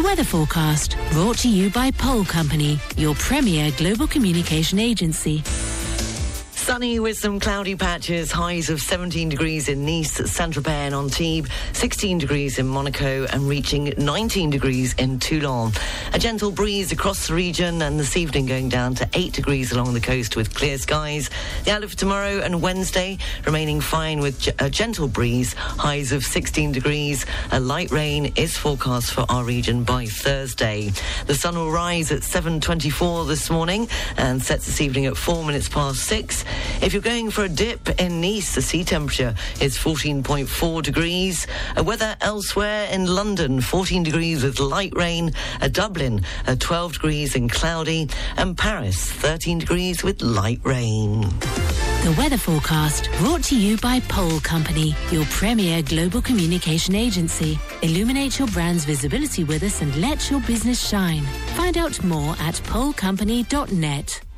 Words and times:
The 0.00 0.06
weather 0.06 0.24
forecast 0.24 0.96
brought 1.12 1.36
to 1.40 1.48
you 1.50 1.68
by 1.68 1.90
Pole 1.90 2.24
Company, 2.24 2.80
your 2.96 3.14
premier 3.16 3.70
global 3.76 4.06
communication 4.06 4.78
agency. 4.78 5.42
Sunny 6.70 7.00
with 7.00 7.18
some 7.18 7.40
cloudy 7.40 7.74
patches, 7.74 8.30
highs 8.30 8.70
of 8.70 8.80
17 8.80 9.28
degrees 9.28 9.68
in 9.68 9.84
Nice, 9.84 10.12
Saint-Tropez 10.30 10.68
and 10.68 10.94
Antibes, 10.94 11.50
16 11.72 12.18
degrees 12.18 12.60
in 12.60 12.68
Monaco 12.68 13.26
and 13.32 13.48
reaching 13.48 13.92
19 13.98 14.50
degrees 14.50 14.94
in 14.94 15.18
Toulon. 15.18 15.72
A 16.12 16.18
gentle 16.20 16.52
breeze 16.52 16.92
across 16.92 17.26
the 17.26 17.34
region 17.34 17.82
and 17.82 17.98
this 17.98 18.16
evening 18.16 18.46
going 18.46 18.68
down 18.68 18.94
to 18.94 19.08
8 19.14 19.32
degrees 19.32 19.72
along 19.72 19.94
the 19.94 20.00
coast 20.00 20.36
with 20.36 20.54
clear 20.54 20.78
skies. 20.78 21.28
The 21.64 21.72
outlook 21.72 21.90
for 21.90 21.96
tomorrow 21.96 22.38
and 22.38 22.62
Wednesday 22.62 23.18
remaining 23.44 23.80
fine 23.80 24.20
with 24.20 24.48
a 24.60 24.70
gentle 24.70 25.08
breeze, 25.08 25.54
highs 25.54 26.12
of 26.12 26.22
16 26.22 26.70
degrees. 26.70 27.26
A 27.50 27.58
light 27.58 27.90
rain 27.90 28.32
is 28.36 28.56
forecast 28.56 29.10
for 29.10 29.26
our 29.28 29.42
region 29.42 29.82
by 29.82 30.06
Thursday. 30.06 30.92
The 31.26 31.34
sun 31.34 31.56
will 31.56 31.72
rise 31.72 32.12
at 32.12 32.20
7.24 32.20 33.26
this 33.26 33.50
morning 33.50 33.88
and 34.16 34.40
sets 34.40 34.66
this 34.66 34.80
evening 34.80 35.06
at 35.06 35.16
4 35.16 35.44
minutes 35.44 35.68
past 35.68 36.04
6. 36.04 36.44
If 36.82 36.92
you're 36.92 37.02
going 37.02 37.30
for 37.30 37.44
a 37.44 37.48
dip 37.48 38.00
in 38.00 38.20
Nice, 38.20 38.54
the 38.54 38.62
sea 38.62 38.84
temperature 38.84 39.34
is 39.60 39.76
14.4 39.78 40.82
degrees. 40.82 41.46
Weather 41.76 42.16
elsewhere 42.20 42.88
in 42.90 43.06
London, 43.06 43.60
14 43.60 44.02
degrees 44.02 44.42
with 44.42 44.60
light 44.60 44.92
rain. 44.94 45.32
Dublin, 45.72 46.22
uh, 46.46 46.56
12 46.58 46.94
degrees 46.94 47.36
and 47.36 47.50
cloudy. 47.50 48.08
And 48.36 48.56
Paris, 48.56 49.10
13 49.10 49.58
degrees 49.58 50.02
with 50.02 50.22
light 50.22 50.60
rain. 50.64 51.22
The 52.02 52.14
weather 52.16 52.38
forecast 52.38 53.10
brought 53.18 53.44
to 53.44 53.56
you 53.58 53.76
by 53.76 54.00
Pole 54.00 54.40
Company, 54.40 54.94
your 55.10 55.26
premier 55.26 55.82
global 55.82 56.22
communication 56.22 56.94
agency. 56.94 57.58
Illuminate 57.82 58.38
your 58.38 58.48
brand's 58.48 58.86
visibility 58.86 59.44
with 59.44 59.62
us 59.62 59.82
and 59.82 59.94
let 59.96 60.30
your 60.30 60.40
business 60.40 60.88
shine. 60.88 61.24
Find 61.56 61.76
out 61.76 62.02
more 62.02 62.34
at 62.40 62.54
polecompany.net. 62.54 64.29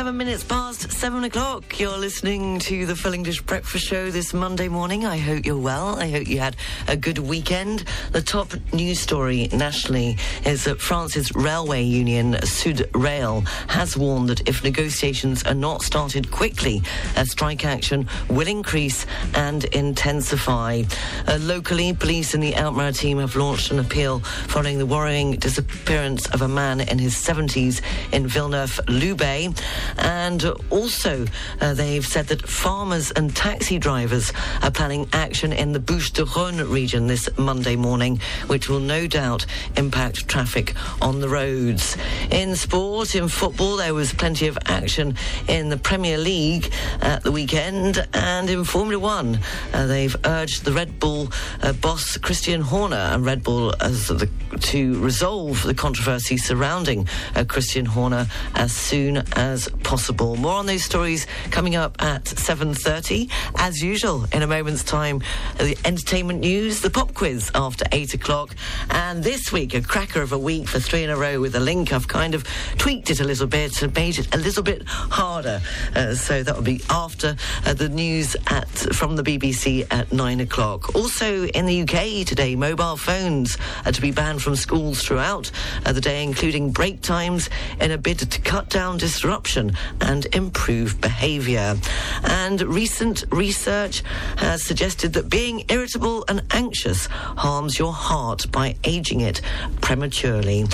Seven 0.00 0.16
minutes 0.16 0.42
past 0.42 0.90
seven 0.92 1.24
o'clock. 1.24 1.78
You're 1.78 1.98
listening 1.98 2.58
to 2.60 2.86
the 2.86 2.96
Full 2.96 3.12
English 3.12 3.42
Breakfast 3.42 3.84
Show 3.84 4.10
this 4.10 4.32
Monday 4.32 4.66
morning. 4.66 5.04
I 5.04 5.18
hope 5.18 5.44
you're 5.44 5.58
well. 5.58 6.00
I 6.00 6.08
hope 6.08 6.26
you 6.26 6.38
had 6.38 6.56
a 6.88 6.96
good 6.96 7.18
weekend. 7.18 7.84
The 8.12 8.22
top 8.22 8.54
news 8.72 8.98
story 8.98 9.50
nationally 9.52 10.16
is 10.46 10.64
that 10.64 10.80
France's 10.80 11.34
railway 11.34 11.82
union, 11.82 12.40
Sud 12.46 12.88
Rail, 12.94 13.42
has 13.68 13.94
warned 13.94 14.30
that 14.30 14.48
if 14.48 14.64
negotiations 14.64 15.42
are 15.42 15.52
not 15.52 15.82
started 15.82 16.30
quickly, 16.30 16.80
a 17.16 17.26
strike 17.26 17.66
action 17.66 18.08
will 18.30 18.48
increase 18.48 19.04
and 19.34 19.64
intensify. 19.64 20.82
Uh, 21.28 21.36
locally, 21.42 21.92
police 21.92 22.32
in 22.32 22.40
the 22.40 22.54
Alpes-Maritimes 22.54 23.20
have 23.20 23.36
launched 23.36 23.70
an 23.70 23.78
appeal 23.78 24.20
following 24.48 24.78
the 24.78 24.86
worrying 24.86 25.32
disappearance 25.32 26.26
of 26.30 26.40
a 26.40 26.48
man 26.48 26.80
in 26.80 26.98
his 26.98 27.14
70s 27.14 27.82
in 28.12 28.26
Villeneuve-Loubet. 28.26 29.60
And 29.98 30.44
also, 30.70 31.26
uh, 31.60 31.74
they've 31.74 32.06
said 32.06 32.28
that 32.28 32.42
farmers 32.48 33.10
and 33.10 33.34
taxi 33.34 33.78
drivers 33.78 34.32
are 34.62 34.70
planning 34.70 35.08
action 35.12 35.52
in 35.52 35.72
the 35.72 35.80
Bouches-du-Rhône 35.80 36.70
region 36.70 37.06
this 37.06 37.28
Monday 37.38 37.76
morning, 37.76 38.20
which 38.46 38.68
will 38.68 38.80
no 38.80 39.06
doubt 39.06 39.46
impact 39.76 40.28
traffic 40.28 40.74
on 41.00 41.20
the 41.20 41.28
roads. 41.28 41.96
In 42.30 42.56
sport, 42.56 43.14
in 43.14 43.28
football, 43.28 43.76
there 43.76 43.94
was 43.94 44.12
plenty 44.12 44.46
of 44.46 44.58
action 44.66 45.16
in 45.48 45.68
the 45.68 45.76
Premier 45.76 46.18
League 46.18 46.72
at 47.00 47.22
the 47.22 47.32
weekend. 47.32 48.06
And 48.14 48.48
in 48.48 48.64
Formula 48.64 48.98
One, 48.98 49.40
uh, 49.72 49.86
they've 49.86 50.16
urged 50.24 50.64
the 50.64 50.72
Red 50.72 50.98
Bull 51.00 51.28
uh, 51.62 51.72
boss, 51.72 52.16
Christian 52.16 52.60
Horner, 52.60 52.96
and 52.96 53.24
Red 53.24 53.42
Bull 53.42 53.70
the, 53.70 54.28
to 54.60 55.00
resolve 55.00 55.62
the 55.62 55.74
controversy 55.74 56.36
surrounding 56.36 57.08
uh, 57.34 57.44
Christian 57.44 57.86
Horner 57.86 58.26
as 58.54 58.72
soon 58.72 59.18
as 59.34 59.68
possible. 59.82 60.36
More 60.36 60.54
on 60.54 60.66
those 60.66 60.84
stories 60.84 61.26
coming 61.50 61.76
up 61.76 62.00
at 62.02 62.24
7.30. 62.24 63.30
As 63.56 63.82
usual, 63.82 64.26
in 64.32 64.42
a 64.42 64.46
moment's 64.46 64.84
time, 64.84 65.22
the 65.58 65.76
entertainment 65.84 66.40
news, 66.40 66.80
the 66.80 66.90
pop 66.90 67.14
quiz 67.14 67.50
after 67.54 67.84
8 67.92 68.14
o'clock. 68.14 68.54
And 68.90 69.22
this 69.22 69.52
week, 69.52 69.74
a 69.74 69.80
cracker 69.80 70.22
of 70.22 70.32
a 70.32 70.38
week 70.38 70.68
for 70.68 70.80
three 70.80 71.04
in 71.04 71.10
a 71.10 71.16
row 71.16 71.40
with 71.40 71.54
a 71.56 71.60
link. 71.60 71.92
I've 71.92 72.08
kind 72.08 72.34
of 72.34 72.44
tweaked 72.78 73.10
it 73.10 73.20
a 73.20 73.24
little 73.24 73.46
bit 73.46 73.82
and 73.82 73.94
made 73.94 74.18
it 74.18 74.34
a 74.34 74.38
little 74.38 74.62
bit 74.62 74.82
harder. 74.86 75.60
Uh, 75.94 76.14
so 76.14 76.42
that 76.42 76.54
will 76.54 76.62
be 76.62 76.80
after 76.90 77.36
uh, 77.66 77.74
the 77.74 77.88
news 77.88 78.36
at 78.48 78.68
from 78.68 79.16
the 79.16 79.22
BBC 79.22 79.86
at 79.90 80.12
9 80.12 80.40
o'clock. 80.40 80.94
Also 80.94 81.46
in 81.46 81.66
the 81.66 81.82
UK 81.82 82.26
today, 82.26 82.54
mobile 82.56 82.96
phones 82.96 83.58
are 83.84 83.92
to 83.92 84.00
be 84.00 84.10
banned 84.10 84.42
from 84.42 84.56
schools 84.56 85.02
throughout 85.02 85.50
uh, 85.84 85.92
the 85.92 86.00
day, 86.00 86.22
including 86.22 86.70
break 86.70 87.00
times, 87.00 87.48
in 87.80 87.90
a 87.90 87.98
bid 87.98 88.18
to 88.18 88.40
cut 88.40 88.68
down 88.68 88.98
disruption 88.98 89.69
and 90.00 90.26
improve 90.34 91.00
behaviour. 91.00 91.76
And 92.24 92.60
recent 92.62 93.24
research 93.30 94.02
has 94.36 94.62
suggested 94.62 95.12
that 95.14 95.28
being 95.28 95.64
irritable 95.68 96.24
and 96.28 96.42
anxious 96.52 97.06
harms 97.06 97.78
your 97.78 97.92
heart 97.92 98.50
by 98.50 98.76
aging 98.84 99.20
it 99.20 99.40
prematurely. 99.80 100.66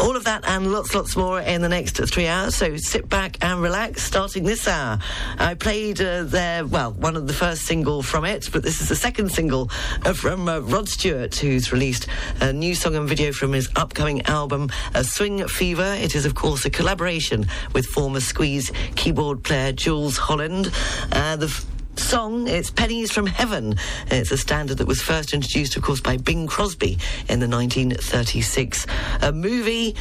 All 0.00 0.16
of 0.16 0.24
that 0.24 0.44
and 0.46 0.72
lots, 0.72 0.94
lots 0.94 1.16
more 1.16 1.40
in 1.40 1.62
the 1.62 1.68
next 1.68 1.96
three 2.10 2.26
hours. 2.26 2.54
So 2.54 2.76
sit 2.76 3.08
back 3.08 3.36
and 3.42 3.60
relax. 3.60 4.02
Starting 4.02 4.44
this 4.44 4.66
hour, 4.66 4.98
I 5.38 5.54
played 5.54 6.00
uh, 6.00 6.24
their 6.24 6.66
well, 6.66 6.92
one 6.92 7.16
of 7.16 7.26
the 7.26 7.32
first 7.32 7.62
single 7.62 8.02
from 8.02 8.24
it, 8.24 8.48
but 8.52 8.62
this 8.62 8.80
is 8.80 8.88
the 8.88 8.96
second 8.96 9.30
single 9.30 9.70
uh, 10.04 10.12
from 10.12 10.48
uh, 10.48 10.60
Rod 10.60 10.88
Stewart, 10.88 11.34
who's 11.34 11.72
released 11.72 12.06
a 12.40 12.52
new 12.52 12.74
song 12.74 12.94
and 12.94 13.08
video 13.08 13.32
from 13.32 13.52
his 13.52 13.68
upcoming 13.76 14.22
album, 14.22 14.70
uh, 14.94 15.02
Swing 15.02 15.46
Fever. 15.48 15.94
It 15.98 16.14
is, 16.14 16.26
of 16.26 16.34
course, 16.34 16.64
a 16.64 16.70
collaboration 16.70 17.46
with 17.72 17.86
former 17.86 18.20
Squeeze 18.38 18.70
keyboard 18.94 19.42
player 19.42 19.72
Jools 19.72 20.16
Holland. 20.16 20.70
Uh, 21.10 21.34
the 21.34 21.46
f- 21.46 21.66
song. 21.96 22.46
It's 22.46 22.70
Pennies 22.70 23.10
from 23.10 23.26
Heaven. 23.26 23.74
It's 24.12 24.30
a 24.30 24.36
standard 24.38 24.78
that 24.78 24.86
was 24.86 25.02
first 25.02 25.34
introduced, 25.34 25.76
of 25.76 25.82
course, 25.82 26.00
by 26.00 26.18
Bing 26.18 26.46
Crosby 26.46 26.98
in 27.28 27.40
the 27.40 27.48
1936 27.48 28.86
a 29.22 29.32
movie 29.32 29.96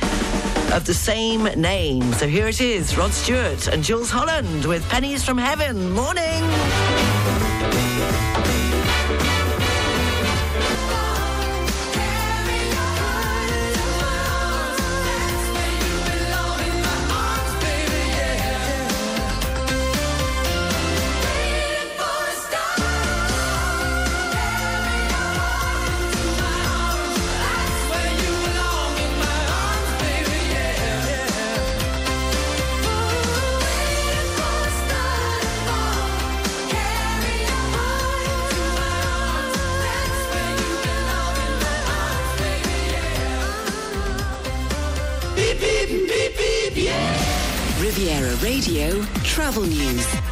of 0.72 0.86
the 0.86 0.94
same 0.94 1.46
name. 1.60 2.14
So 2.14 2.28
here 2.28 2.48
it 2.48 2.62
is 2.62 2.96
Rod 2.96 3.12
Stewart 3.12 3.70
and 3.70 3.84
Jools 3.84 4.12
Holland 4.12 4.66
with 4.66 4.88
Pennies 4.88 5.24
from 5.24 5.40
Heaven. 5.40 5.90
Morning. 5.94 6.44
Travel 49.58 49.72
News. 49.74 50.27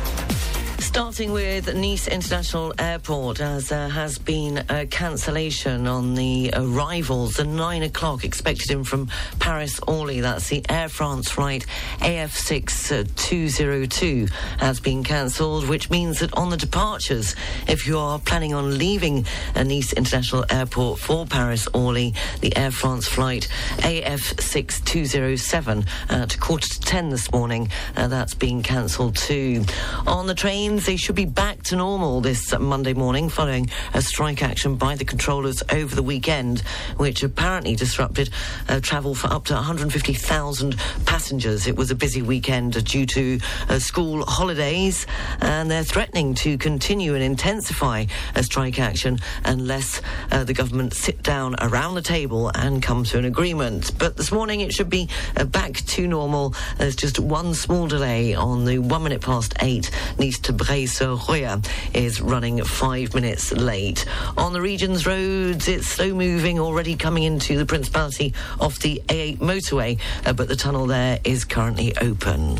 Starting 1.15 1.31
with 1.31 1.73
Nice 1.73 2.09
International 2.09 2.73
Airport, 2.77 3.39
as 3.39 3.69
there 3.69 3.87
has 3.87 4.17
been 4.17 4.65
a 4.67 4.85
cancellation 4.85 5.87
on 5.87 6.13
the 6.13 6.51
arrivals. 6.53 7.35
The 7.35 7.45
nine 7.45 7.83
o'clock 7.83 8.25
expected 8.25 8.69
in 8.69 8.83
from 8.83 9.07
Paris 9.39 9.79
Orly. 9.87 10.19
That's 10.19 10.49
the 10.49 10.65
Air 10.67 10.89
France 10.89 11.31
flight 11.31 11.65
AF6202 11.99 14.29
has 14.59 14.81
been 14.81 15.05
cancelled, 15.05 15.69
which 15.69 15.89
means 15.89 16.19
that 16.19 16.33
on 16.33 16.49
the 16.49 16.57
departures, 16.57 17.33
if 17.65 17.87
you 17.87 17.97
are 17.97 18.19
planning 18.19 18.53
on 18.53 18.77
leaving 18.77 19.25
Nice 19.55 19.93
International 19.93 20.43
Airport 20.49 20.99
for 20.99 21.25
Paris 21.25 21.65
Orly, 21.73 22.13
the 22.41 22.53
Air 22.57 22.71
France 22.71 23.07
flight 23.07 23.47
AF6207 23.77 25.87
at 26.09 26.37
quarter 26.41 26.67
to 26.67 26.79
ten 26.81 27.09
this 27.09 27.31
morning, 27.31 27.69
uh, 27.95 28.09
that's 28.09 28.33
been 28.33 28.61
cancelled 28.61 29.15
too. 29.15 29.63
On 30.05 30.27
the 30.27 30.35
trains, 30.35 30.85
they 30.85 30.97
should 31.05 31.13
be 31.13 31.25
back 31.25 31.61
to 31.61 31.75
normal 31.75 32.19
this 32.19 32.51
Monday 32.59 32.95
morning 32.95 33.29
following 33.29 33.69
a 33.93 34.01
strike 34.01 34.41
action 34.41 34.75
by 34.75 34.95
the 34.95 35.05
controllers 35.05 35.61
over 35.71 35.93
the 35.93 36.01
weekend, 36.01 36.61
which 36.97 37.21
apparently 37.21 37.75
disrupted 37.75 38.27
uh, 38.69 38.79
travel 38.79 39.13
for 39.13 39.31
up 39.31 39.45
to 39.45 39.53
150,000 39.53 40.75
passengers. 41.05 41.67
It 41.67 41.75
was 41.75 41.91
a 41.91 41.95
busy 41.95 42.23
weekend 42.23 42.83
due 42.85 43.05
to 43.05 43.39
uh, 43.69 43.77
school 43.77 44.25
holidays, 44.25 45.05
and 45.41 45.69
they're 45.69 45.83
threatening 45.83 46.33
to 46.35 46.57
continue 46.57 47.13
and 47.13 47.23
intensify 47.23 48.05
a 48.33 48.41
strike 48.41 48.79
action 48.79 49.19
unless 49.43 50.01
uh, 50.31 50.43
the 50.43 50.55
government 50.55 50.95
sit 50.95 51.21
down 51.21 51.55
around 51.61 51.93
the 51.93 52.01
table 52.01 52.49
and 52.55 52.81
come 52.81 53.03
to 53.03 53.19
an 53.19 53.25
agreement. 53.25 53.91
But 53.99 54.17
this 54.17 54.31
morning 54.31 54.61
it 54.61 54.73
should 54.73 54.89
be 54.89 55.07
uh, 55.37 55.43
back 55.43 55.73
to 55.73 56.07
normal. 56.07 56.55
There's 56.79 56.95
just 56.95 57.19
one 57.19 57.53
small 57.53 57.85
delay 57.85 58.33
on 58.33 58.65
the 58.65 58.79
one 58.79 59.03
minute 59.03 59.21
past 59.21 59.53
eight. 59.61 59.91
Nice 60.17 60.39
to 60.39 60.51
Breil-sur-Roya 60.97 61.61
is 61.93 62.21
running 62.21 62.63
five 62.63 63.13
minutes 63.13 63.51
late. 63.51 64.05
On 64.37 64.53
the 64.53 64.61
region's 64.61 65.05
roads, 65.05 65.67
it's 65.67 65.87
slow 65.87 66.13
moving, 66.13 66.59
already 66.59 66.95
coming 66.95 67.23
into 67.23 67.57
the 67.57 67.65
Principality 67.65 68.33
off 68.61 68.79
the 68.79 69.01
A8 69.07 69.39
motorway, 69.39 69.99
uh, 70.25 70.33
but 70.33 70.47
the 70.47 70.55
tunnel 70.55 70.85
there 70.85 71.19
is 71.23 71.43
currently 71.43 71.95
open. 71.97 72.59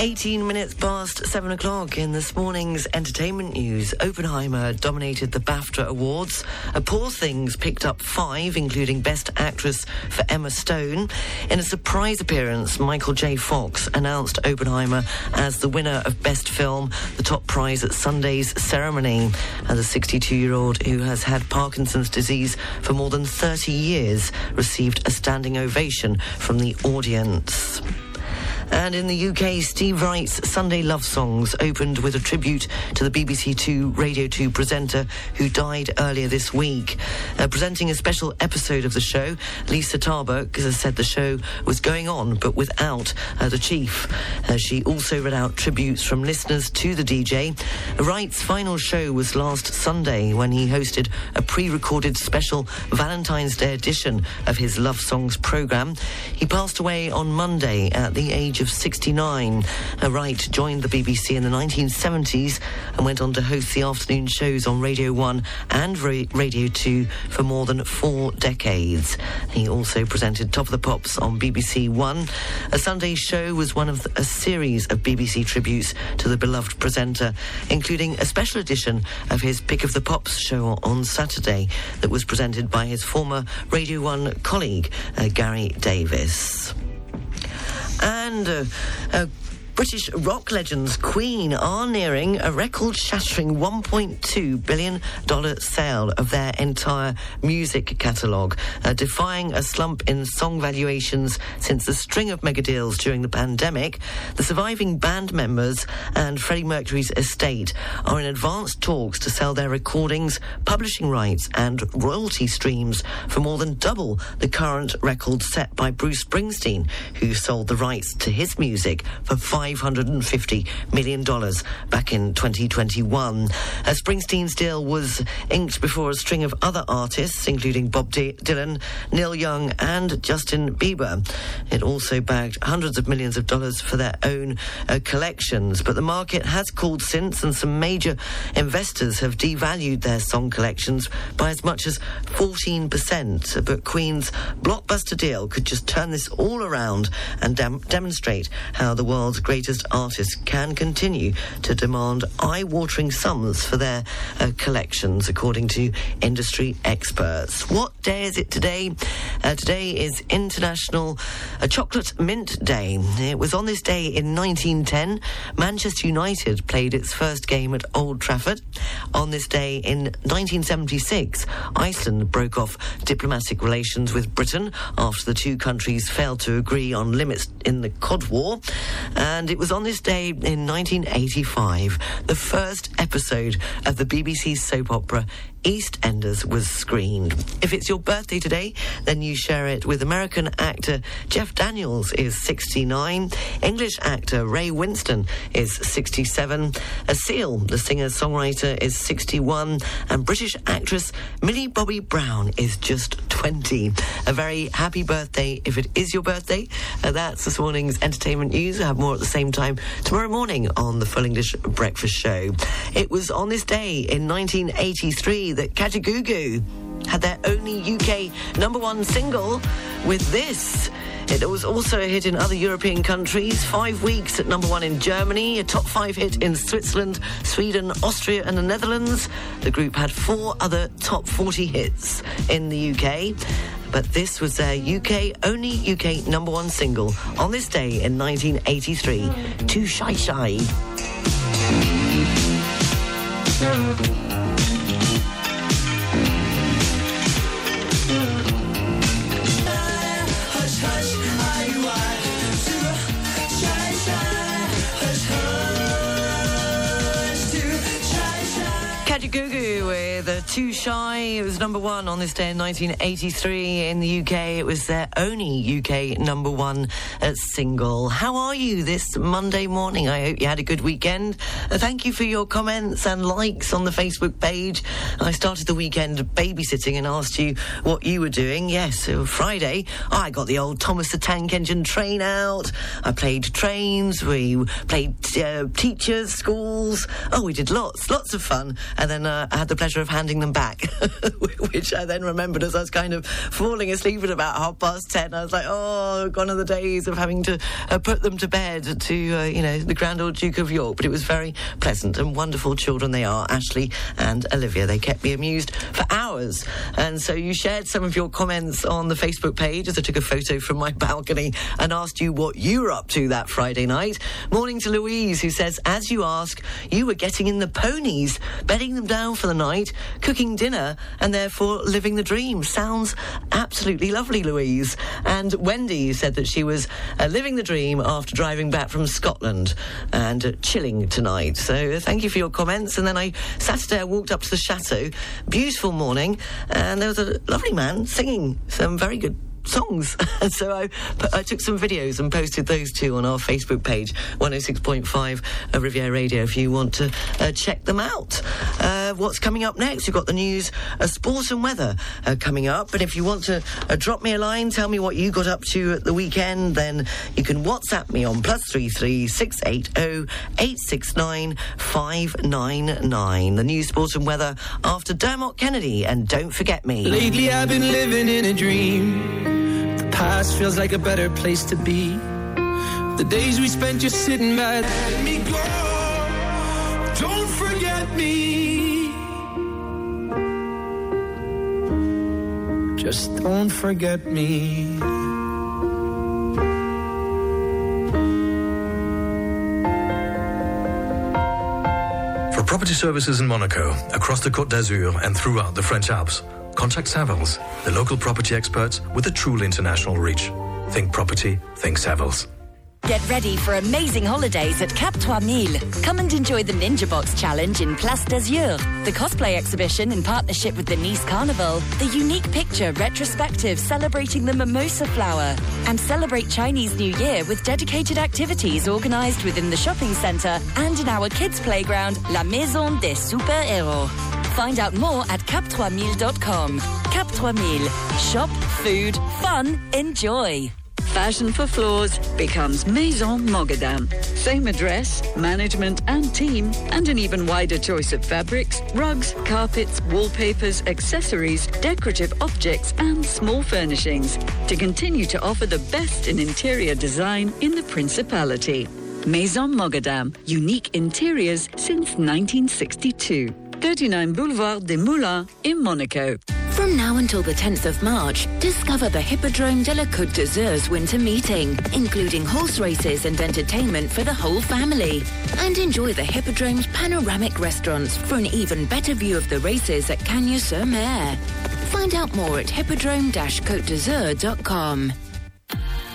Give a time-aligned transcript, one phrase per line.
[0.00, 3.92] 18 minutes past 7 o'clock in this morning's entertainment news.
[4.00, 6.42] Oppenheimer dominated the BAFTA Awards.
[6.74, 11.10] Uh, Poor Things picked up five, including Best Actress for Emma Stone.
[11.50, 13.36] In a surprise appearance, Michael J.
[13.36, 15.02] Fox announced Oppenheimer
[15.34, 19.30] as the winner of Best Film, the top prize at Sunday's ceremony.
[19.68, 24.32] And the 62 year old who has had Parkinson's disease for more than 30 years
[24.52, 27.82] received a standing ovation from the audience.
[28.70, 33.10] And in the UK, Steve Wright's Sunday Love Songs opened with a tribute to the
[33.10, 36.96] BBC Two Radio 2 presenter who died earlier this week.
[37.38, 39.36] Uh, presenting a special episode of the show,
[39.68, 44.06] Liza Tarbuck said the show was going on but without uh, the chief.
[44.48, 47.58] Uh, she also read out tributes from listeners to the DJ.
[47.98, 54.24] Wright's final show was last Sunday when he hosted a pre-recorded special Valentine's Day edition
[54.46, 55.94] of his Love Songs programme.
[56.34, 59.64] He passed away on Monday at the age of 69.
[60.08, 62.60] Wright joined the BBC in the 1970s
[62.96, 67.04] and went on to host the afternoon shows on Radio 1 and Ra- Radio 2
[67.30, 69.16] for more than four decades.
[69.50, 72.26] He also presented Top of the Pops on BBC One.
[72.72, 77.32] A Sunday show was one of a series of BBC tributes to the beloved presenter,
[77.70, 81.68] including a special edition of his Pick of the Pops show on Saturday
[82.00, 86.74] that was presented by his former Radio 1 colleague, uh, Gary Davies
[88.00, 88.64] and uh,
[89.12, 89.26] uh,
[89.74, 95.00] British rock legends Queen are nearing a record shattering $1.2 billion
[95.58, 101.94] sale of their entire music catalogue, uh, defying a slump in song valuations since the
[101.94, 104.00] string of mega deals during the pandemic.
[104.36, 107.72] The surviving band members and Freddie Mercury's estate
[108.04, 113.56] are in advanced talks to sell their recordings, publishing rights, and royalty streams for more
[113.56, 118.58] than double the current record set by Bruce Springsteen, who sold the rights to his
[118.58, 119.69] music for five.
[119.74, 121.24] $550 million
[121.90, 123.44] back in 2021.
[123.44, 123.48] Uh,
[123.90, 128.80] Springsteen's deal was inked before a string of other artists, including Bob D- Dylan,
[129.12, 131.26] Neil Young, and Justin Bieber.
[131.70, 134.58] It also bagged hundreds of millions of dollars for their own
[134.88, 135.82] uh, collections.
[135.82, 138.16] But the market has cooled since, and some major
[138.56, 143.64] investors have devalued their song collections by as much as 14%.
[143.64, 144.30] But Queen's
[144.62, 149.84] blockbuster deal could just turn this all around and dem- demonstrate how the world's greatest
[149.90, 154.04] artists can continue to demand eye-watering sums for their
[154.38, 157.68] uh, collections, according to industry experts.
[157.68, 158.92] What day is it today?
[159.42, 161.18] Uh, today is International
[161.60, 162.96] uh, Chocolate Mint Day.
[163.18, 165.20] It was on this day in 1910
[165.58, 168.60] Manchester United played its first game at Old Trafford.
[169.14, 175.56] On this day in 1976, Iceland broke off diplomatic relations with Britain after the two
[175.56, 178.60] countries failed to agree on limits in the Cod War.
[179.40, 183.56] And it was on this day in 1985, the first episode
[183.86, 185.24] of the BBC soap opera
[185.62, 187.32] EastEnders was screened.
[187.62, 188.74] If it's your birthday today,
[189.04, 193.30] then you share it with American actor Jeff Daniels is 69,
[193.62, 196.72] English actor Ray Winstone is 67,
[197.08, 201.12] a Seal, the singer-songwriter, is 61, and British actress
[201.42, 203.92] Millie Bobby Brown is just 20.
[204.26, 206.68] A very happy birthday if it is your birthday.
[207.02, 208.80] Uh, that's this morning's entertainment news.
[208.80, 212.52] I have more at the same time tomorrow morning on the Full English Breakfast Show.
[212.94, 219.04] It was on this day in 1983 that Kajagoogoo had their only UK number one
[219.04, 219.60] single
[220.06, 220.90] with this.
[221.28, 224.98] It was also a hit in other European countries, five weeks at number one in
[224.98, 229.28] Germany, a top five hit in Switzerland, Sweden, Austria, and the Netherlands.
[229.60, 233.34] The group had four other top 40 hits in the UK.
[233.92, 239.66] But this was their UK only UK number one single on this day in 1983.
[239.66, 240.58] Too Shy Shy.
[260.50, 261.18] Too Shy.
[261.18, 264.32] It was number one on this day in 1983 in the UK.
[264.58, 266.88] It was their only UK number one
[267.22, 268.08] uh, single.
[268.08, 270.08] How are you this Monday morning?
[270.08, 271.36] I hope you had a good weekend.
[271.70, 274.82] Uh, thank you for your comments and likes on the Facebook page.
[275.20, 277.54] I started the weekend babysitting and asked you
[277.84, 278.68] what you were doing.
[278.68, 282.72] Yes, Friday, I got the old Thomas the Tank Engine train out.
[283.04, 284.24] I played trains.
[284.24, 287.06] We played uh, teachers, schools.
[287.30, 290.08] Oh, we did lots, lots of fun and then uh, I had the pleasure of
[290.08, 290.82] handing them back,
[291.72, 295.10] which I then remembered as I was kind of falling asleep at about half past
[295.10, 295.34] ten.
[295.34, 297.58] I was like, oh, gone are the days of having to
[297.90, 300.96] uh, put them to bed to, uh, you know, the Grand Old Duke of York.
[300.96, 304.86] But it was very pleasant and wonderful children they are, Ashley and Olivia.
[304.86, 306.66] They kept me amused for hours.
[306.96, 310.16] And so you shared some of your comments on the Facebook page as I took
[310.16, 313.86] a photo from my balcony and asked you what you were up to that Friday
[313.86, 314.18] night.
[314.50, 318.94] Morning to Louise, who says, as you ask, you were getting in the ponies bedding
[318.94, 319.92] them down for the night,
[320.30, 322.62] cooking dinner, and therefore living the dream.
[322.62, 323.16] Sounds
[323.50, 324.96] absolutely lovely, Louise.
[325.24, 326.86] And Wendy said that she was
[327.18, 329.74] uh, living the dream after driving back from Scotland
[330.12, 331.56] and uh, chilling tonight.
[331.56, 332.96] So uh, thank you for your comments.
[332.96, 335.10] And then I Saturday I walked up to the chateau,
[335.48, 340.16] beautiful morning, and there was a lovely man singing some very good songs.
[340.48, 340.88] so I,
[341.32, 345.44] I, took some videos and posted those two on our Facebook page, 106.5
[345.74, 348.40] uh, Riviera Radio, if you want to uh, check them out.
[348.80, 350.06] Uh, what's coming up next?
[350.06, 352.90] We've got the news, uh, sport and weather uh, coming up.
[352.90, 355.46] But if you want to uh, drop me a line, tell me what you got
[355.46, 359.56] up to at the weekend, then you can WhatsApp me on plus three three six
[359.66, 363.56] eight zero oh eight six nine five nine nine.
[363.56, 367.06] The news, sport and weather after Dermot Kennedy and Don't Forget Me.
[367.06, 371.76] Lately I've been living in a dream The past feels like a better place to
[371.76, 372.16] be.
[373.16, 374.80] The days we spent just sitting by.
[374.80, 375.62] Let me go.
[377.18, 378.59] Don't forget me.
[383.00, 384.98] Just don't forget me.
[392.52, 396.42] For property services in Monaco, across the Côte d'Azur, and throughout the French Alps,
[396.74, 400.52] Contact Savills, the local property experts with a truly international reach.
[400.90, 402.48] Think property, think Savills.
[403.06, 405.80] Get ready for amazing holidays at Cap Trois Mille.
[406.02, 410.76] Come and enjoy the Ninja Box Challenge in Place d'Azur, the cosplay exhibition in partnership
[410.76, 416.96] with the Nice Carnival, the unique picture retrospective celebrating the mimosa flower, and celebrate Chinese
[416.98, 422.16] New Year with dedicated activities organised within the shopping centre and in our kids' playground,
[422.30, 424.08] La Maison des Super Héros.
[424.54, 426.78] Find out more at cap3000.com.
[427.10, 427.88] Cap 3000.
[428.20, 428.50] Shop,
[428.84, 430.70] food, fun, enjoy.
[431.12, 434.08] Fashion for Floors becomes Maison Mogadam.
[434.36, 440.82] Same address, management and team, and an even wider choice of fabrics, rugs, carpets, wallpapers,
[440.86, 444.38] accessories, decorative objects, and small furnishings
[444.68, 448.86] to continue to offer the best in interior design in the Principality.
[449.26, 453.52] Maison Mogadam, unique interiors since 1962.
[453.80, 456.36] 39 Boulevard des Moulins in Monaco.
[456.80, 461.18] From now until the 10th of March, discover the Hippodrome de la Côte d'Azur's winter
[461.18, 465.22] meeting, including horse races and entertainment for the whole family.
[465.58, 470.24] And enjoy the Hippodrome's panoramic restaurants for an even better view of the races at
[470.24, 471.36] Cagnes-sur-Mer.
[471.90, 473.84] Find out more at hippodrome-côte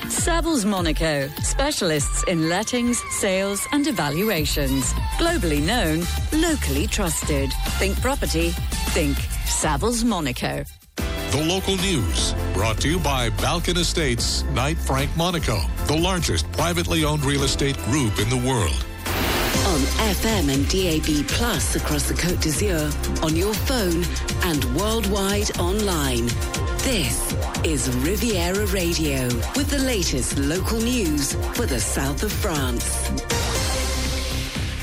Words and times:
Savills 0.08 0.66
Monaco, 0.66 1.28
specialists 1.44 2.24
in 2.24 2.50
lettings, 2.50 3.04
sales, 3.12 3.68
and 3.72 3.86
evaluations. 3.86 4.94
Globally 5.20 5.62
known, 5.62 6.04
locally 6.34 6.88
trusted. 6.88 7.52
Think 7.78 8.02
property, 8.02 8.50
think 8.96 9.16
Savills 9.46 10.04
Monaco. 10.04 10.64
The 11.32 11.44
local 11.44 11.78
news 11.78 12.34
brought 12.54 12.80
to 12.82 12.90
you 12.90 13.00
by 13.00 13.30
Balkan 13.30 13.78
Estates, 13.78 14.44
Knight 14.46 14.78
Frank 14.78 15.16
Monaco, 15.16 15.60
the 15.86 15.98
largest 15.98 16.52
privately 16.52 17.04
owned 17.04 17.24
real 17.24 17.44
estate 17.44 17.78
group 17.86 18.20
in 18.20 18.30
the 18.30 18.38
world. 18.38 18.86
On 19.68 19.82
FM 20.14 20.54
and 20.54 20.68
DAB 20.70 21.28
Plus 21.28 21.75
across 21.75 22.08
the 22.08 22.14
Côte 22.14 22.42
d'Azur, 22.42 22.92
on 23.24 23.36
your 23.36 23.54
phone, 23.54 24.04
and 24.44 24.64
worldwide 24.75 25.58
online. 25.60 26.28
This 26.80 27.36
is 27.64 27.90
Riviera 27.98 28.66
Radio 28.68 29.25
with 29.56 29.70
the 29.70 29.80
latest 29.80 30.38
local 30.38 30.80
news 30.80 31.34
for 31.54 31.66
the 31.66 31.80
south 31.80 32.24
of 32.24 32.32
France. 32.32 33.10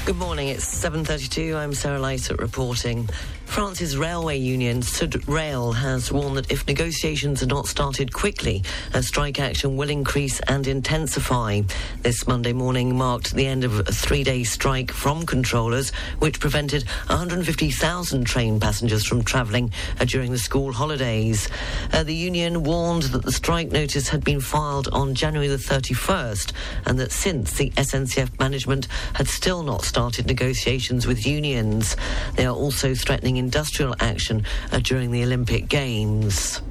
Good 0.05 0.19
morning. 0.19 0.49
It's 0.49 0.65
7:32. 0.65 1.57
I'm 1.57 1.73
Sarah 1.75 2.01
Lysett 2.01 2.41
reporting. 2.41 3.09
France's 3.53 3.99
railway 3.99 4.39
union, 4.39 4.81
SUDRail, 4.81 5.75
has 5.75 6.11
warned 6.11 6.39
that 6.39 6.51
if 6.51 6.67
negotiations 6.67 7.43
are 7.43 7.47
not 7.47 7.67
started 7.67 8.11
quickly, 8.11 8.63
a 8.95 9.03
strike 9.03 9.39
action 9.39 9.77
will 9.77 9.91
increase 9.91 10.41
and 10.49 10.67
intensify. 10.67 11.61
This 12.01 12.27
Monday 12.27 12.55
morning 12.55 12.97
marked 12.97 13.35
the 13.35 13.47
end 13.47 13.63
of 13.63 13.81
a 13.81 13.93
three-day 13.93 14.45
strike 14.45 14.91
from 14.91 15.27
controllers, 15.27 15.91
which 16.19 16.41
prevented 16.41 16.85
150,000 17.09 18.25
train 18.25 18.59
passengers 18.59 19.05
from 19.05 19.23
travelling 19.23 19.71
uh, 20.01 20.07
during 20.07 20.33
the 20.33 20.39
school 20.39 20.73
holidays. 20.73 21.51
Uh, 21.93 22.03
the 22.03 22.15
union 22.15 22.63
warned 22.63 23.03
that 23.03 23.23
the 23.23 23.33
strike 23.33 23.71
notice 23.71 24.09
had 24.09 24.25
been 24.25 24.41
filed 24.41 24.89
on 24.93 25.15
January 25.15 25.49
the 25.49 25.59
31st, 25.59 26.53
and 26.87 26.99
that 26.99 27.13
since 27.13 27.53
the 27.53 27.69
SNCF 27.73 28.41
management 28.41 28.89
had 29.13 29.29
still 29.29 29.63
not 29.63 29.85
started 29.85 30.27
negotiations 30.27 31.07
with 31.07 31.27
unions, 31.27 31.99
they 32.37 32.47
are 32.47 32.57
also 32.57 32.95
threatening 32.95 33.42
industrial 33.43 33.95
action 33.99 34.45
uh, 34.71 34.79
during 34.79 35.11
the 35.11 35.23
Olympic 35.23 35.69
Games. 35.69 36.63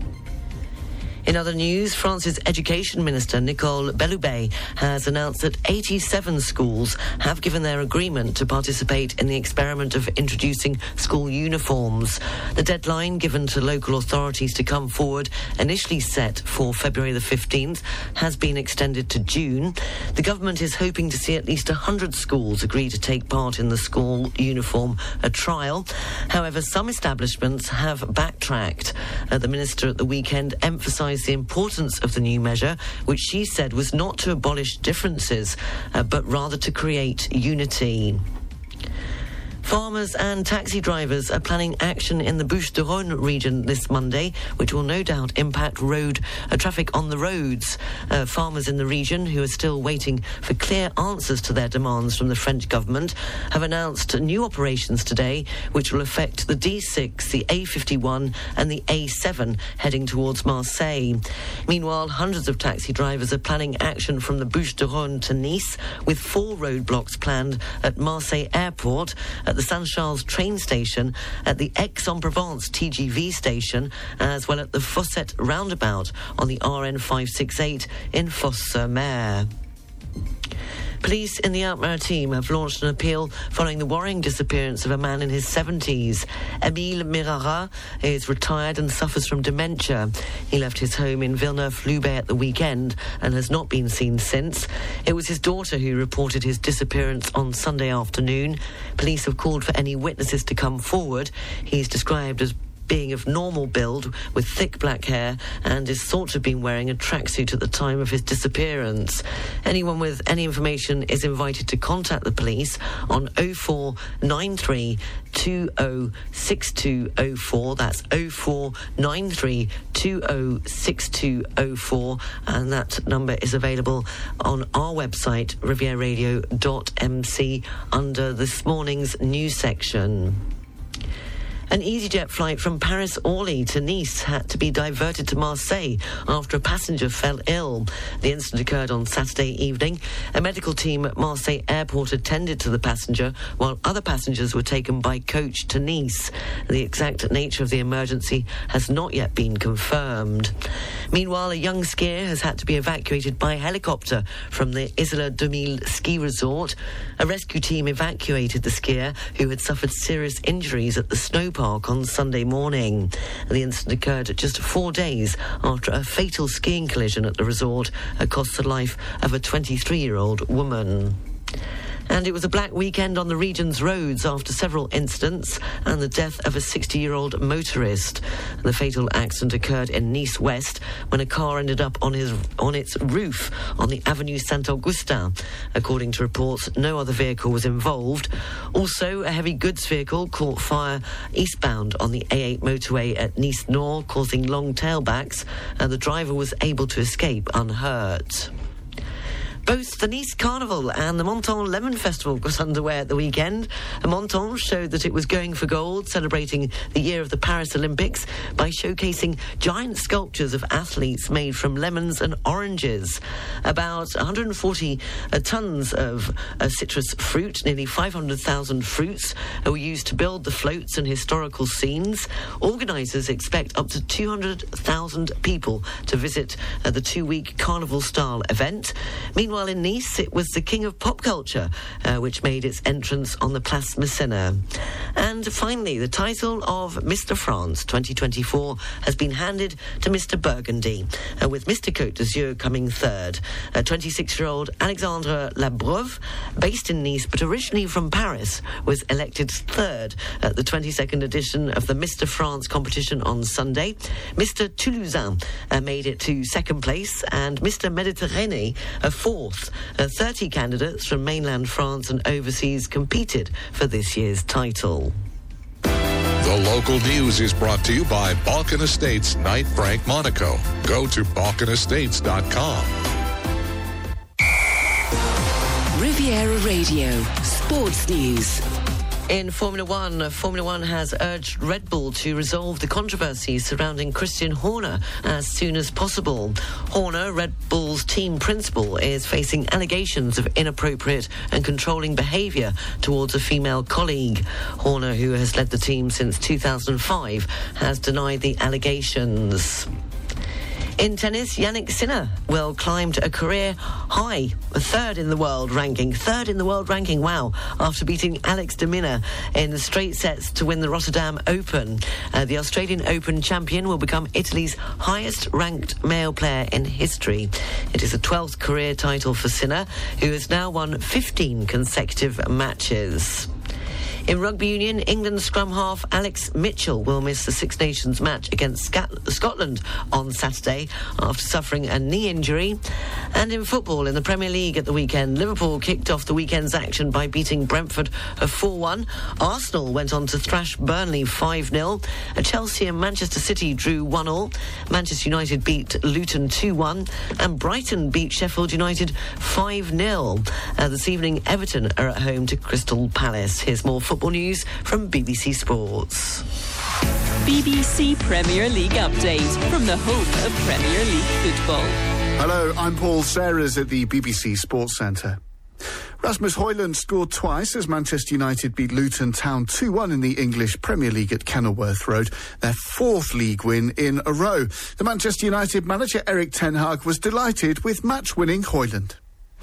In 1.31 1.38
other 1.38 1.53
news, 1.53 1.95
France's 1.95 2.38
Education 2.45 3.05
Minister 3.05 3.39
Nicole 3.39 3.93
Belloubet 3.93 4.51
has 4.75 5.07
announced 5.07 5.43
that 5.43 5.55
87 5.69 6.41
schools 6.41 6.97
have 7.19 7.39
given 7.39 7.63
their 7.63 7.79
agreement 7.79 8.35
to 8.35 8.45
participate 8.45 9.17
in 9.17 9.27
the 9.27 9.38
experiment 9.38 9.95
of 9.95 10.09
introducing 10.09 10.77
school 10.97 11.29
uniforms. 11.29 12.19
The 12.55 12.63
deadline 12.63 13.17
given 13.17 13.47
to 13.47 13.61
local 13.61 13.95
authorities 13.95 14.53
to 14.55 14.65
come 14.65 14.89
forward, 14.89 15.29
initially 15.57 16.01
set 16.01 16.39
for 16.39 16.73
February 16.73 17.13
the 17.13 17.19
15th, 17.19 17.81
has 18.15 18.35
been 18.35 18.57
extended 18.57 19.09
to 19.11 19.19
June. 19.19 19.73
The 20.15 20.21
government 20.21 20.61
is 20.61 20.75
hoping 20.75 21.09
to 21.11 21.17
see 21.17 21.38
at 21.38 21.45
least 21.45 21.69
100 21.69 22.13
schools 22.13 22.61
agree 22.61 22.89
to 22.89 23.00
take 23.00 23.29
part 23.29 23.57
in 23.57 23.69
the 23.69 23.77
school 23.77 24.33
uniform 24.35 24.97
a 25.23 25.29
trial. 25.29 25.88
However, 26.27 26.61
some 26.61 26.89
establishments 26.89 27.69
have 27.69 28.13
backtracked. 28.13 28.91
Uh, 29.31 29.38
the 29.38 29.47
minister 29.47 29.88
at 29.88 29.97
the 29.97 30.03
weekend 30.03 30.55
emphasised 30.61 31.20
the 31.25 31.33
importance 31.33 31.99
of 31.99 32.13
the 32.13 32.21
new 32.21 32.39
measure, 32.39 32.77
which 33.05 33.19
she 33.19 33.45
said 33.45 33.73
was 33.73 33.93
not 33.93 34.17
to 34.19 34.31
abolish 34.31 34.77
differences, 34.77 35.57
uh, 35.93 36.03
but 36.03 36.25
rather 36.25 36.57
to 36.57 36.71
create 36.71 37.31
unity. 37.33 38.19
Farmers 39.62 40.15
and 40.15 40.46
taxi 40.46 40.82
drivers 40.82 41.32
are 41.32 41.39
planning 41.39 41.75
action 41.80 42.20
in 42.20 42.38
the 42.38 42.44
Bouches-du-Rhône 42.44 43.22
region 43.22 43.65
this 43.65 43.89
Monday, 43.89 44.34
which 44.58 44.74
will 44.74 44.84
no 44.84 45.01
doubt 45.01 45.38
impact 45.38 45.80
road 45.80 46.20
uh, 46.51 46.58
traffic 46.58 46.96
on 46.96 47.10
the 47.10 47.18
roads. 47.18 47.77
Uh, 48.10 48.25
farmers 48.25 48.68
in 48.68 48.77
the 48.77 48.86
region, 48.86 49.25
who 49.25 49.41
are 49.41 49.48
still 49.48 49.82
waiting 49.82 50.24
for 50.41 50.53
clear 50.56 50.91
answers 50.98 51.41
to 51.41 51.53
their 51.53 51.70
demands 51.70 52.18
from 52.18 52.27
the 52.27 52.36
French 52.36 52.68
government, 52.68 53.13
have 53.51 53.63
announced 53.63 54.20
new 54.20 54.44
operations 54.44 55.06
today, 55.06 55.46
which 55.72 55.94
will 55.94 56.01
affect 56.01 56.48
the 56.48 56.56
D6, 56.56 57.32
the 57.32 57.46
A51, 57.48 58.36
and 58.58 58.70
the 58.70 58.84
A7 58.88 59.58
heading 59.77 60.06
towards 60.06 60.46
Marseille. 60.46 61.15
Meanwhile, 61.68 62.10
hundreds 62.10 62.50
of 62.50 62.58
taxi 62.58 62.91
drivers 62.91 63.32
are 63.32 63.38
planning 63.38 63.77
action 63.77 64.20
from 64.20 64.39
the 64.39 64.46
Bouches-du-Rhône 64.46 65.22
to 65.22 65.34
Nice, 65.34 65.77
with 66.06 66.20
four 66.20 66.58
roadblocks 66.58 67.20
planned 67.20 67.60
at 67.84 67.98
Marseille 67.98 68.48
Airport 68.53 69.15
at 69.46 69.56
the 69.56 69.61
Saint 69.62 69.86
Charles 69.86 70.24
train 70.24 70.58
station, 70.58 71.13
at 71.46 71.58
the 71.58 71.72
Aix-en-Provence 71.77 72.70
TGV 72.70 73.32
station, 73.32 73.91
as 74.20 74.48
well 74.48 74.60
at 74.60 74.72
the 74.72 74.80
Fosset 74.80 75.34
roundabout 75.38 76.12
on 76.38 76.48
the 76.48 76.60
RN 76.63 76.98
568 76.98 77.88
in 78.13 78.30
Fos-sur-Mer. 78.30 79.48
Police 81.01 81.39
in 81.39 81.51
the 81.51 81.63
Alpes-Maritimes 81.63 82.34
have 82.36 82.50
launched 82.51 82.84
an 82.84 82.89
appeal 82.89 83.27
following 83.50 83.79
the 83.79 83.86
worrying 83.88 84.22
disappearance 84.22 84.86
of 84.86 84.91
a 84.91 84.98
man 84.98 85.22
in 85.24 85.29
his 85.29 85.46
70s. 85.46 86.25
Emile 86.62 87.03
Mirara 87.03 87.70
is 88.03 88.29
retired 88.29 88.77
and 88.77 88.91
suffers 88.91 89.27
from 89.27 89.41
dementia. 89.41 90.12
He 90.50 90.60
left 90.60 90.77
his 90.77 90.96
home 90.96 91.24
in 91.24 91.36
Villeneuve-Loubet 91.36 92.05
at 92.05 92.27
the 92.27 92.36
weekend 92.36 92.96
and 93.20 93.34
has 93.34 93.50
not 93.50 93.67
been 93.67 93.89
seen 93.89 94.20
since. 94.20 94.67
It 95.05 95.13
was 95.13 95.27
his 95.27 95.39
daughter 95.39 95.79
who 95.79 95.96
reported 95.96 96.43
his 96.43 96.60
disappearance 96.60 97.31
on 97.34 97.51
Sunday 97.53 97.89
afternoon. 97.89 98.58
Police 98.98 99.25
have 99.25 99.38
called 99.38 99.65
for 99.65 99.75
any 99.75 99.96
witnesses 99.96 100.43
to 100.46 100.55
come 100.55 100.77
forward. 100.77 101.31
He's 101.65 101.88
described 101.88 102.41
as 102.41 102.53
being 102.91 103.13
of 103.13 103.25
normal 103.25 103.65
build 103.67 104.13
with 104.33 104.45
thick 104.45 104.77
black 104.77 105.05
hair 105.05 105.38
and 105.63 105.88
is 105.88 106.03
thought 106.03 106.27
to 106.27 106.33
have 106.33 106.43
been 106.43 106.62
wearing 106.62 106.89
a 106.89 106.93
tracksuit 106.93 107.53
at 107.53 107.62
the 107.62 107.67
time 107.67 108.01
of 108.01 108.10
his 108.10 108.21
disappearance. 108.21 109.24
Anyone 109.63 109.98
with 109.98 110.21
any 110.27 110.43
information 110.43 111.03
is 111.03 111.24
invited 111.24 111.69
to 111.69 111.77
contact 111.77 112.25
the 112.25 112.33
police 112.33 112.77
on 113.10 113.29
0493 113.29 115.00
206204. 115.31 117.75
That's 117.77 118.01
0493 118.01 119.69
206204. 119.93 122.17
And 122.48 122.74
that 122.74 123.07
number 123.07 123.38
is 123.41 123.53
available 123.53 124.05
on 124.41 124.65
our 124.74 124.93
website, 124.93 125.55
rivieradio.mc, 125.60 127.63
under 127.93 128.33
this 128.33 128.65
morning's 128.65 129.17
news 129.21 129.55
section. 129.55 130.36
An 131.71 131.79
EasyJet 131.79 132.29
flight 132.29 132.59
from 132.59 132.81
Paris 132.81 133.17
Orly 133.23 133.63
to 133.63 133.79
Nice 133.79 134.23
had 134.23 134.49
to 134.49 134.57
be 134.57 134.71
diverted 134.71 135.29
to 135.29 135.38
Marseille 135.38 135.95
after 136.27 136.57
a 136.57 136.60
passenger 136.60 137.07
fell 137.07 137.39
ill. 137.47 137.88
The 138.19 138.34
incident 138.34 138.62
occurred 138.62 138.91
on 138.91 139.05
Saturday 139.05 139.51
evening. 139.63 140.01
A 140.34 140.41
medical 140.41 140.73
team 140.73 141.05
at 141.05 141.15
Marseille 141.15 141.62
airport 141.69 142.12
attended 142.12 142.60
to 142.60 142.69
the 142.69 142.77
passenger 142.77 143.31
while 143.55 143.79
other 143.86 144.01
passengers 144.01 144.53
were 144.53 144.62
taken 144.62 144.99
by 144.99 145.19
coach 145.19 145.65
to 145.69 145.79
Nice. 145.79 146.29
The 146.67 146.81
exact 146.81 147.31
nature 147.31 147.63
of 147.63 147.69
the 147.69 147.79
emergency 147.79 148.45
has 148.67 148.89
not 148.89 149.13
yet 149.13 149.34
been 149.34 149.55
confirmed. 149.55 150.51
Meanwhile, 151.13 151.51
a 151.51 151.55
young 151.55 151.84
skier 151.84 152.25
has 152.27 152.41
had 152.41 152.57
to 152.57 152.65
be 152.65 152.75
evacuated 152.75 153.39
by 153.39 153.55
helicopter 153.55 154.25
from 154.49 154.73
the 154.73 154.91
Isola 154.99 155.31
2000 155.31 155.88
ski 155.88 156.17
resort. 156.17 156.75
A 157.19 157.25
rescue 157.25 157.62
team 157.62 157.88
evacuated 157.88 158.63
the 158.63 158.69
skier 158.69 159.15
who 159.38 159.47
had 159.47 159.62
suffered 159.62 159.91
serious 159.91 160.41
injuries 160.43 160.97
at 160.97 161.07
the 161.07 161.15
snow 161.15 161.49
park 161.62 161.91
on 161.91 162.04
Sunday 162.04 162.43
morning. 162.43 163.13
The 163.47 163.62
incident 163.62 163.93
occurred 163.93 164.36
just 164.36 164.58
four 164.58 164.91
days 164.91 165.38
after 165.63 165.91
a 165.91 166.04
fatal 166.04 166.47
skiing 166.47 166.88
collision 166.88 167.24
at 167.24 167.38
the 167.38 167.45
resort 167.45 167.91
cost 168.32 168.58
the 168.58 168.67
life 168.67 168.97
of 169.21 169.36
a 169.36 169.39
23 169.39 170.00
year 170.00 170.15
old 170.15 170.50
woman. 170.50 171.13
And 172.12 172.28
it 172.28 172.34
was 172.34 172.43
a 172.43 172.50
black 172.50 172.74
weekend 172.74 173.17
on 173.17 173.30
the 173.30 173.38
region's 173.38 173.82
roads 173.82 174.26
after 174.26 174.52
several 174.52 174.89
incidents 174.91 175.60
and 175.86 176.02
the 176.02 176.10
death 176.10 176.45
of 176.45 176.58
a 176.58 176.62
60 176.62 177.00
year 177.00 177.13
old 177.13 177.41
motorist. 177.41 178.19
The 178.63 178.74
fatal 178.74 179.08
accident 179.13 179.54
occurred 179.54 179.89
in 179.89 180.12
Nice 180.12 180.38
West 180.38 180.82
when 181.08 181.21
a 181.21 181.26
car 181.26 181.58
ended 181.58 181.80
up 181.80 181.97
on, 182.02 182.12
his, 182.12 182.34
on 182.60 182.76
its 182.76 182.97
roof 182.97 183.50
on 183.80 183.88
the 183.88 184.04
Avenue 184.06 184.38
Saint 184.39 184.69
Augustin. 184.69 185.34
According 185.74 186.12
to 186.12 186.24
reports, 186.24 186.69
no 186.76 187.00
other 187.00 187.13
vehicle 187.13 187.50
was 187.50 187.65
involved. 187.65 188.28
Also, 188.74 189.21
a 189.21 189.32
heavy 189.32 189.54
goods 189.54 189.88
vehicle 189.88 190.28
caught 190.28 190.60
fire 190.60 191.00
eastbound 191.34 191.95
on 192.02 192.12
the 192.12 192.28
A8 192.30 192.60
motorway 192.60 193.17
at 193.17 193.38
Nice 193.38 193.69
Nord, 193.69 194.10
causing 194.10 194.47
long 194.47 194.74
tailbacks, 194.74 195.45
and 195.80 195.89
the 195.89 195.97
driver 195.97 196.34
was 196.34 196.54
able 196.62 196.88
to 196.88 197.00
escape 197.00 197.50
unhurt. 197.54 198.50
Both 199.65 200.00
the 200.00 200.08
Nice 200.08 200.34
Carnival 200.34 200.91
and 200.91 201.19
the 201.19 201.24
Menton 201.24 201.71
Lemon 201.71 201.95
Festival 201.95 202.38
got 202.38 202.60
underway 202.60 203.00
at 203.00 203.08
the 203.08 203.15
weekend. 203.15 203.67
Menton 204.06 204.58
showed 204.58 204.91
that 204.91 205.06
it 205.06 205.13
was 205.13 205.26
going 205.26 205.54
for 205.54 205.65
gold, 205.65 206.10
celebrating 206.10 206.71
the 206.93 207.00
year 207.00 207.21
of 207.21 207.30
the 207.30 207.38
Paris 207.38 207.76
Olympics 207.76 208.26
by 208.58 208.69
showcasing 208.69 209.38
giant 209.60 209.97
sculptures 209.97 210.54
of 210.54 210.63
athletes 210.71 211.30
made 211.30 211.56
from 211.56 211.76
lemons 211.76 212.21
and 212.21 212.36
oranges. 212.45 213.21
About 213.63 214.13
140 214.15 215.00
uh, 215.32 215.39
tons 215.39 215.93
of 215.93 216.36
uh, 216.60 216.67
citrus 216.67 217.13
fruit, 217.13 217.63
nearly 217.63 217.86
500,000 217.86 218.86
fruits, 218.86 219.36
were 219.65 219.78
used 219.78 220.08
to 220.08 220.15
build 220.15 220.43
the 220.43 220.52
floats 220.52 220.97
and 220.97 221.08
historical 221.08 221.65
scenes. 221.65 222.28
Organisers 222.62 223.30
expect 223.30 223.78
up 223.78 223.89
to 223.89 224.06
200,000 224.06 225.32
people 225.43 225.84
to 226.08 226.17
visit 226.17 226.58
uh, 226.84 226.91
the 226.91 227.02
two-week 227.02 227.58
carnival-style 227.58 228.41
event. 228.50 228.93
Meanwhile, 229.36 229.61
Meanwhile, 229.62 229.78
in 229.78 229.93
Nice, 229.93 230.17
it 230.17 230.34
was 230.34 230.47
the 230.47 230.62
king 230.62 230.86
of 230.86 230.97
pop 230.97 231.21
culture, 231.21 231.69
uh, 232.04 232.15
which 232.15 232.41
made 232.41 232.65
its 232.65 232.82
entrance 232.84 233.36
on 233.41 233.54
the 233.54 233.62
Place 233.62 233.93
Masséna. 233.93 234.58
And 235.15 235.45
finally, 235.54 236.00
the 236.00 236.08
title 236.08 236.63
of 236.63 236.95
Mr. 236.95 237.38
France 237.38 237.86
2024 237.86 238.78
has 239.04 239.15
been 239.15 239.30
handed 239.30 239.76
to 240.02 240.10
Mr. 240.10 240.41
Burgundy, 240.41 241.06
uh, 241.43 241.47
with 241.47 241.65
Mr. 241.65 241.93
Côte 241.93 242.15
d'Azur 242.15 242.58
coming 242.58 242.89
third. 242.89 243.39
26 243.76 244.39
year 244.39 244.47
old 244.47 244.71
Alexandre 244.80 245.52
Labreuve, 245.56 246.17
based 246.58 246.89
in 246.89 247.04
Nice 247.04 247.28
but 247.28 247.43
originally 247.43 247.86
from 247.86 248.10
Paris, 248.10 248.63
was 248.86 249.04
elected 249.04 249.52
third 249.52 250.15
at 250.41 250.56
the 250.56 250.63
22nd 250.63 251.21
edition 251.21 251.69
of 251.69 251.86
the 251.86 251.93
Mr. 251.93 252.28
France 252.28 252.67
competition 252.67 253.21
on 253.21 253.43
Sunday. 253.43 253.93
Mr. 254.38 254.67
Toulousain 254.69 255.39
uh, 255.69 255.82
made 255.82 256.08
it 256.08 256.19
to 256.21 256.43
second 256.45 256.82
place, 256.82 257.24
and 257.32 257.62
Mr. 257.62 257.93
Mediterranee, 257.93 258.76
a 259.04 259.12
fourth. 259.12 259.40
Uh, 259.97 260.08
30 260.08 260.49
candidates 260.49 261.08
from 261.08 261.23
mainland 261.23 261.69
France 261.69 262.10
and 262.10 262.21
overseas 262.27 262.88
competed 262.88 263.49
for 263.71 263.88
this 263.88 264.15
year's 264.15 264.43
title. 264.43 265.12
The 265.82 266.63
local 266.65 266.99
news 266.99 267.39
is 267.39 267.54
brought 267.54 267.84
to 267.86 267.93
you 267.93 268.04
by 268.06 268.34
Balkan 268.45 268.82
Estates 268.82 269.36
Knight 269.38 269.65
Frank 269.67 270.06
Monaco. 270.06 270.58
Go 270.84 271.08
to 271.08 271.23
balkanestates.com. 271.23 272.86
Riviera 276.01 276.58
Radio, 276.60 277.23
Sports 277.41 278.10
News. 278.10 278.70
In 279.32 279.50
Formula 279.50 279.86
One, 279.86 280.30
Formula 280.30 280.65
One 280.65 280.84
has 280.84 281.13
urged 281.22 281.63
Red 281.63 281.89
Bull 281.89 282.12
to 282.12 282.36
resolve 282.36 282.82
the 282.82 282.88
controversy 282.88 283.60
surrounding 283.60 284.12
Christian 284.12 284.52
Horner 284.52 285.00
as 285.24 285.48
soon 285.48 285.78
as 285.78 285.89
possible. 285.89 286.54
Horner, 286.89 287.32
Red 287.32 287.54
Bull's 287.70 288.04
team 288.04 288.39
principal, 288.39 288.98
is 288.98 289.26
facing 289.26 289.70
allegations 289.72 290.38
of 290.38 290.48
inappropriate 290.58 291.30
and 291.54 291.63
controlling 291.63 292.13
behaviour 292.13 292.74
towards 293.00 293.34
a 293.34 293.39
female 293.39 293.84
colleague. 293.84 294.44
Horner, 294.80 295.13
who 295.13 295.32
has 295.32 295.56
led 295.56 295.70
the 295.70 295.78
team 295.78 296.10
since 296.10 296.38
2005, 296.38 297.48
has 297.76 298.00
denied 298.00 298.41
the 298.41 298.58
allegations. 298.60 299.88
In 301.01 301.15
tennis, 301.15 301.57
Jannik 301.57 301.89
Sinner 301.89 302.29
will 302.47 302.75
climb 302.75 303.11
to 303.13 303.25
a 303.25 303.29
career 303.31 303.73
high, 303.79 304.49
third 304.69 305.17
in 305.17 305.31
the 305.31 305.35
world 305.35 305.71
ranking. 305.71 306.13
Third 306.13 306.47
in 306.47 306.59
the 306.59 306.63
world 306.63 306.89
ranking, 306.89 307.21
wow, 307.21 307.53
after 307.79 308.05
beating 308.05 308.37
Alex 308.43 308.75
de 308.75 308.85
Minaur 308.85 309.23
in 309.55 309.71
the 309.71 309.79
straight 309.79 310.15
sets 310.15 310.51
to 310.51 310.65
win 310.65 310.79
the 310.79 310.89
Rotterdam 310.91 311.39
Open. 311.47 311.97
Uh, 312.35 312.45
the 312.45 312.59
Australian 312.59 313.07
Open 313.07 313.41
champion 313.41 313.87
will 313.87 313.97
become 313.97 314.27
Italy's 314.35 314.75
highest 314.75 315.47
ranked 315.51 316.03
male 316.03 316.33
player 316.33 316.67
in 316.71 316.85
history. 316.85 317.49
It 317.95 318.03
is 318.03 318.11
the 318.11 318.19
12th 318.19 318.59
career 318.59 318.93
title 318.93 319.33
for 319.33 319.49
Sinner, 319.49 319.87
who 320.19 320.31
has 320.31 320.51
now 320.51 320.69
won 320.69 320.99
15 320.99 321.65
consecutive 321.65 322.47
matches. 322.47 323.47
In 324.27 324.39
rugby 324.39 324.67
union, 324.67 324.99
England 325.01 325.41
scrum 325.41 325.71
half 325.71 326.05
Alex 326.12 326.53
Mitchell 326.53 327.03
will 327.03 327.21
miss 327.21 327.45
the 327.45 327.51
Six 327.51 327.79
Nations 327.79 328.21
match 328.21 328.51
against 328.53 328.93
Scotland 329.27 329.81
on 330.12 330.31
Saturday 330.31 330.89
after 331.19 331.41
suffering 331.41 331.88
a 331.88 331.97
knee 331.97 332.29
injury. 332.29 332.79
And 333.34 333.51
in 333.51 333.65
football, 333.65 334.07
in 334.07 334.13
the 334.13 334.21
Premier 334.21 334.49
League 334.49 334.77
at 334.77 334.86
the 334.86 334.93
weekend, 334.93 335.39
Liverpool 335.39 335.79
kicked 335.79 336.12
off 336.12 336.25
the 336.25 336.36
weekend's 336.36 336.75
action 336.75 337.10
by 337.10 337.27
beating 337.27 337.65
Brentford 337.65 338.10
4-1. 338.38 339.07
Arsenal 339.39 339.91
went 339.91 340.13
on 340.13 340.27
to 340.27 340.38
thrash 340.38 340.77
Burnley 340.77 341.23
5-0. 341.23 342.05
Chelsea 342.43 342.86
and 342.86 342.99
Manchester 342.99 343.39
City 343.39 343.73
drew 343.73 344.05
1-all. 344.05 344.51
Manchester 344.91 345.29
United 345.29 345.63
beat 345.63 346.01
Luton 346.03 346.47
2-1. 346.47 347.10
And 347.39 347.57
Brighton 347.57 348.12
beat 348.12 348.31
Sheffield 348.31 348.71
United 348.71 349.13
5-0. 349.36 350.51
Uh, 350.77 350.88
this 350.89 351.10
evening, 351.10 351.41
Everton 351.47 351.91
are 351.97 352.10
at 352.10 352.21
home 352.21 352.45
to 352.47 352.55
Crystal 352.55 353.10
Palace. 353.10 353.60
Here's 353.60 353.84
more 353.84 354.01
football 354.12 354.32
news 354.32 354.65
from 354.84 355.10
BBC 355.10 355.56
Sports. 355.56 356.43
BBC 357.45 358.19
Premier 358.19 358.67
League 358.67 358.91
update 358.91 359.69
from 359.69 359.86
the 359.86 359.95
home 359.95 360.45
of 360.45 360.52
Premier 360.65 361.06
League 361.06 361.56
football. 361.56 361.86
Hello, 362.41 362.74
I'm 362.78 362.97
Paul 362.97 363.24
Sarahs 363.24 363.80
at 363.80 363.88
the 363.88 364.06
BBC 364.06 364.58
Sports 364.58 364.97
Centre. 364.97 365.39
Rasmus 366.21 366.56
Højlund 366.58 366.97
scored 366.97 367.32
twice 367.32 367.74
as 367.78 367.88
Manchester 367.88 368.36
United 368.36 368.76
beat 368.76 368.91
Luton 368.91 369.32
Town 369.32 369.65
2-1 369.65 370.12
in 370.12 370.19
the 370.19 370.34
English 370.34 370.82
Premier 370.82 371.10
League 371.10 371.32
at 371.32 371.45
Kenilworth 371.45 372.06
Road, 372.06 372.32
their 372.60 372.74
fourth 372.74 373.34
league 373.34 373.63
win 373.63 373.91
in 373.97 374.21
a 374.26 374.34
row. 374.34 374.65
The 374.97 375.06
Manchester 375.06 375.45
United 375.45 375.86
manager 375.86 376.21
Erik 376.28 376.52
Ten 376.52 376.76
Hag 376.76 377.06
was 377.06 377.17
delighted 377.17 377.86
with 377.86 378.04
match-winning 378.04 378.63
Højlund. 378.63 379.15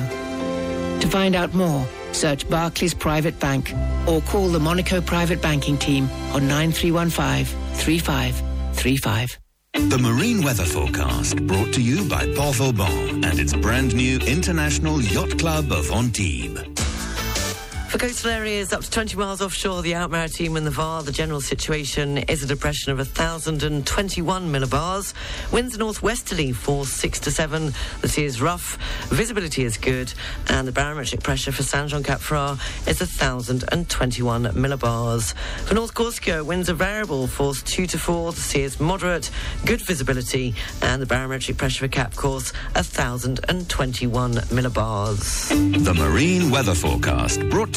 To 1.02 1.08
find 1.08 1.36
out 1.36 1.54
more, 1.54 1.88
search 2.12 2.48
Barclays 2.50 2.94
Private 2.94 3.40
Bank 3.40 3.74
or 4.08 4.22
call 4.22 4.50
the 4.50 4.60
Monaco 4.60 5.02
Private 5.02 5.42
Banking 5.42 5.78
Team 5.78 6.10
on 6.34 6.48
9315 6.48 7.46
3535. 7.74 9.40
The 9.74 9.98
Marine 10.00 10.44
Weather 10.44 10.66
Forecast 10.66 11.46
brought 11.46 11.74
to 11.74 11.82
you 11.82 12.08
by 12.10 12.26
Port 12.36 12.56
Vauban 12.56 13.24
and 13.24 13.40
its 13.40 13.54
brand 13.54 13.96
new 13.96 14.18
International 14.20 15.02
Yacht 15.02 15.38
Club 15.38 15.72
of 15.72 15.92
Antibes. 15.92 16.77
For 17.90 18.00
coastal 18.00 18.32
areas 18.32 18.74
up 18.74 18.82
to 18.82 18.92
20 18.92 19.16
miles 19.16 19.42
offshore, 19.42 19.82
the 19.82 19.94
Alpes-Maritimes 19.94 20.58
and 20.58 20.68
the 20.68 20.72
VAR, 20.72 21.04
the 21.04 21.12
general 21.14 21.40
situation 21.40 22.18
is 22.18 22.44
a 22.44 22.46
depression 22.46 22.92
of 22.92 22.98
1,021 22.98 24.52
millibars. 24.52 25.14
Winds 25.54 25.78
northwesterly, 25.78 26.52
force 26.52 26.92
6 26.92 27.22
to 27.22 27.32
7. 27.32 27.72
The 28.02 28.10
sea 28.10 28.26
is 28.26 28.42
rough, 28.42 28.78
visibility 29.08 29.64
is 29.64 29.78
good, 29.78 30.14
and 30.50 30.68
the 30.68 30.74
barometric 30.74 31.24
pressure 31.24 31.54
for 31.54 31.64
Saint 31.64 31.90
Jean 31.90 32.04
Cap 32.04 32.20
Ferrat 32.20 32.60
is 32.90 33.00
1,021 33.00 34.44
millibars. 34.44 35.34
For 35.66 35.74
North 35.74 35.94
Corsica, 35.94 36.44
winds 36.44 36.70
are 36.70 36.74
variable, 36.74 37.26
force 37.26 37.64
2 37.64 37.88
to 37.88 37.98
4. 37.98 38.34
The 38.34 38.42
sea 38.42 38.64
is 38.64 38.82
moderate, 38.82 39.32
good 39.66 39.80
visibility, 39.80 40.56
and 40.82 41.02
the 41.02 41.06
barometric 41.06 41.56
pressure 41.56 41.86
for 41.86 41.88
Cap 41.88 42.18
Corse 42.18 42.52
1,021 42.76 44.34
millibars. 44.34 45.86
The 45.86 45.94
Marine 45.94 46.52
Weather 46.52 46.76
Forecast 46.76 47.48
brought 47.50 47.77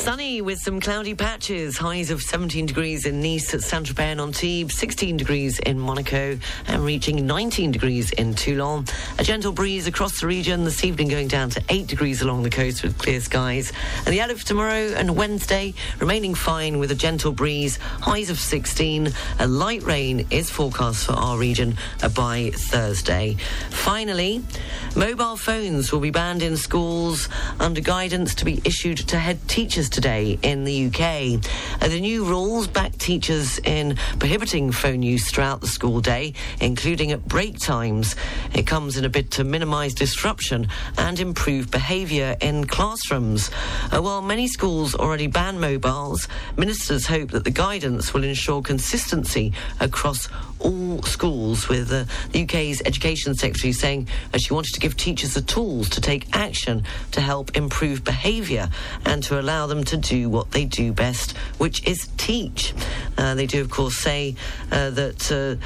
Sunny 0.00 0.40
with 0.40 0.58
some 0.58 0.80
cloudy 0.80 1.14
patches. 1.14 1.76
Highs 1.76 2.10
of 2.10 2.22
17 2.22 2.64
degrees 2.64 3.04
in 3.04 3.20
Nice, 3.20 3.52
at 3.52 3.60
Saint 3.60 3.84
Tropez 3.84 4.12
and 4.12 4.20
Antibes, 4.22 4.74
16 4.78 5.18
degrees 5.18 5.58
in 5.58 5.78
Monaco, 5.78 6.38
and 6.66 6.82
reaching 6.82 7.26
19 7.26 7.70
degrees 7.70 8.10
in 8.12 8.34
Toulon. 8.34 8.86
A 9.18 9.24
gentle 9.24 9.52
breeze 9.52 9.86
across 9.86 10.18
the 10.18 10.26
region. 10.26 10.64
This 10.64 10.84
evening 10.84 11.08
going 11.08 11.28
down 11.28 11.50
to 11.50 11.62
8 11.68 11.86
degrees 11.86 12.22
along 12.22 12.44
the 12.44 12.50
coast 12.50 12.82
with 12.82 12.96
clear 12.96 13.20
skies. 13.20 13.74
And 14.06 14.14
the 14.14 14.22
outlook 14.22 14.38
for 14.38 14.46
tomorrow 14.46 14.94
and 14.96 15.16
Wednesday 15.16 15.74
remaining 15.98 16.34
fine 16.34 16.78
with 16.78 16.90
a 16.90 16.94
gentle 16.94 17.32
breeze. 17.32 17.76
Highs 17.76 18.30
of 18.30 18.38
16. 18.38 19.12
A 19.38 19.46
light 19.46 19.82
rain 19.82 20.26
is 20.30 20.48
forecast 20.48 21.04
for 21.04 21.12
our 21.12 21.36
region 21.36 21.76
by 22.16 22.52
Thursday. 22.54 23.36
Finally, 23.68 24.42
mobile 24.96 25.36
phones 25.36 25.92
will 25.92 26.00
be 26.00 26.10
banned 26.10 26.42
in 26.42 26.56
schools 26.56 27.28
under 27.60 27.82
guidance 27.82 28.34
to 28.36 28.46
be 28.46 28.62
issued 28.64 28.96
to 28.96 29.18
head 29.18 29.46
teachers 29.46 29.89
today 29.90 30.38
in 30.42 30.64
the 30.64 30.86
UK. 30.86 31.42
Uh, 31.82 31.88
the 31.88 32.00
new 32.00 32.24
rules 32.24 32.66
back 32.66 32.96
teachers 32.98 33.58
in 33.58 33.96
prohibiting 34.18 34.72
phone 34.72 35.02
use 35.02 35.30
throughout 35.30 35.60
the 35.60 35.66
school 35.66 36.00
day, 36.00 36.34
including 36.60 37.12
at 37.12 37.26
break 37.26 37.58
times. 37.58 38.16
It 38.54 38.66
comes 38.66 38.96
in 38.96 39.04
a 39.04 39.08
bid 39.08 39.30
to 39.32 39.44
minimise 39.44 39.94
disruption 39.94 40.68
and 40.98 41.18
improve 41.18 41.70
behaviour 41.70 42.36
in 42.40 42.66
classrooms. 42.66 43.50
Uh, 43.92 44.00
while 44.00 44.22
many 44.22 44.48
schools 44.48 44.94
already 44.94 45.26
ban 45.26 45.60
mobiles, 45.60 46.28
ministers 46.56 47.06
hope 47.06 47.30
that 47.30 47.44
the 47.44 47.50
guidance 47.50 48.14
will 48.14 48.24
ensure 48.24 48.62
consistency 48.62 49.52
across 49.80 50.28
all 50.60 51.02
schools, 51.02 51.68
with 51.68 51.92
uh, 51.92 52.04
the 52.32 52.44
UK's 52.44 52.82
Education 52.84 53.34
Secretary 53.34 53.72
saying 53.72 54.08
uh, 54.32 54.38
she 54.38 54.52
wanted 54.52 54.72
to 54.74 54.80
give 54.80 54.96
teachers 54.96 55.34
the 55.34 55.42
tools 55.42 55.88
to 55.90 56.00
take 56.00 56.34
action 56.34 56.84
to 57.12 57.20
help 57.20 57.56
improve 57.56 58.04
behaviour 58.04 58.68
and 59.04 59.22
to 59.24 59.40
allow 59.40 59.66
them 59.66 59.84
to 59.84 59.96
do 59.96 60.28
what 60.28 60.50
they 60.52 60.64
do 60.64 60.92
best, 60.92 61.36
which 61.58 61.86
is 61.86 62.08
teach. 62.16 62.74
Uh, 63.18 63.34
they 63.34 63.46
do, 63.46 63.60
of 63.60 63.70
course, 63.70 63.96
say 63.96 64.34
uh, 64.70 64.90
that. 64.90 65.58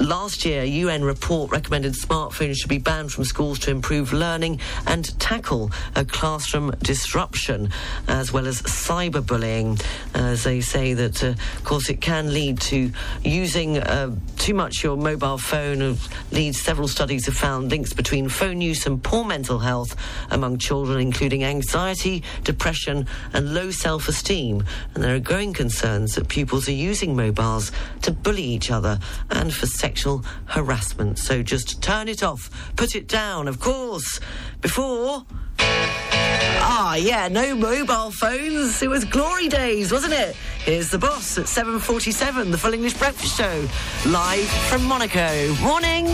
Last 0.00 0.44
year, 0.44 0.62
a 0.62 0.66
UN 0.66 1.04
report 1.04 1.52
recommended 1.52 1.94
smartphones 1.94 2.56
should 2.56 2.68
be 2.68 2.78
banned 2.78 3.12
from 3.12 3.24
schools 3.24 3.60
to 3.60 3.70
improve 3.70 4.12
learning 4.12 4.60
and 4.88 5.18
tackle 5.20 5.70
a 5.94 6.04
classroom 6.04 6.72
disruption, 6.82 7.70
as 8.08 8.32
well 8.32 8.48
as 8.48 8.60
cyberbullying. 8.62 9.80
As 10.14 10.42
they 10.42 10.60
say 10.60 10.94
that, 10.94 11.22
uh, 11.22 11.28
of 11.28 11.64
course, 11.64 11.88
it 11.88 12.00
can 12.00 12.34
lead 12.34 12.60
to 12.62 12.90
using 13.22 13.78
uh, 13.78 14.16
too 14.36 14.52
much 14.52 14.82
your 14.82 14.96
mobile 14.96 15.38
phone. 15.38 15.96
Leads 16.32 16.60
several 16.60 16.88
studies 16.88 17.26
have 17.26 17.36
found 17.36 17.70
links 17.70 17.92
between 17.92 18.28
phone 18.28 18.60
use 18.60 18.86
and 18.86 19.02
poor 19.02 19.24
mental 19.24 19.60
health 19.60 19.94
among 20.30 20.58
children, 20.58 20.98
including 21.00 21.44
anxiety, 21.44 22.24
depression, 22.42 23.06
and 23.32 23.54
low 23.54 23.70
self-esteem. 23.70 24.64
And 24.94 25.04
there 25.04 25.14
are 25.14 25.20
growing 25.20 25.52
concerns 25.52 26.16
that 26.16 26.28
pupils 26.28 26.68
are 26.68 26.72
using 26.72 27.14
mobiles 27.14 27.70
to 28.02 28.10
bully 28.10 28.42
each 28.42 28.72
other 28.72 28.98
and 29.30 29.54
for 29.54 29.66
sexual 29.84 30.24
harassment. 30.46 31.18
So 31.18 31.42
just 31.42 31.82
turn 31.82 32.08
it 32.08 32.22
off, 32.22 32.48
put 32.74 32.94
it 32.94 33.06
down, 33.06 33.46
of 33.48 33.60
course, 33.60 34.18
before. 34.62 35.26
Ah, 35.58 36.94
yeah, 36.94 37.28
no 37.28 37.54
mobile 37.54 38.10
phones. 38.10 38.80
It 38.80 38.88
was 38.88 39.04
glory 39.04 39.50
days, 39.50 39.92
wasn't 39.92 40.14
it? 40.14 40.36
Here's 40.64 40.88
the 40.88 40.96
boss 40.96 41.36
at 41.36 41.44
7.47, 41.44 42.50
the 42.50 42.56
Full 42.56 42.72
English 42.72 42.94
Breakfast 42.94 43.36
Show, 43.36 43.68
live 44.06 44.48
from 44.70 44.86
Monaco. 44.86 45.54
Morning! 45.56 46.06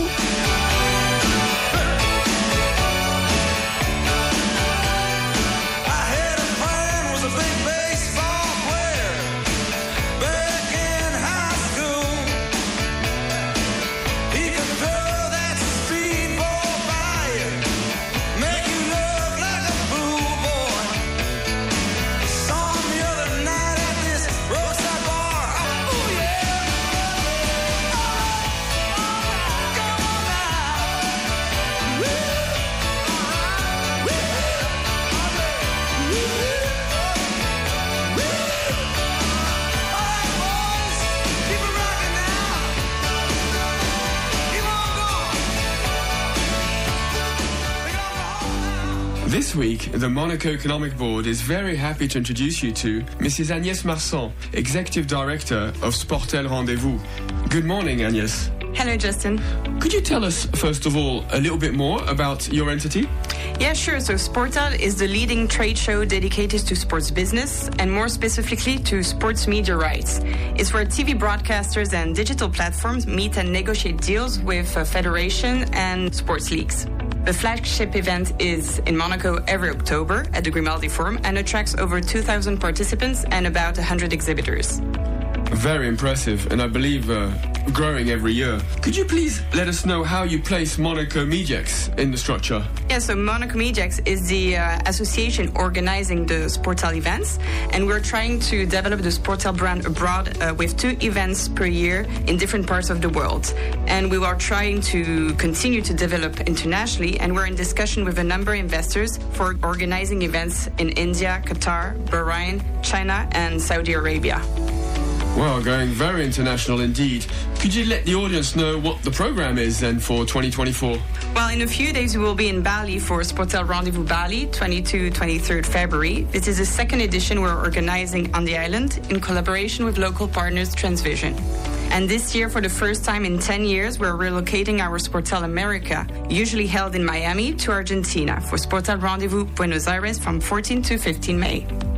Week, 49.61 49.91
the 49.91 50.09
Monaco 50.09 50.49
Economic 50.49 50.97
Board 50.97 51.27
is 51.27 51.39
very 51.41 51.75
happy 51.75 52.07
to 52.07 52.17
introduce 52.17 52.63
you 52.63 52.71
to 52.71 53.01
Mrs. 53.19 53.55
Agnès 53.55 53.83
Marsan, 53.83 54.31
Executive 54.53 55.05
Director 55.05 55.71
of 55.83 55.93
Sportel 55.93 56.49
Rendezvous. 56.49 56.97
Good 57.49 57.65
morning, 57.65 57.99
Agnès. 57.99 58.49
Hello, 58.75 58.97
Justin. 58.97 59.39
Could 59.79 59.93
you 59.93 60.01
tell 60.01 60.25
us, 60.25 60.47
first 60.55 60.87
of 60.87 60.97
all, 60.97 61.23
a 61.29 61.39
little 61.39 61.59
bit 61.59 61.75
more 61.75 62.03
about 62.09 62.51
your 62.51 62.71
entity? 62.71 63.07
Yeah, 63.59 63.73
sure. 63.73 63.99
So, 63.99 64.15
Sportel 64.15 64.79
is 64.79 64.95
the 64.95 65.07
leading 65.07 65.47
trade 65.47 65.77
show 65.77 66.05
dedicated 66.05 66.61
to 66.61 66.75
sports 66.75 67.11
business 67.11 67.69
and 67.77 67.91
more 67.91 68.09
specifically 68.09 68.79
to 68.89 69.03
sports 69.03 69.47
media 69.47 69.77
rights. 69.77 70.21
It's 70.55 70.73
where 70.73 70.85
TV 70.85 71.13
broadcasters 71.13 71.93
and 71.93 72.15
digital 72.15 72.49
platforms 72.49 73.05
meet 73.05 73.37
and 73.37 73.53
negotiate 73.53 74.01
deals 74.01 74.39
with 74.39 74.75
a 74.75 74.85
federation 74.85 75.65
and 75.73 76.15
sports 76.15 76.49
leagues. 76.49 76.87
The 77.23 77.33
flagship 77.33 77.95
event 77.95 78.33
is 78.41 78.79
in 78.87 78.97
Monaco 78.97 79.43
every 79.47 79.69
October 79.69 80.25
at 80.33 80.43
the 80.43 80.49
Grimaldi 80.49 80.87
Forum 80.87 81.19
and 81.23 81.37
attracts 81.37 81.75
over 81.75 82.01
2,000 82.01 82.57
participants 82.57 83.25
and 83.29 83.45
about 83.45 83.77
100 83.77 84.11
exhibitors. 84.11 84.81
Very 85.61 85.87
impressive, 85.87 86.51
and 86.51 86.59
I 86.59 86.65
believe 86.65 87.11
uh, 87.11 87.29
growing 87.71 88.09
every 88.09 88.33
year. 88.33 88.59
Could 88.81 88.95
you 88.95 89.05
please 89.05 89.43
let 89.53 89.67
us 89.67 89.85
know 89.85 90.03
how 90.03 90.23
you 90.23 90.41
place 90.41 90.79
Monaco 90.79 91.23
Mediax 91.23 91.95
in 91.99 92.09
the 92.09 92.17
structure? 92.17 92.65
Yeah, 92.89 92.97
so 92.97 93.15
Monaco 93.15 93.59
Mediax 93.59 94.01
is 94.07 94.27
the 94.27 94.57
uh, 94.57 94.79
association 94.87 95.51
organizing 95.55 96.25
the 96.25 96.49
Sportel 96.49 96.95
events, 96.95 97.37
and 97.73 97.85
we're 97.85 97.99
trying 97.99 98.39
to 98.39 98.65
develop 98.65 99.01
the 99.01 99.09
Sportel 99.09 99.55
brand 99.55 99.85
abroad 99.85 100.35
uh, 100.41 100.55
with 100.57 100.77
two 100.77 100.97
events 100.99 101.47
per 101.47 101.67
year 101.67 102.07
in 102.25 102.37
different 102.37 102.65
parts 102.65 102.89
of 102.89 102.99
the 102.99 103.09
world. 103.09 103.53
And 103.85 104.09
we 104.09 104.17
are 104.17 104.35
trying 104.35 104.81
to 104.93 105.31
continue 105.35 105.83
to 105.83 105.93
develop 105.93 106.39
internationally, 106.41 107.19
and 107.19 107.35
we're 107.35 107.45
in 107.45 107.53
discussion 107.53 108.03
with 108.03 108.17
a 108.17 108.23
number 108.23 108.55
of 108.55 108.59
investors 108.59 109.19
for 109.33 109.55
organizing 109.61 110.23
events 110.23 110.69
in 110.79 110.89
India, 110.89 111.39
Qatar, 111.45 111.95
Bahrain, 112.05 112.63
China, 112.81 113.29
and 113.33 113.61
Saudi 113.61 113.93
Arabia. 113.93 114.41
Well, 115.37 115.63
going 115.63 115.89
very 115.89 116.25
international 116.25 116.81
indeed. 116.81 117.25
Could 117.59 117.73
you 117.73 117.85
let 117.85 118.05
the 118.05 118.15
audience 118.15 118.55
know 118.55 118.77
what 118.77 119.01
the 119.01 119.11
program 119.11 119.57
is 119.57 119.79
then 119.79 119.97
for 119.97 120.25
2024? 120.25 120.97
Well, 121.33 121.49
in 121.49 121.61
a 121.61 121.67
few 121.67 121.93
days, 121.93 122.17
we 122.17 122.23
will 122.23 122.35
be 122.35 122.49
in 122.49 122.61
Bali 122.61 122.99
for 122.99 123.21
Sportel 123.21 123.65
Rendezvous 123.67 124.03
Bali, 124.03 124.47
22 124.47 125.09
23rd 125.09 125.65
February. 125.65 126.23
This 126.31 126.49
is 126.49 126.57
the 126.57 126.65
second 126.65 126.99
edition 127.01 127.41
we're 127.41 127.57
organizing 127.57 128.33
on 128.35 128.43
the 128.43 128.57
island 128.57 128.99
in 129.09 129.21
collaboration 129.21 129.85
with 129.85 129.97
local 129.97 130.27
partners 130.27 130.75
Transvision. 130.75 131.39
And 131.91 132.09
this 132.09 132.35
year, 132.35 132.49
for 132.49 132.59
the 132.59 132.69
first 132.69 133.05
time 133.05 133.23
in 133.23 133.39
10 133.39 133.63
years, 133.63 133.99
we're 133.99 134.13
relocating 134.13 134.79
our 134.79 134.99
Sportel 134.99 135.43
America, 135.43 136.05
usually 136.29 136.67
held 136.67 136.93
in 136.93 137.05
Miami, 137.05 137.53
to 137.53 137.71
Argentina 137.71 138.41
for 138.41 138.57
Sportel 138.57 139.01
Rendezvous 139.01 139.45
Buenos 139.45 139.87
Aires 139.87 140.19
from 140.19 140.41
14 140.41 140.81
to 140.81 140.97
15 140.97 141.39
May. 141.39 141.90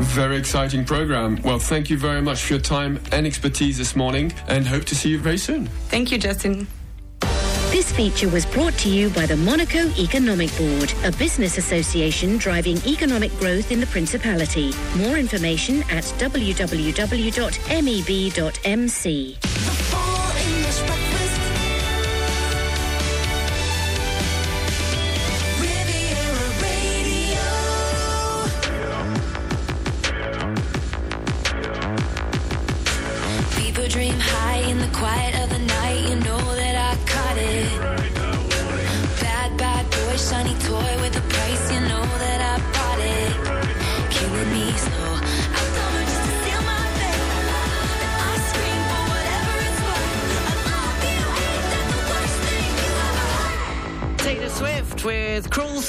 Very 0.00 0.36
exciting 0.38 0.84
program. 0.84 1.40
Well, 1.42 1.58
thank 1.58 1.90
you 1.90 1.98
very 1.98 2.22
much 2.22 2.42
for 2.42 2.54
your 2.54 2.62
time 2.62 2.98
and 3.12 3.26
expertise 3.26 3.76
this 3.78 3.94
morning 3.94 4.32
and 4.48 4.66
hope 4.66 4.84
to 4.86 4.94
see 4.94 5.10
you 5.10 5.18
very 5.18 5.36
soon. 5.38 5.66
Thank 5.88 6.10
you, 6.10 6.18
Justin. 6.18 6.66
This 7.70 7.92
feature 7.92 8.28
was 8.28 8.44
brought 8.46 8.72
to 8.78 8.88
you 8.88 9.10
by 9.10 9.26
the 9.26 9.36
Monaco 9.36 9.88
Economic 9.98 10.56
Board, 10.56 10.92
a 11.04 11.12
business 11.12 11.56
association 11.58 12.36
driving 12.38 12.78
economic 12.86 13.30
growth 13.38 13.70
in 13.70 13.78
the 13.78 13.86
Principality. 13.86 14.72
More 14.96 15.16
information 15.18 15.82
at 15.84 16.02
www.meb.mc. 16.18 17.30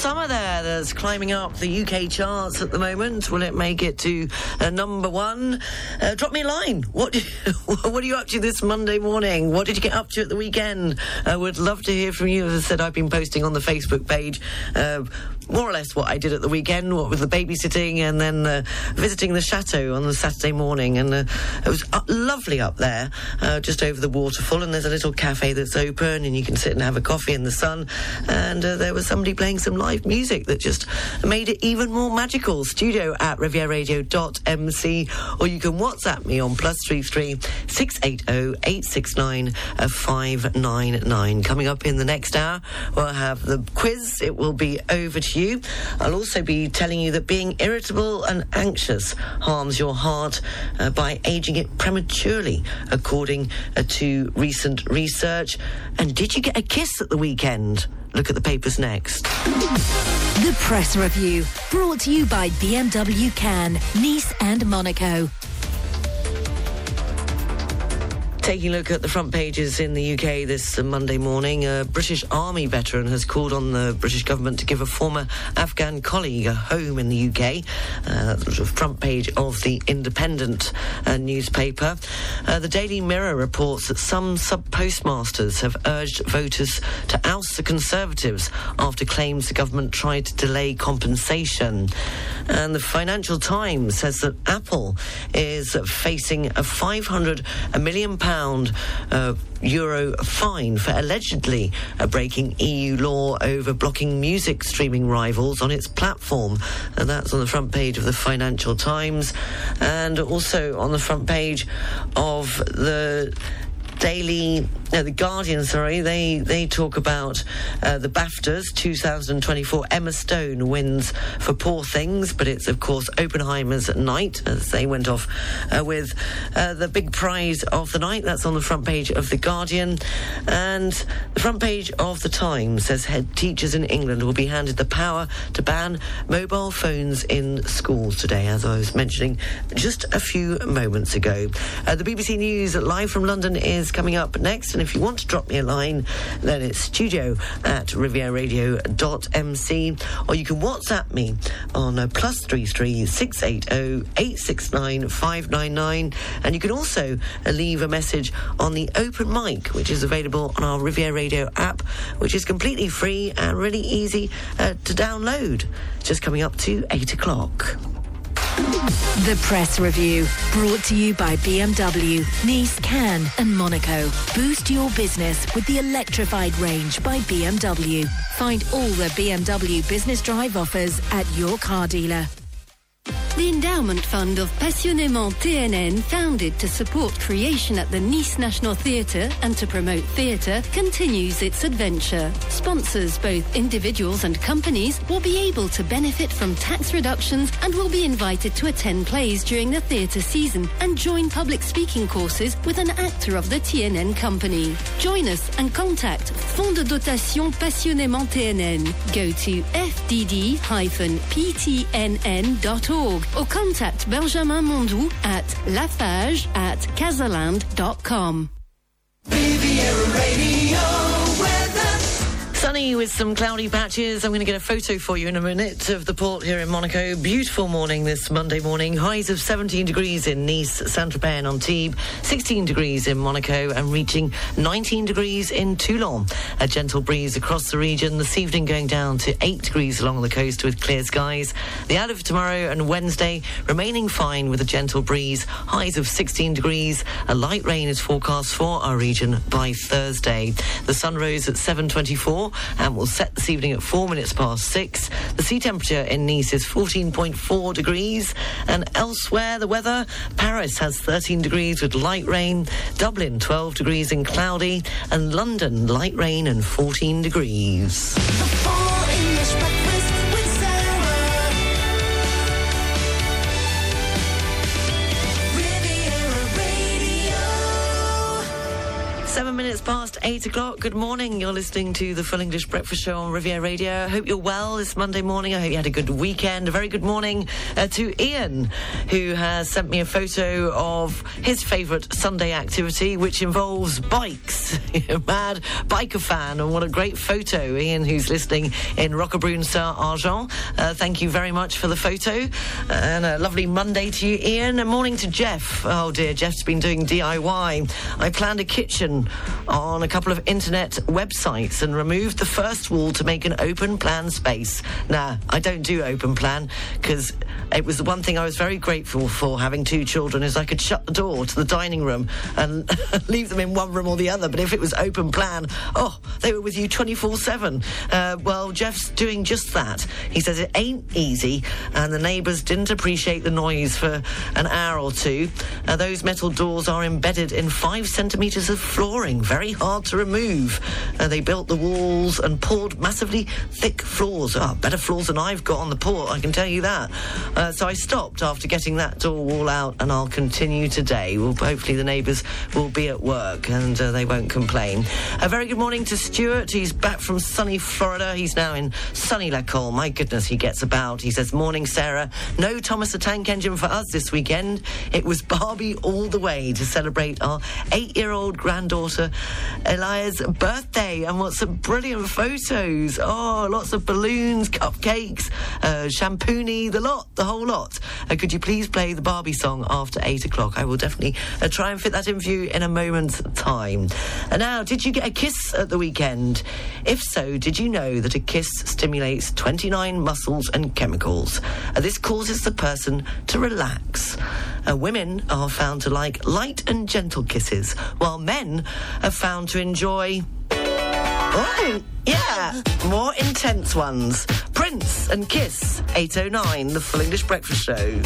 Summer 0.02 0.26
there 0.26 0.64
that's 0.64 0.92
climbing 0.92 1.30
up 1.30 1.56
the 1.58 1.82
UK 1.82 2.10
charts 2.10 2.60
at 2.60 2.72
the 2.72 2.78
moment. 2.80 3.30
Will 3.30 3.42
it 3.42 3.54
make 3.54 3.84
it 3.84 3.98
to 3.98 4.26
uh, 4.58 4.68
number 4.68 5.08
one? 5.08 5.60
Uh, 6.00 6.16
drop 6.16 6.32
me 6.32 6.40
a 6.40 6.44
line. 6.44 6.82
What 6.90 7.14
what 7.66 8.02
are 8.02 8.06
you 8.06 8.16
up 8.16 8.26
to 8.26 8.40
this 8.40 8.64
Monday 8.64 8.98
morning? 8.98 9.52
What 9.52 9.68
did 9.68 9.76
you 9.76 9.80
get 9.80 9.92
up 9.92 10.08
to 10.10 10.22
at 10.22 10.28
the 10.28 10.34
weekend? 10.34 10.98
I 11.24 11.36
would 11.36 11.56
love 11.56 11.82
to 11.84 11.92
hear 11.92 12.12
from 12.12 12.26
you. 12.26 12.46
As 12.46 12.64
I 12.64 12.66
said, 12.66 12.80
I've 12.80 12.94
been 12.94 13.10
posting 13.10 13.44
on 13.44 13.52
the 13.52 13.60
Facebook 13.60 14.08
page 14.08 14.40
uh, 14.74 15.04
more 15.48 15.68
or 15.68 15.72
less 15.72 15.94
what 15.94 16.08
I 16.08 16.18
did 16.18 16.32
at 16.32 16.40
the 16.42 16.48
weekend, 16.48 16.94
what 16.94 17.10
with 17.10 17.20
the 17.20 17.26
babysitting 17.26 17.98
and 17.98 18.20
then 18.20 18.46
uh, 18.46 18.62
visiting 18.94 19.32
the 19.32 19.40
chateau 19.40 19.94
on 19.94 20.02
the 20.02 20.14
Saturday 20.14 20.52
morning. 20.52 20.98
And 20.98 21.12
uh, 21.12 21.24
it 21.64 21.68
was 21.68 21.84
uh, 21.92 22.00
lovely 22.08 22.60
up 22.60 22.76
there, 22.76 23.10
uh, 23.40 23.60
just 23.60 23.82
over 23.82 24.00
the 24.00 24.08
waterfall. 24.08 24.62
And 24.62 24.72
there's 24.72 24.84
a 24.84 24.90
little 24.90 25.12
cafe 25.12 25.52
that's 25.52 25.76
open 25.76 26.24
and 26.24 26.36
you 26.36 26.44
can 26.44 26.56
sit 26.56 26.72
and 26.72 26.82
have 26.82 26.96
a 26.96 27.00
coffee 27.00 27.32
in 27.32 27.42
the 27.42 27.50
sun. 27.50 27.88
And 28.28 28.64
uh, 28.64 28.76
there 28.76 28.94
was 28.94 29.06
somebody 29.06 29.34
playing 29.34 29.58
some 29.58 29.76
live 29.76 30.06
music 30.06 30.46
that 30.46 30.60
just 30.60 30.86
made 31.24 31.48
it 31.48 31.58
even 31.62 31.90
more 31.90 32.14
magical. 32.14 32.64
Studio 32.64 33.14
at 33.20 33.38
rivieradio.mc 33.38 35.08
or 35.40 35.46
you 35.46 35.60
can 35.60 35.72
WhatsApp 35.72 36.24
me 36.26 36.40
on 36.40 36.56
plus 36.56 36.76
three 36.86 37.02
three 37.02 37.38
six 37.66 37.98
eight 38.02 38.22
zero 38.28 38.54
eight 38.64 38.84
six 38.84 39.16
nine 39.16 39.52
five 39.88 40.54
nine 40.54 41.00
nine. 41.06 41.42
Coming 41.42 41.66
up 41.66 41.84
in 41.84 41.96
the 41.96 42.04
next 42.04 42.36
hour, 42.36 42.60
we'll 42.94 43.06
have 43.06 43.42
the 43.44 43.62
quiz. 43.74 44.20
It 44.22 44.36
will 44.36 44.52
be 44.52 44.80
over 44.88 45.20
to 45.20 45.31
I'll 46.00 46.14
also 46.14 46.42
be 46.42 46.68
telling 46.68 47.00
you 47.00 47.10
that 47.12 47.26
being 47.26 47.56
irritable 47.58 48.24
and 48.24 48.44
anxious 48.52 49.14
harms 49.40 49.78
your 49.78 49.94
heart 49.94 50.40
uh, 50.78 50.90
by 50.90 51.20
aging 51.24 51.56
it 51.56 51.78
prematurely, 51.78 52.62
according 52.90 53.50
uh, 53.76 53.82
to 53.88 54.32
recent 54.36 54.88
research. 54.88 55.58
And 55.98 56.14
did 56.14 56.34
you 56.34 56.42
get 56.42 56.56
a 56.56 56.62
kiss 56.62 57.00
at 57.00 57.08
the 57.08 57.16
weekend? 57.16 57.86
Look 58.14 58.28
at 58.28 58.34
the 58.34 58.42
papers 58.42 58.78
next. 58.78 59.22
The 59.24 60.56
Press 60.60 60.96
Review, 60.96 61.44
brought 61.70 62.00
to 62.00 62.12
you 62.12 62.26
by 62.26 62.50
BMW 62.50 63.34
Cannes, 63.34 63.80
Nice 63.94 64.32
and 64.40 64.66
Monaco. 64.66 65.30
Taking 68.42 68.74
a 68.74 68.78
look 68.78 68.90
at 68.90 69.02
the 69.02 69.08
front 69.08 69.32
pages 69.32 69.78
in 69.78 69.94
the 69.94 70.14
UK 70.14 70.48
this 70.48 70.76
Monday 70.76 71.16
morning, 71.16 71.64
a 71.64 71.84
British 71.84 72.24
Army 72.28 72.66
veteran 72.66 73.06
has 73.06 73.24
called 73.24 73.52
on 73.52 73.70
the 73.70 73.96
British 73.98 74.24
government 74.24 74.58
to 74.58 74.66
give 74.66 74.80
a 74.80 74.86
former 74.86 75.28
Afghan 75.56 76.02
colleague 76.02 76.46
a 76.46 76.54
home 76.54 76.98
in 76.98 77.08
the 77.08 77.28
UK. 77.28 77.64
Uh, 78.04 78.34
that's 78.34 78.58
the 78.58 78.64
front 78.64 78.98
page 78.98 79.30
of 79.36 79.60
the 79.60 79.80
Independent 79.86 80.72
uh, 81.06 81.18
newspaper. 81.18 81.96
Uh, 82.44 82.58
the 82.58 82.66
Daily 82.66 83.00
Mirror 83.00 83.36
reports 83.36 83.86
that 83.86 83.98
some 83.98 84.36
sub 84.36 84.68
postmasters 84.72 85.60
have 85.60 85.76
urged 85.86 86.26
voters 86.26 86.80
to 87.08 87.20
oust 87.22 87.56
the 87.56 87.62
Conservatives 87.62 88.50
after 88.76 89.04
claims 89.04 89.46
the 89.46 89.54
government 89.54 89.92
tried 89.92 90.26
to 90.26 90.34
delay 90.34 90.74
compensation. 90.74 91.88
And 92.48 92.74
the 92.74 92.80
Financial 92.80 93.38
Times 93.38 94.00
says 94.00 94.18
that 94.22 94.34
Apple 94.46 94.96
is 95.32 95.76
facing 95.86 96.46
a 96.56 96.64
500 96.64 97.46
million 97.78 98.18
pound 98.18 98.31
uh, 98.32 99.34
euro 99.60 100.14
fine 100.24 100.78
for 100.78 100.92
allegedly 100.92 101.70
uh, 102.00 102.06
breaking 102.06 102.54
EU 102.58 102.96
law 102.96 103.36
over 103.42 103.74
blocking 103.74 104.20
music 104.20 104.64
streaming 104.64 105.06
rivals 105.06 105.60
on 105.60 105.70
its 105.70 105.86
platform. 105.86 106.58
And 106.96 107.08
that's 107.08 107.34
on 107.34 107.40
the 107.40 107.46
front 107.46 107.72
page 107.72 107.98
of 107.98 108.04
the 108.04 108.12
Financial 108.12 108.74
Times 108.74 109.34
and 109.80 110.18
also 110.18 110.78
on 110.78 110.92
the 110.92 110.98
front 110.98 111.26
page 111.26 111.66
of 112.16 112.56
the 112.56 113.36
Daily, 114.02 114.68
no, 114.92 115.04
the 115.04 115.12
Guardian, 115.12 115.64
sorry, 115.64 116.00
they, 116.00 116.40
they 116.40 116.66
talk 116.66 116.96
about 116.96 117.44
uh, 117.84 117.98
the 117.98 118.08
BAFTAs 118.08 118.74
2024. 118.74 119.84
Emma 119.92 120.12
Stone 120.12 120.68
wins 120.68 121.12
for 121.38 121.54
Poor 121.54 121.84
Things, 121.84 122.32
but 122.32 122.48
it's, 122.48 122.66
of 122.66 122.80
course, 122.80 123.08
Oppenheimer's 123.16 123.94
night, 123.94 124.42
as 124.44 124.72
they 124.72 124.86
went 124.86 125.06
off 125.06 125.28
uh, 125.70 125.84
with 125.84 126.14
uh, 126.56 126.74
the 126.74 126.88
big 126.88 127.12
prize 127.12 127.62
of 127.62 127.92
the 127.92 128.00
night. 128.00 128.24
That's 128.24 128.44
on 128.44 128.54
the 128.54 128.60
front 128.60 128.84
page 128.84 129.12
of 129.12 129.30
The 129.30 129.36
Guardian. 129.36 129.98
And 130.48 130.92
the 131.34 131.40
front 131.40 131.62
page 131.62 131.92
of 131.92 132.18
The 132.22 132.28
Times 132.28 132.86
says 132.86 133.04
head 133.04 133.36
teachers 133.36 133.76
in 133.76 133.84
England 133.84 134.24
will 134.24 134.32
be 134.32 134.46
handed 134.46 134.78
the 134.78 134.84
power 134.84 135.28
to 135.52 135.62
ban 135.62 136.00
mobile 136.28 136.72
phones 136.72 137.22
in 137.22 137.62
schools 137.62 138.16
today, 138.16 138.48
as 138.48 138.64
I 138.64 138.78
was 138.78 138.96
mentioning 138.96 139.38
just 139.74 140.04
a 140.12 140.18
few 140.18 140.58
moments 140.66 141.14
ago. 141.14 141.46
Uh, 141.86 141.94
the 141.94 142.02
BBC 142.02 142.36
News 142.36 142.74
live 142.74 143.08
from 143.08 143.24
London 143.24 143.54
is 143.54 143.91
coming 143.92 144.16
up 144.16 144.38
next. 144.38 144.74
And 144.74 144.82
if 144.82 144.94
you 144.94 145.00
want 145.00 145.18
to 145.20 145.26
drop 145.26 145.48
me 145.48 145.58
a 145.58 145.62
line, 145.62 146.06
then 146.40 146.62
it's 146.62 146.78
studio 146.78 147.36
at 147.64 147.88
rivieradio.mc 147.88 149.96
or 150.28 150.34
you 150.34 150.44
can 150.44 150.60
WhatsApp 150.60 151.12
me 151.12 151.34
on 151.74 151.98
uh, 151.98 152.08
plus 152.12 152.44
three 152.44 152.66
three 152.66 153.06
six 153.06 153.42
eight 153.42 153.64
zero 153.64 154.02
eight 154.16 154.38
six 154.38 154.72
nine 154.72 155.08
five 155.08 155.50
nine 155.50 155.74
nine, 155.74 156.12
and 156.44 156.54
you 156.54 156.60
can 156.60 156.70
also 156.70 157.18
uh, 157.46 157.50
leave 157.50 157.82
a 157.82 157.88
message 157.88 158.32
on 158.58 158.74
the 158.74 158.90
open 158.94 159.32
mic, 159.32 159.68
which 159.68 159.90
is 159.90 160.02
available 160.02 160.52
on 160.56 160.64
our 160.64 160.80
Riviera 160.80 161.12
Radio 161.12 161.48
app, 161.56 161.82
which 162.18 162.34
is 162.34 162.44
completely 162.44 162.88
free 162.88 163.32
and 163.36 163.56
really 163.56 163.80
easy 163.80 164.30
uh, 164.58 164.74
to 164.84 164.94
download. 164.94 165.66
Just 166.02 166.22
coming 166.22 166.42
up 166.42 166.56
to 166.58 166.84
eight 166.90 167.12
o'clock. 167.12 167.76
The 168.56 169.38
Press 169.42 169.78
Review, 169.78 170.26
brought 170.52 170.82
to 170.84 170.96
you 170.96 171.14
by 171.14 171.36
BMW, 171.36 172.20
Nice, 172.44 172.78
Cannes, 172.80 173.26
and 173.38 173.56
Monaco. 173.56 174.10
Boost 174.34 174.68
your 174.68 174.90
business 174.90 175.46
with 175.54 175.64
the 175.66 175.78
electrified 175.78 176.56
range 176.58 177.02
by 177.02 177.18
BMW. 177.20 178.06
Find 178.36 178.64
all 178.72 178.88
the 178.88 179.08
BMW 179.10 179.88
Business 179.88 180.20
Drive 180.20 180.56
offers 180.56 181.00
at 181.12 181.26
your 181.36 181.56
car 181.58 181.86
dealer. 181.86 182.26
The 183.36 183.48
Endowment 183.48 184.04
Fund 184.04 184.38
of 184.38 184.50
Passionnément 184.58 185.32
TNN, 185.40 186.00
founded 186.00 186.58
to 186.58 186.68
support 186.68 187.18
creation 187.18 187.78
at 187.78 187.90
the 187.90 187.98
Nice 187.98 188.38
National 188.38 188.74
Theatre 188.74 189.30
and 189.40 189.56
to 189.56 189.66
promote 189.66 190.04
theatre, 190.04 190.62
continues 190.72 191.40
its 191.42 191.64
adventure. 191.64 192.30
Sponsors, 192.50 193.18
both 193.18 193.56
individuals 193.56 194.24
and 194.24 194.38
companies, 194.40 195.00
will 195.08 195.18
be 195.18 195.38
able 195.48 195.68
to 195.70 195.82
benefit 195.82 196.30
from 196.30 196.54
tax 196.56 196.92
reductions 196.94 197.50
and 197.62 197.74
will 197.74 197.88
be 197.88 198.04
invited 198.04 198.54
to 198.54 198.66
attend 198.66 199.06
plays 199.06 199.42
during 199.42 199.70
the 199.70 199.80
theatre 199.80 200.20
season 200.20 200.68
and 200.80 200.96
join 200.96 201.30
public 201.30 201.62
speaking 201.62 202.06
courses 202.06 202.56
with 202.64 202.76
an 202.78 202.90
actor 202.90 203.36
of 203.36 203.48
the 203.50 203.60
TNN 203.60 204.14
company. 204.14 204.76
Join 204.98 205.26
us 205.26 205.50
and 205.58 205.74
contact 205.74 206.30
Fonds 206.30 206.74
de 206.74 206.84
Dotation 206.84 207.50
Passionnément 207.52 208.26
TNN. 208.26 208.84
Go 209.14 209.32
to 209.32 209.62
fdd-ptnn.org 209.72 210.52
or 212.92 213.46
contact 213.46 214.08
Benjamin 214.08 214.64
Mondou 214.64 215.10
at 215.24 215.44
lafage 215.66 216.46
at 216.54 216.78
casaland.com. 216.96 218.48
Sunny 222.82 222.96
with 222.96 223.12
some 223.12 223.36
cloudy 223.36 223.68
patches. 223.68 224.24
I'm 224.24 224.30
going 224.30 224.40
to 224.40 224.44
get 224.44 224.56
a 224.56 224.60
photo 224.60 224.98
for 224.98 225.16
you 225.16 225.28
in 225.28 225.36
a 225.36 225.40
minute 225.40 225.88
of 225.88 226.04
the 226.04 226.14
port 226.14 226.42
here 226.42 226.58
in 226.58 226.68
Monaco. 226.68 227.14
Beautiful 227.14 227.68
morning 227.68 228.02
this 228.02 228.28
Monday 228.28 228.58
morning. 228.58 228.96
Highs 228.96 229.30
of 229.30 229.40
17 229.40 229.86
degrees 229.86 230.26
in 230.26 230.44
Nice, 230.44 230.92
Saint-Tropez 230.92 231.38
and 231.38 231.46
Antibes, 231.46 231.96
16 232.22 232.64
degrees 232.64 233.06
in 233.06 233.18
Monaco 233.18 233.70
and 233.70 233.92
reaching 233.92 234.32
19 234.56 235.04
degrees 235.04 235.52
in 235.52 235.76
Toulon. 235.76 236.26
A 236.58 236.66
gentle 236.66 237.00
breeze 237.00 237.36
across 237.36 237.70
the 237.70 237.78
region. 237.78 238.18
This 238.18 238.36
evening 238.36 238.64
going 238.64 238.88
down 238.88 239.16
to 239.18 239.36
8 239.40 239.62
degrees 239.62 240.00
along 240.00 240.20
the 240.22 240.28
coast 240.28 240.64
with 240.64 240.80
clear 240.80 241.04
skies. 241.04 241.54
The 241.86 241.98
out 241.98 242.10
of 242.10 242.24
tomorrow 242.24 242.68
and 242.68 242.88
Wednesday 242.88 243.42
remaining 243.68 244.08
fine 244.08 244.50
with 244.50 244.60
a 244.60 244.64
gentle 244.64 245.02
breeze. 245.02 245.44
Highs 245.44 245.98
of 245.98 246.08
16 246.08 246.54
degrees. 246.54 247.04
A 247.28 247.34
light 247.36 247.64
rain 247.64 247.86
is 247.86 248.00
forecast 248.00 248.52
for 248.56 248.82
our 248.82 248.96
region 248.96 249.36
by 249.50 249.72
Thursday. 249.72 250.54
The 250.86 250.94
sun 250.94 251.14
rose 251.14 251.48
at 251.48 251.54
7.24 251.54 252.52
and 252.78 252.96
will 252.96 253.06
set 253.06 253.34
this 253.34 253.50
evening 253.50 253.72
at 253.72 253.82
four 253.82 254.08
minutes 254.08 254.32
past 254.32 254.64
six. 254.64 255.10
The 255.36 255.42
sea 255.42 255.60
temperature 255.60 256.02
in 256.02 256.26
Nice 256.26 256.52
is 256.52 256.64
14.4 256.66 257.74
degrees, 257.74 258.34
and 258.68 258.88
elsewhere 258.94 259.58
the 259.58 259.66
weather 259.66 260.06
Paris 260.36 260.78
has 260.78 261.00
13 261.00 261.42
degrees 261.42 261.82
with 261.82 261.94
light 261.94 262.26
rain, 262.26 262.66
Dublin 262.96 263.38
12 263.38 263.74
degrees 263.74 264.12
and 264.12 264.26
cloudy, 264.26 264.82
and 265.10 265.34
London 265.34 265.86
light 265.86 266.14
rain 266.14 266.46
and 266.46 266.64
14 266.64 267.22
degrees. 267.22 268.14
Past 279.92 280.16
eight 280.22 280.46
o'clock. 280.46 280.80
Good 280.80 280.94
morning. 280.94 281.38
You're 281.38 281.52
listening 281.52 281.92
to 281.92 282.14
the 282.14 282.24
Full 282.24 282.40
English 282.40 282.66
Breakfast 282.66 283.02
Show 283.02 283.18
on 283.18 283.30
Riviera 283.30 283.60
Radio. 283.60 283.92
I 283.92 284.08
hope 284.08 284.26
you're 284.26 284.38
well 284.38 284.76
this 284.76 284.96
Monday 284.96 285.20
morning. 285.20 285.54
I 285.54 285.60
hope 285.60 285.70
you 285.70 285.76
had 285.76 285.84
a 285.84 285.90
good 285.90 286.08
weekend. 286.08 286.66
A 286.66 286.70
very 286.70 286.88
good 286.88 287.02
morning 287.02 287.46
uh, 287.76 287.88
to 287.88 288.14
Ian, 288.18 288.70
who 289.10 289.34
has 289.34 289.68
sent 289.68 289.90
me 289.90 290.00
a 290.00 290.06
photo 290.06 290.72
of 290.72 291.20
his 291.44 291.62
favourite 291.62 292.10
Sunday 292.14 292.52
activity, 292.52 293.18
which 293.18 293.42
involves 293.42 294.00
bikes. 294.00 294.78
Mad 295.26 295.60
biker 295.88 296.20
fan, 296.20 296.58
and 296.60 296.72
what 296.72 296.82
a 296.82 296.88
great 296.88 297.18
photo, 297.18 297.76
Ian, 297.76 298.02
who's 298.02 298.30
listening 298.30 298.72
in 298.96 299.12
Roquebrune-sur-Argens. 299.12 300.50
Uh, 300.78 300.94
thank 300.94 301.20
you 301.20 301.28
very 301.28 301.52
much 301.52 301.76
for 301.76 301.88
the 301.88 301.96
photo, 301.96 302.48
and 302.88 303.26
a 303.26 303.38
lovely 303.38 303.66
Monday 303.66 304.10
to 304.10 304.26
you, 304.26 304.38
Ian. 304.38 304.78
A 304.78 304.86
morning 304.86 305.18
to 305.18 305.28
Jeff. 305.28 305.84
Oh 305.84 306.10
dear, 306.12 306.32
Jeff's 306.32 306.62
been 306.62 306.80
doing 306.80 307.04
DIY. 307.04 307.92
I 308.18 308.30
planned 308.30 308.60
a 308.60 308.64
kitchen 308.64 309.28
on 309.82 310.04
a 310.04 310.08
couple 310.08 310.30
of 310.30 310.40
internet 310.46 310.92
websites 311.08 311.82
and 311.82 311.94
removed 311.94 312.38
the 312.38 312.46
first 312.46 312.88
wall 312.88 313.12
to 313.12 313.24
make 313.24 313.44
an 313.44 313.56
open 313.58 313.98
plan 313.98 314.30
space. 314.30 314.80
Now, 315.10 315.38
I 315.50 315.58
don't 315.58 315.82
do 315.82 316.04
open 316.04 316.36
plan 316.36 316.68
because 316.94 317.32
it 317.74 317.84
was 317.84 317.98
the 317.98 318.04
one 318.04 318.22
thing 318.22 318.38
I 318.38 318.44
was 318.44 318.56
very 318.56 318.78
grateful 318.78 319.26
for 319.26 319.58
having 319.58 319.82
two 319.82 320.04
children 320.04 320.44
is 320.44 320.56
I 320.56 320.64
could 320.64 320.80
shut 320.80 321.04
the 321.04 321.12
door 321.12 321.46
to 321.46 321.54
the 321.54 321.64
dining 321.64 322.04
room 322.04 322.28
and 322.56 322.88
leave 323.28 323.48
them 323.48 323.58
in 323.58 323.74
one 323.74 323.92
room 323.92 324.06
or 324.06 324.16
the 324.16 324.30
other. 324.30 324.48
But 324.48 324.60
if 324.60 324.72
it 324.72 324.78
was 324.78 324.94
open 324.94 325.32
plan, 325.32 325.66
oh, 325.96 326.16
they 326.40 326.52
were 326.52 326.60
with 326.60 326.78
you 326.78 326.86
24 326.88 327.32
uh, 327.32 327.36
7. 327.36 327.82
Well, 328.44 328.70
Jeff's 328.70 329.08
doing 329.10 329.42
just 329.42 329.74
that. 329.74 330.06
He 330.30 330.38
says 330.38 330.60
it 330.60 330.70
ain't 330.76 331.04
easy 331.16 331.64
and 331.94 332.12
the 332.12 332.20
neighbours 332.20 332.62
didn't 332.62 332.90
appreciate 332.90 333.40
the 333.40 333.50
noise 333.50 333.96
for 333.96 334.22
an 334.54 334.68
hour 334.68 335.00
or 335.00 335.10
two. 335.10 335.50
Uh, 335.88 335.96
those 335.96 336.22
metal 336.22 336.50
doors 336.50 336.86
are 336.86 337.02
embedded 337.02 337.50
in 337.50 337.68
five 337.68 338.06
centimetres 338.06 338.70
of 338.70 338.78
flooring, 338.78 339.42
very 339.42 339.71
hard 339.72 340.04
to 340.06 340.16
remove. 340.16 340.80
Uh, 341.18 341.28
they 341.28 341.40
built 341.40 341.68
the 341.68 341.76
walls 341.76 342.38
and 342.38 342.60
poured 342.60 342.98
massively 343.00 343.44
thick 343.70 344.02
floors. 344.02 344.56
Oh, 344.56 344.76
better 344.80 344.96
floors 344.96 345.26
than 345.26 345.38
I've 345.38 345.64
got 345.64 345.78
on 345.78 345.90
the 345.90 345.96
port, 345.96 346.30
I 346.30 346.38
can 346.38 346.52
tell 346.52 346.66
you 346.66 346.82
that. 346.82 347.10
Uh, 347.56 347.72
so 347.72 347.86
I 347.86 347.94
stopped 347.94 348.42
after 348.42 348.68
getting 348.68 348.96
that 348.96 349.18
door 349.18 349.44
wall 349.44 349.68
out, 349.68 349.96
and 350.00 350.12
I'll 350.12 350.28
continue 350.28 350.88
today. 350.88 351.38
Well, 351.38 351.54
hopefully 351.54 351.96
the 351.96 352.04
neighbours 352.04 352.44
will 352.74 352.88
be 352.88 353.08
at 353.08 353.20
work 353.20 353.68
and 353.68 354.00
uh, 354.00 354.12
they 354.12 354.24
won't 354.24 354.50
complain. 354.50 355.04
A 355.40 355.48
very 355.48 355.66
good 355.66 355.78
morning 355.78 356.04
to 356.06 356.16
Stuart. 356.16 356.70
He's 356.70 356.92
back 356.92 357.20
from 357.20 357.38
sunny 357.38 357.78
Florida. 357.78 358.34
He's 358.34 358.56
now 358.56 358.74
in 358.74 358.92
sunny 359.12 359.50
La 359.50 359.62
Colle. 359.62 359.92
My 359.92 360.08
goodness, 360.08 360.46
he 360.46 360.56
gets 360.56 360.82
about. 360.82 361.20
He 361.20 361.30
says, 361.30 361.52
"Morning, 361.52 361.86
Sarah. 361.86 362.30
No 362.58 362.78
Thomas 362.78 363.12
the 363.12 363.18
Tank 363.18 363.48
Engine 363.48 363.76
for 363.76 363.86
us 363.86 364.10
this 364.12 364.32
weekend. 364.32 364.82
It 365.12 365.24
was 365.24 365.42
Barbie 365.42 365.96
all 365.96 366.28
the 366.28 366.38
way 366.38 366.72
to 366.72 366.84
celebrate 366.84 367.42
our 367.42 367.60
eight-year-old 367.92 368.56
granddaughter 368.56 369.30
Elia's 369.86 370.40
birthday, 370.58 371.24
and 371.24 371.38
what 371.38 371.52
some 371.52 371.76
brilliant 371.76 372.28
photos! 372.28 373.18
Oh, 373.18 373.68
lots 373.70 373.92
of 373.92 374.06
balloons, 374.06 374.68
cupcakes, 374.68 375.50
uh, 375.82 376.08
shampoonie, 376.08 376.90
the 376.90 377.00
lot, 377.00 377.26
the 377.34 377.44
whole 377.44 377.66
lot. 377.66 377.98
Uh, 378.30 378.36
could 378.36 378.52
you 378.52 378.58
please 378.58 378.88
play 378.88 379.12
the 379.12 379.22
Barbie 379.22 379.52
song 379.52 379.86
after 379.90 380.20
eight 380.22 380.44
o'clock? 380.44 380.78
I 380.78 380.84
will 380.84 380.96
definitely 380.96 381.36
uh, 381.60 381.68
try 381.68 381.90
and 381.90 382.00
fit 382.00 382.12
that 382.12 382.28
in 382.28 382.40
for 382.40 382.48
you 382.48 382.64
in 382.64 382.82
a 382.82 382.88
moment's 382.88 383.42
time. 383.54 384.08
And 384.50 384.60
now, 384.60 384.82
did 384.82 385.04
you 385.04 385.12
get 385.12 385.26
a 385.26 385.30
kiss 385.30 385.74
at 385.74 385.88
the 385.88 385.98
weekend? 385.98 386.62
If 387.04 387.22
so, 387.22 387.58
did 387.58 387.78
you 387.78 387.88
know 387.88 388.20
that 388.20 388.34
a 388.34 388.40
kiss 388.40 388.68
stimulates 388.84 389.52
29 389.52 390.20
muscles 390.20 390.70
and 390.72 390.94
chemicals? 390.94 391.60
Uh, 391.94 392.00
this 392.00 392.18
causes 392.18 392.62
the 392.62 392.72
person 392.72 393.24
to 393.48 393.58
relax. 393.58 394.36
Uh, 394.88 394.96
women 394.96 395.42
are 395.48 395.68
found 395.68 396.02
to 396.02 396.10
like 396.10 396.44
light 396.46 396.88
and 396.88 397.08
gentle 397.08 397.44
kisses, 397.44 397.92
while 398.18 398.38
men 398.38 398.84
are 399.22 399.30
found 399.42 399.68
to 399.68 399.80
enjoy. 399.80 400.40
Oh, 400.70 402.00
yeah, 402.26 402.80
more 403.06 403.34
intense 403.34 403.92
ones. 403.92 404.46
Prince 404.72 405.30
and 405.30 405.48
Kiss, 405.48 406.00
809, 406.14 406.86
the 406.86 407.00
Full 407.00 407.22
English 407.22 407.42
Breakfast 407.48 407.82
Show. 407.82 408.22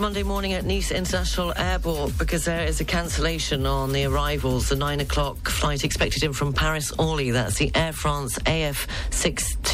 Monday 0.00 0.22
morning 0.22 0.52
at 0.52 0.64
Nice 0.64 0.90
International 0.90 1.52
Airport 1.56 2.18
because 2.18 2.44
there 2.44 2.66
is 2.66 2.80
a 2.80 2.84
cancellation 2.84 3.66
on 3.66 3.92
the 3.92 4.04
arrivals. 4.04 4.68
The 4.68 4.76
nine 4.76 5.00
o'clock 5.00 5.48
flight 5.48 5.84
expected 5.84 6.22
in 6.22 6.32
from 6.32 6.52
Paris 6.52 6.92
Orly, 6.98 7.30
that's 7.30 7.56
the 7.56 7.70
Air 7.74 7.92
France 7.92 8.38
AF 8.46 8.86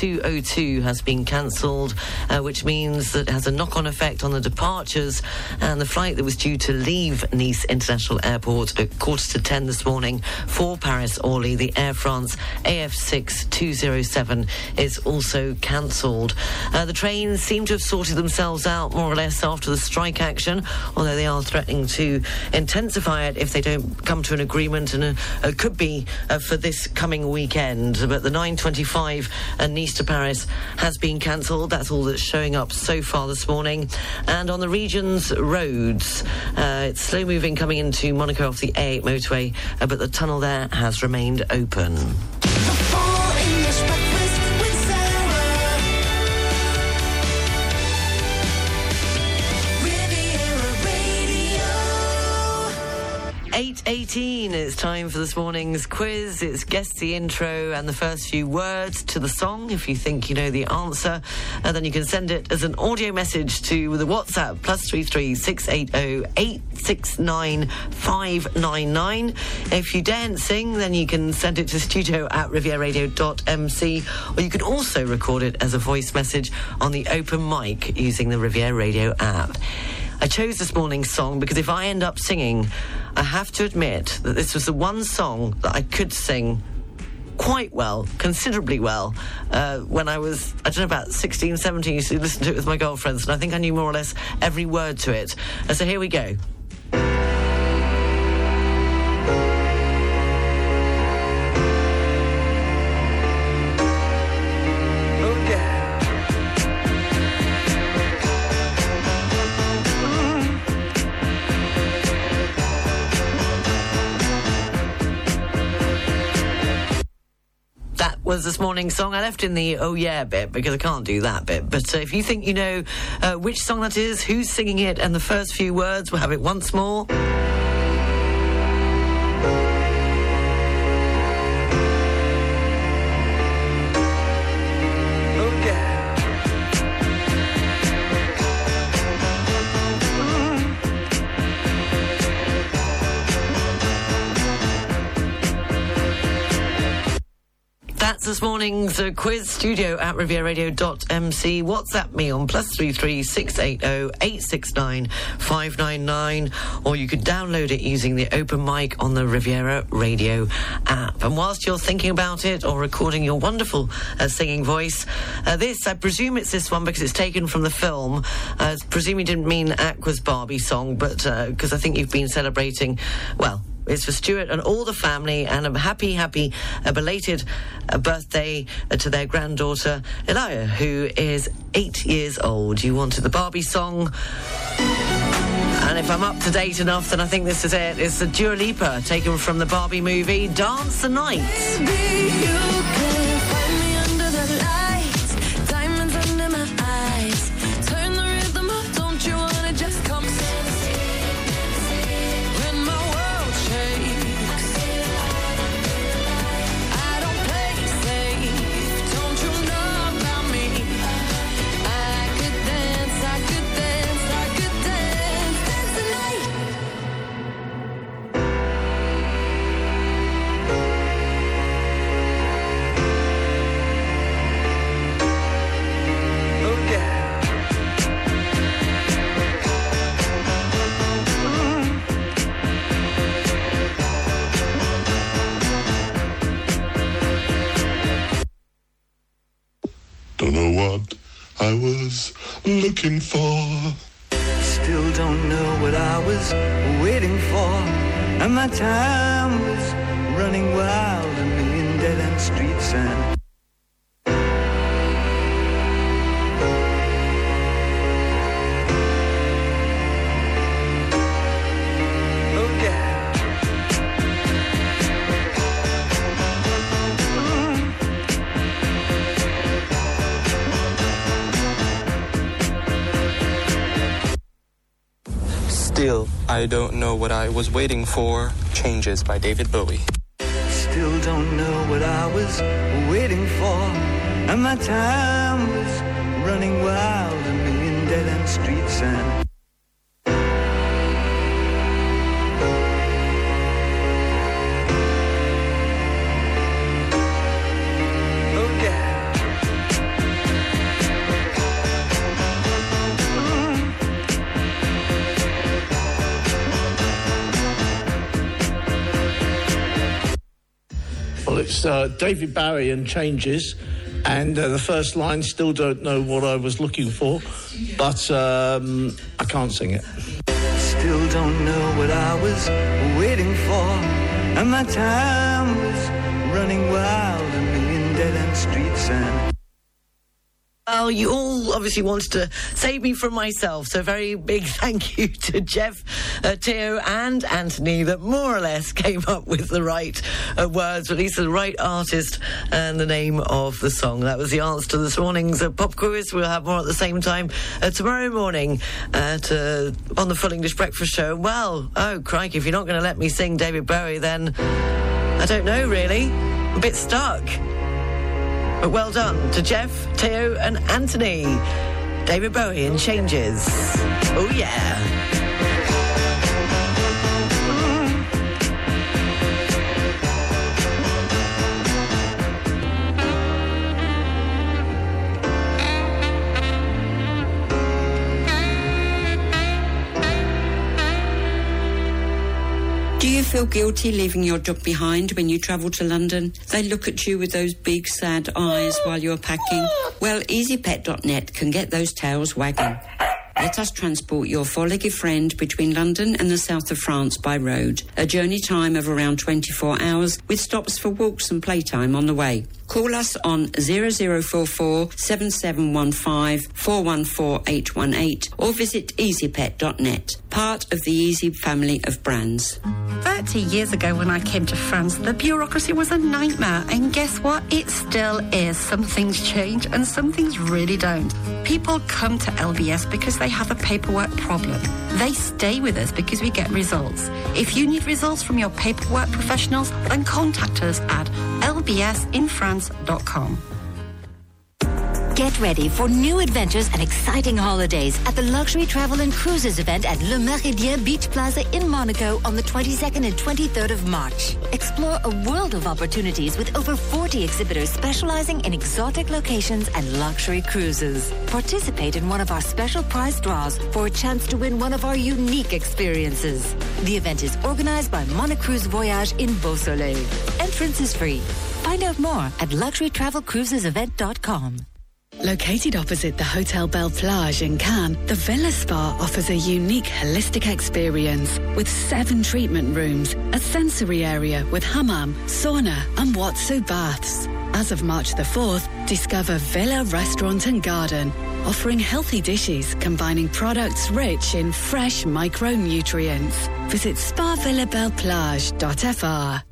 6202, 0.03 0.80
has 0.80 1.00
been 1.00 1.24
cancelled, 1.24 1.94
uh, 2.28 2.40
which 2.40 2.64
means 2.64 3.12
that 3.12 3.28
it 3.28 3.32
has 3.32 3.46
a 3.46 3.53
knock 3.53 3.76
on 3.76 3.86
effect 3.86 4.24
on 4.24 4.32
the 4.32 4.40
departures. 4.40 5.22
And 5.61 5.80
the 5.80 5.86
flight 5.86 6.16
that 6.16 6.24
was 6.24 6.34
due 6.34 6.59
to 6.59 6.72
leave 6.72 7.24
Nice 7.32 7.64
International 7.66 8.18
Airport 8.24 8.80
at 8.80 8.98
quarter 8.98 9.24
to 9.28 9.40
ten 9.40 9.66
this 9.66 9.86
morning 9.86 10.20
for 10.48 10.76
Paris 10.76 11.20
Orly, 11.20 11.55
the 11.55 11.72
Air 11.76 11.94
France 11.94 12.36
AF 12.64 12.92
6207, 12.92 14.48
is 14.76 14.98
also 14.98 15.55
cancelled. 15.61 16.34
Uh, 16.74 16.84
the 16.84 16.92
trains 16.92 17.40
seem 17.40 17.64
to 17.66 17.74
have 17.74 17.82
sorted 17.82 18.16
themselves 18.16 18.66
out 18.66 18.92
more 18.94 19.12
or 19.12 19.14
less 19.14 19.44
after 19.44 19.70
the 19.70 19.76
strike 19.76 20.20
action, 20.20 20.64
although 20.96 21.14
they 21.14 21.26
are 21.26 21.44
threatening 21.44 21.86
to 21.86 22.20
intensify 22.53 23.26
it 23.26 23.36
if 23.36 23.53
they 23.53 23.61
don't 23.61 24.05
come 24.05 24.24
to 24.24 24.34
an 24.34 24.40
agreement, 24.40 24.94
and 24.94 25.05
uh, 25.05 25.14
uh, 25.44 25.53
could 25.57 25.76
be 25.76 26.07
uh, 26.28 26.40
for 26.40 26.57
this 26.57 26.88
coming 26.88 27.30
weekend. 27.30 28.05
But 28.09 28.24
the 28.24 28.30
9:25 28.30 29.30
uh, 29.61 29.68
Nice 29.68 29.91
to 29.95 30.05
Paris 30.05 30.47
has 30.76 30.99
been 30.99 31.18
cancelled. 31.18 31.70
That's 31.70 31.90
all 31.90 32.05
that's 32.05 32.20
showing 32.20 32.57
up 32.57 32.72
so 32.72 33.03
far 33.03 33.28
this 33.28 33.49
morning. 33.49 33.88
And 34.26 34.51
on 34.51 34.61
the 34.61 34.68
region's 34.68 35.36
roads, 35.36 36.22
uh, 36.57 36.88
it's 36.90 37.01
slow 37.01 37.24
moving 37.24 37.57
coming 37.57 37.78
into 37.78 38.14
Monaco 38.14 38.49
off 38.49 38.61
the 38.61 38.72
A8 38.72 39.03
motorway, 39.03 39.55
uh, 39.80 39.86
but 39.86 39.99
the 39.99 40.09
tunnel 40.09 40.40
there 40.40 40.68
has 40.72 41.03
remained 41.03 41.45
open. 41.51 41.97
Eight 53.85 54.03
eighteen. 54.03 54.53
It's 54.53 54.76
time 54.76 55.09
for 55.09 55.18
this 55.18 55.37
morning's 55.37 55.87
quiz. 55.87 56.43
It's 56.43 56.64
guess 56.64 56.93
the 56.93 57.14
intro 57.14 57.72
and 57.72 57.89
the 57.89 57.93
first 57.93 58.28
few 58.28 58.47
words 58.47 59.03
to 59.05 59.18
the 59.18 59.28
song. 59.28 59.70
If 59.70 59.89
you 59.89 59.97
think 59.97 60.28
you 60.28 60.35
know 60.35 60.51
the 60.51 60.66
answer, 60.66 61.22
and 61.64 61.74
then 61.74 61.85
you 61.85 61.91
can 61.91 62.05
send 62.05 62.30
it 62.30 62.53
as 62.53 62.62
an 62.62 62.74
audio 62.74 63.12
message 63.12 63.62
to 63.62 63.97
the 63.97 64.05
WhatsApp 64.05 64.61
plus 64.61 64.89
three 64.91 65.03
three 65.03 65.35
six 65.35 65.68
eight 65.68 65.91
zero 65.93 66.24
eight 66.37 66.61
six 66.74 67.18
nine 67.18 67.68
five 67.91 68.55
nine 68.57 68.93
nine. 68.93 69.35
If 69.70 69.95
you 69.95 70.03
dance 70.03 70.43
sing, 70.43 70.74
then 70.74 70.93
you 70.93 71.07
can 71.07 71.33
send 71.33 71.59
it 71.59 71.68
to 71.68 71.80
studio 71.80 72.28
at 72.30 72.51
rivieradio.mc, 72.51 74.03
or 74.37 74.43
you 74.43 74.51
can 74.51 74.62
also 74.62 75.07
record 75.07 75.43
it 75.43 75.62
as 75.62 75.72
a 75.72 75.78
voice 75.78 76.12
message 76.12 76.53
on 76.80 76.93
the 76.93 77.07
open 77.09 77.49
mic 77.49 77.99
using 77.99 78.28
the 78.28 78.39
Riviera 78.39 78.74
Radio 78.74 79.14
app. 79.18 79.57
I 80.23 80.29
chose 80.29 80.57
this 80.57 80.73
morning's 80.73 81.11
song 81.11 81.41
because 81.41 81.59
if 81.59 81.68
I 81.68 81.87
end 81.87 82.05
up 82.05 82.16
singing, 82.16 82.68
I 83.16 83.25
have 83.25 83.51
to 83.53 83.64
admit 83.64 84.20
that 84.23 84.37
this 84.37 84.55
was 84.55 84.66
the 84.66 84.73
one 84.73 85.03
song 85.03 85.57
that 85.62 85.75
I 85.75 85.83
could 85.83 86.12
sing 86.12 86.62
quite 87.39 87.75
well, 87.75 88.07
considerably 88.18 88.79
well, 88.79 89.16
uh, 89.51 89.81
when 89.81 90.07
I 90.07 90.18
was, 90.18 90.55
I 90.64 90.70
don't 90.70 90.79
know, 90.79 90.85
about 90.85 91.09
16, 91.09 91.57
17, 91.57 91.95
used 91.95 92.09
to 92.11 92.20
listen 92.20 92.45
to 92.45 92.51
it 92.51 92.55
with 92.55 92.66
my 92.66 92.77
girlfriends, 92.77 93.25
and 93.25 93.33
I 93.33 93.37
think 93.37 93.53
I 93.53 93.59
knew 93.59 93.75
more 93.75 93.83
or 93.83 93.93
less 93.93 94.14
every 94.41 94.64
word 94.64 94.97
to 94.99 95.12
it. 95.12 95.35
Uh, 95.68 95.75
so 95.75 95.85
here 95.85 95.99
we 95.99 96.07
go. 96.07 96.37
Was 118.33 118.45
this 118.45 118.59
morning's 118.59 118.97
song. 118.97 119.12
I 119.12 119.20
left 119.20 119.45
in 119.45 119.53
the 119.53 119.76
oh 119.76 119.93
yeah 119.93 120.24
bit 120.24 120.53
because 120.53 120.72
I 120.72 120.78
can't 120.78 121.05
do 121.05 121.20
that 121.20 121.45
bit. 121.45 121.68
But 121.68 121.95
uh, 121.95 121.99
if 121.99 122.14
you 122.14 122.22
think 122.22 122.47
you 122.47 122.55
know 122.55 122.83
uh, 123.20 123.35
which 123.35 123.59
song 123.59 123.83
that 123.83 123.99
is, 123.99 124.22
who's 124.22 124.49
singing 124.49 124.78
it, 124.78 124.99
and 124.99 125.14
the 125.14 125.20
first 125.20 125.55
few 125.55 125.74
words, 125.74 126.11
we'll 126.11 126.22
have 126.22 126.33
it 126.33 126.41
once 126.41 126.72
more. 126.72 127.07
Morning's 148.43 148.99
uh, 148.99 149.11
quiz 149.14 149.49
studio 149.49 149.97
at 149.99 150.16
rivieradio.mc. 150.16 151.62
WhatsApp 151.62 152.12
me 152.12 152.30
on 152.30 152.47
plus 152.49 152.74
three 152.74 152.93
three 152.93 153.22
six 153.22 153.59
eight 153.59 153.80
zero 153.80 154.11
eight 154.20 154.43
six 154.43 154.74
nine 154.74 155.09
five 155.38 155.78
nine 155.78 156.05
nine, 156.05 156.51
or 156.84 156.97
you 156.97 157.07
could 157.07 157.20
download 157.20 157.70
it 157.70 157.80
using 157.80 158.16
the 158.16 158.28
open 158.34 158.64
mic 158.64 159.03
on 159.03 159.14
the 159.14 159.26
Riviera 159.26 159.86
Radio 159.90 160.49
app. 160.86 161.22
And 161.22 161.36
whilst 161.36 161.66
you're 161.66 161.78
thinking 161.78 162.11
about 162.11 162.45
it 162.45 162.64
or 162.64 162.78
recording 162.80 163.22
your 163.22 163.38
wonderful 163.38 163.88
uh, 164.18 164.28
singing 164.28 164.64
voice, 164.64 165.07
uh, 165.47 165.57
this 165.57 165.86
I 165.86 165.95
presume 165.95 166.36
it's 166.36 166.51
this 166.51 166.70
one 166.70 166.84
because 166.84 167.03
it's 167.03 167.12
taken 167.12 167.47
from 167.47 167.62
the 167.62 167.70
film. 167.70 168.24
Uh, 168.59 168.76
presume 168.90 169.20
you 169.20 169.24
didn't 169.24 169.47
mean 169.47 169.72
Aqua's 169.72 170.20
Barbie 170.20 170.59
song, 170.59 170.97
but 170.97 171.24
because 171.49 171.72
I 171.72 171.76
think 171.76 171.97
you've 171.97 172.11
been 172.11 172.28
celebrating, 172.28 172.99
well. 173.38 173.62
It's 173.87 174.05
for 174.05 174.12
Stuart 174.12 174.51
and 174.51 174.61
all 174.61 174.85
the 174.85 174.93
family, 174.93 175.47
and 175.47 175.66
a 175.66 175.78
happy, 175.78 176.12
happy, 176.12 176.53
uh, 176.85 176.93
belated 176.93 177.45
uh, 177.89 177.99
birthday 177.99 178.66
uh, 178.91 178.97
to 178.97 179.11
their 179.11 179.26
granddaughter, 179.26 180.03
Elia, 180.28 180.66
who 180.66 181.09
is 181.16 181.51
eight 181.74 182.05
years 182.05 182.39
old. 182.39 182.83
You 182.83 182.95
wanted 182.95 183.22
the 183.22 183.30
Barbie 183.30 183.62
song. 183.62 184.12
And 184.78 185.99
if 185.99 186.11
I'm 186.11 186.22
up 186.22 186.39
to 186.41 186.51
date 186.51 186.80
enough, 186.80 187.11
then 187.11 187.20
I 187.20 187.26
think 187.26 187.45
this 187.45 187.64
is 187.64 187.74
it. 187.74 187.99
It's 187.99 188.20
the 188.20 188.26
Dua 188.26 188.55
Lipa, 188.55 189.03
taken 189.05 189.37
from 189.37 189.59
the 189.59 189.66
Barbie 189.66 190.01
movie, 190.01 190.49
Dance 190.49 191.03
the 191.03 191.09
Night. 191.09 191.43
I 241.61 241.74
was 241.74 242.32
looking 242.64 243.20
for. 243.20 243.94
Still 244.61 245.12
don't 245.12 245.48
know 245.48 245.68
what 245.82 245.94
I 245.94 246.18
was 246.26 246.53
waiting 247.03 247.38
for. 247.50 247.70
And 248.42 248.55
my 248.55 248.68
time 248.68 249.61
was 249.61 249.92
running 250.38 250.74
wild, 250.74 251.36
million 251.57 251.98
dead 251.98 252.18
end 252.18 252.40
streets 252.40 252.92
and 252.94 253.32
Still, 275.93 276.26
I 276.49 276.64
don't 276.64 276.95
know 276.95 277.14
what 277.14 277.30
I 277.30 277.51
was 277.51 277.70
waiting 277.70 278.07
for. 278.07 278.51
Changes 278.72 279.22
by 279.22 279.36
David 279.36 279.70
Bowie. 279.70 280.01
Still 280.70 281.20
don't 281.20 281.55
know 281.55 281.84
what 281.90 282.03
I 282.03 282.26
was 282.32 282.62
waiting 283.12 283.47
for. 283.47 283.76
And 284.49 284.62
my 284.62 284.74
time 284.76 285.68
was 285.68 286.01
running 286.49 286.82
wild, 286.82 287.34
a 287.47 287.53
million 287.53 288.07
dead 288.07 288.26
end 288.26 288.49
streets 288.49 289.03
and 289.03 289.41
Uh, 311.85 312.09
David 312.09 312.55
Barry 312.55 312.91
and 312.91 313.07
Changes, 313.07 313.74
and 314.24 314.59
uh, 314.59 314.68
the 314.68 314.78
first 314.78 315.16
line 315.16 315.43
still 315.43 315.72
don't 315.72 316.03
know 316.03 316.22
what 316.22 316.45
I 316.45 316.57
was 316.57 316.80
looking 316.80 317.11
for, 317.11 317.41
but 317.99 318.30
um, 318.30 319.16
I 319.39 319.45
can't 319.45 319.72
sing 319.72 319.91
it. 319.91 320.03
Still 320.78 321.28
don't 321.30 321.64
know 321.64 321.95
what 321.99 322.11
I 322.11 322.35
was 322.41 322.68
waiting 323.18 323.55
for. 323.55 324.22
And 324.59 324.70
my 324.70 324.85
time 324.85 325.76
was 325.76 326.09
running 326.55 326.91
wild, 326.91 327.55
a 327.55 327.61
million 327.61 328.14
dead 328.14 328.37
end 328.37 328.57
streets 328.57 329.09
and 329.11 329.51
Well, 330.89 331.12
you 331.12 331.30
all 331.30 331.74
obviously 331.74 332.03
wanted 332.03 332.33
to 332.33 332.51
save 332.74 333.03
me 333.03 333.12
from 333.12 333.35
myself, 333.35 333.87
so 333.87 334.03
very 334.03 334.35
big 334.35 334.64
thank 334.66 335.16
you 335.16 335.28
to 335.28 335.61
Jeff, 335.61 336.03
uh, 336.45 336.57
Theo, 336.57 336.99
and 337.07 337.45
Anthony 337.45 338.03
that 338.03 338.18
more 338.18 338.57
or 338.57 338.61
less 338.61 338.91
came 338.91 339.22
up 339.28 339.47
with 339.47 339.68
the 339.68 339.80
right 339.80 340.20
uh, 340.59 340.68
words, 340.68 341.09
or 341.09 341.14
at 341.14 341.20
least 341.20 341.37
the 341.37 341.49
right 341.49 341.76
artist 341.78 342.41
and 342.72 342.99
the 342.99 343.07
name 343.07 343.39
of 343.39 343.78
the 343.78 343.91
song. 343.91 344.22
That 344.22 344.39
was 344.39 344.51
the 344.51 344.59
answer 344.59 344.89
to 344.89 344.99
this 344.99 345.16
morning's 345.16 345.62
uh, 345.62 345.70
pop 345.70 345.95
quiz. 345.95 346.33
We'll 346.33 346.49
have 346.49 346.64
more 346.64 346.80
at 346.80 346.87
the 346.87 346.95
same 346.95 347.20
time 347.20 347.51
uh, 347.80 347.91
tomorrow 347.91 348.28
morning 348.30 348.80
at, 349.14 349.53
uh, 349.53 349.93
on 350.16 350.28
the 350.28 350.35
Full 350.35 350.53
English 350.53 350.74
Breakfast 350.74 351.14
Show. 351.14 351.37
Well, 351.37 351.93
oh, 351.95 352.20
crikey, 352.24 352.59
if 352.59 352.64
you're 352.64 352.72
not 352.72 352.89
going 352.89 352.99
to 352.99 353.05
let 353.05 353.18
me 353.18 353.28
sing 353.28 353.57
David 353.57 353.87
Bowie, 353.87 354.18
then 354.18 354.53
I 354.59 355.47
don't 355.47 355.64
know 355.64 355.87
really. 355.87 356.24
I'm 356.24 356.78
a 356.78 356.80
bit 356.80 356.97
stuck. 356.97 357.49
But 358.83 358.91
well 358.91 359.12
done 359.12 359.53
to 359.53 359.62
Jeff, 359.62 359.93
Theo, 360.16 360.57
and 360.57 360.76
Anthony. 360.91 361.45
David 362.26 362.53
Bowie 362.53 362.87
and 362.87 362.99
Changes. 362.99 363.64
Oh, 364.35 364.51
yeah. 364.53 365.41
Feel 383.53 383.66
guilty 383.66 384.11
leaving 384.11 384.42
your 384.42 384.59
job 384.59 384.82
behind 384.82 385.30
when 385.32 385.46
you 385.46 385.59
travel 385.59 385.90
to 385.90 386.05
London? 386.05 386.55
They 386.70 386.84
look 386.84 387.07
at 387.07 387.26
you 387.26 387.38
with 387.38 387.53
those 387.53 387.74
big 387.74 388.09
sad 388.09 388.48
eyes 388.57 388.98
while 389.05 389.18
you're 389.18 389.36
packing. 389.36 389.86
Well, 390.20 390.40
EasyPet.net 390.40 391.53
can 391.53 391.70
get 391.70 391.90
those 391.90 392.14
tails 392.14 392.57
wagging. 392.57 392.98
Let 393.57 393.78
us 393.78 393.90
transport 393.90 394.48
your 394.48 394.64
four-legged 394.64 395.12
friend 395.12 395.55
between 395.59 395.92
London 395.92 396.34
and 396.36 396.50
the 396.50 396.57
south 396.57 396.90
of 396.90 396.96
France 396.96 397.36
by 397.36 397.59
road. 397.59 398.03
A 398.16 398.24
journey 398.24 398.59
time 398.59 398.96
of 398.96 399.07
around 399.07 399.38
24 399.38 400.00
hours 400.00 400.38
with 400.48 400.59
stops 400.59 400.96
for 400.98 401.11
walks 401.11 401.50
and 401.50 401.62
playtime 401.62 402.16
on 402.16 402.24
the 402.24 402.34
way. 402.34 402.64
Call 402.93 403.14
us 403.14 403.38
on 403.43 403.68
0044 403.72 405.12
7715 405.16 406.70
414818 406.74 408.53
or 408.59 408.74
visit 408.74 409.16
easypet.net, 409.16 410.36
part 410.51 410.93
of 410.93 411.01
the 411.01 411.11
Easy 411.11 411.49
family 411.49 412.03
of 412.05 412.22
brands. 412.22 412.80
30 413.22 413.61
years 413.61 413.95
ago 413.95 414.14
when 414.14 414.28
I 414.28 414.40
came 414.40 414.66
to 414.66 414.76
France, 414.76 415.14
the 415.16 415.32
bureaucracy 415.32 415.95
was 415.95 416.11
a 416.11 416.18
nightmare. 416.18 416.84
And 416.90 417.11
guess 417.14 417.38
what? 417.38 417.62
It 417.72 417.88
still 417.88 418.40
is. 418.53 418.76
Some 418.76 419.03
things 419.05 419.43
change 419.49 419.86
and 419.86 420.07
some 420.07 420.30
things 420.30 420.59
really 420.59 420.99
don't. 420.99 421.32
People 421.64 421.99
come 422.09 422.38
to 422.40 422.51
LBS 422.51 423.11
because 423.11 423.38
they 423.38 423.49
have 423.49 423.70
a 423.70 423.74
paperwork 423.74 424.30
problem. 424.32 424.78
They 425.16 425.32
stay 425.32 425.80
with 425.80 425.97
us 425.97 426.12
because 426.12 426.43
we 426.43 426.51
get 426.51 426.68
results. 426.68 427.30
If 427.55 427.74
you 427.74 427.86
need 427.86 428.05
results 428.05 428.43
from 428.43 428.59
your 428.59 428.70
paperwork 428.70 429.30
professionals, 429.30 429.90
then 430.09 430.24
contact 430.24 430.82
us 430.82 431.01
at 431.01 431.30
Get 435.35 435.59
ready 435.61 435.89
for 435.89 436.09
new 436.09 436.41
adventures 436.41 436.91
and 436.93 437.01
exciting 437.01 437.57
holidays 437.57 438.20
at 438.26 438.37
the 438.37 438.43
Luxury 438.43 438.85
Travel 438.85 439.22
and 439.22 439.33
Cruises 439.33 439.78
event 439.78 440.05
at 440.05 440.20
Le 440.20 440.37
Méridien 440.37 441.03
Beach 441.03 441.30
Plaza 441.30 441.64
in 441.74 441.89
Monaco 441.89 442.39
on 442.45 442.55
the 442.55 442.62
22nd 442.62 443.24
and 443.24 443.35
23rd 443.35 443.93
of 443.93 444.07
March. 444.07 444.57
Explore 444.72 445.18
a 445.24 445.30
world 445.49 445.74
of 445.74 445.87
opportunities 445.87 446.59
with 446.59 446.76
over 446.76 446.95
40 446.95 447.43
exhibitors 447.43 447.89
specializing 447.89 448.61
in 448.61 448.74
exotic 448.74 449.30
locations 449.30 449.89
and 449.97 450.20
luxury 450.20 450.61
cruises. 450.61 451.33
Participate 451.47 452.16
in 452.16 452.28
one 452.28 452.43
of 452.43 452.51
our 452.51 452.61
special 452.61 453.03
prize 453.03 453.41
draws 453.41 453.78
for 453.91 454.07
a 454.07 454.11
chance 454.11 454.47
to 454.49 454.59
win 454.59 454.78
one 454.78 454.93
of 454.93 455.07
our 455.07 455.16
unique 455.16 455.72
experiences. 455.72 456.74
The 457.05 457.16
event 457.16 457.43
is 457.43 457.57
organized 457.64 458.11
by 458.11 458.26
Monocruise 458.26 458.87
Voyage 458.87 459.33
in 459.39 459.55
Beausoleil. 459.55 460.18
Entrance 460.61 461.01
is 461.01 461.16
free. 461.16 461.41
Find 461.93 462.05
out 462.05 462.18
more 462.18 462.47
at 462.59 462.70
luxurytravelcruisesevent.com. 462.70 464.76
Located 465.45 465.95
opposite 465.95 466.38
the 466.38 466.45
Hotel 466.45 466.86
Belle 466.86 467.11
Plage 467.11 467.61
in 467.61 467.76
Cannes, 467.76 468.16
the 468.28 468.34
Villa 468.34 468.72
Spa 468.72 469.14
offers 469.20 469.51
a 469.51 469.57
unique 469.57 470.07
holistic 470.07 470.72
experience 470.72 471.59
with 471.76 471.86
seven 471.86 472.43
treatment 472.43 472.97
rooms, 472.97 473.36
a 473.53 473.59
sensory 473.59 474.24
area 474.24 474.64
with 474.72 474.82
hammam, 474.82 475.34
sauna, 475.45 476.03
and 476.16 476.34
Watsu 476.34 476.80
baths. 476.86 477.47
As 477.74 477.93
of 477.93 478.03
March 478.03 478.36
the 478.36 478.43
4th, 478.43 478.88
discover 479.07 479.59
Villa 479.59 480.05
Restaurant 480.05 480.66
and 480.66 480.82
Garden, 480.82 481.30
offering 481.66 481.99
healthy 481.99 482.40
dishes 482.40 482.95
combining 483.01 483.51
products 483.51 484.11
rich 484.11 484.55
in 484.55 484.72
fresh 484.72 485.24
micronutrients. 485.24 486.70
Visit 486.88 487.16
spavillabelleplage.fr. 487.16 489.72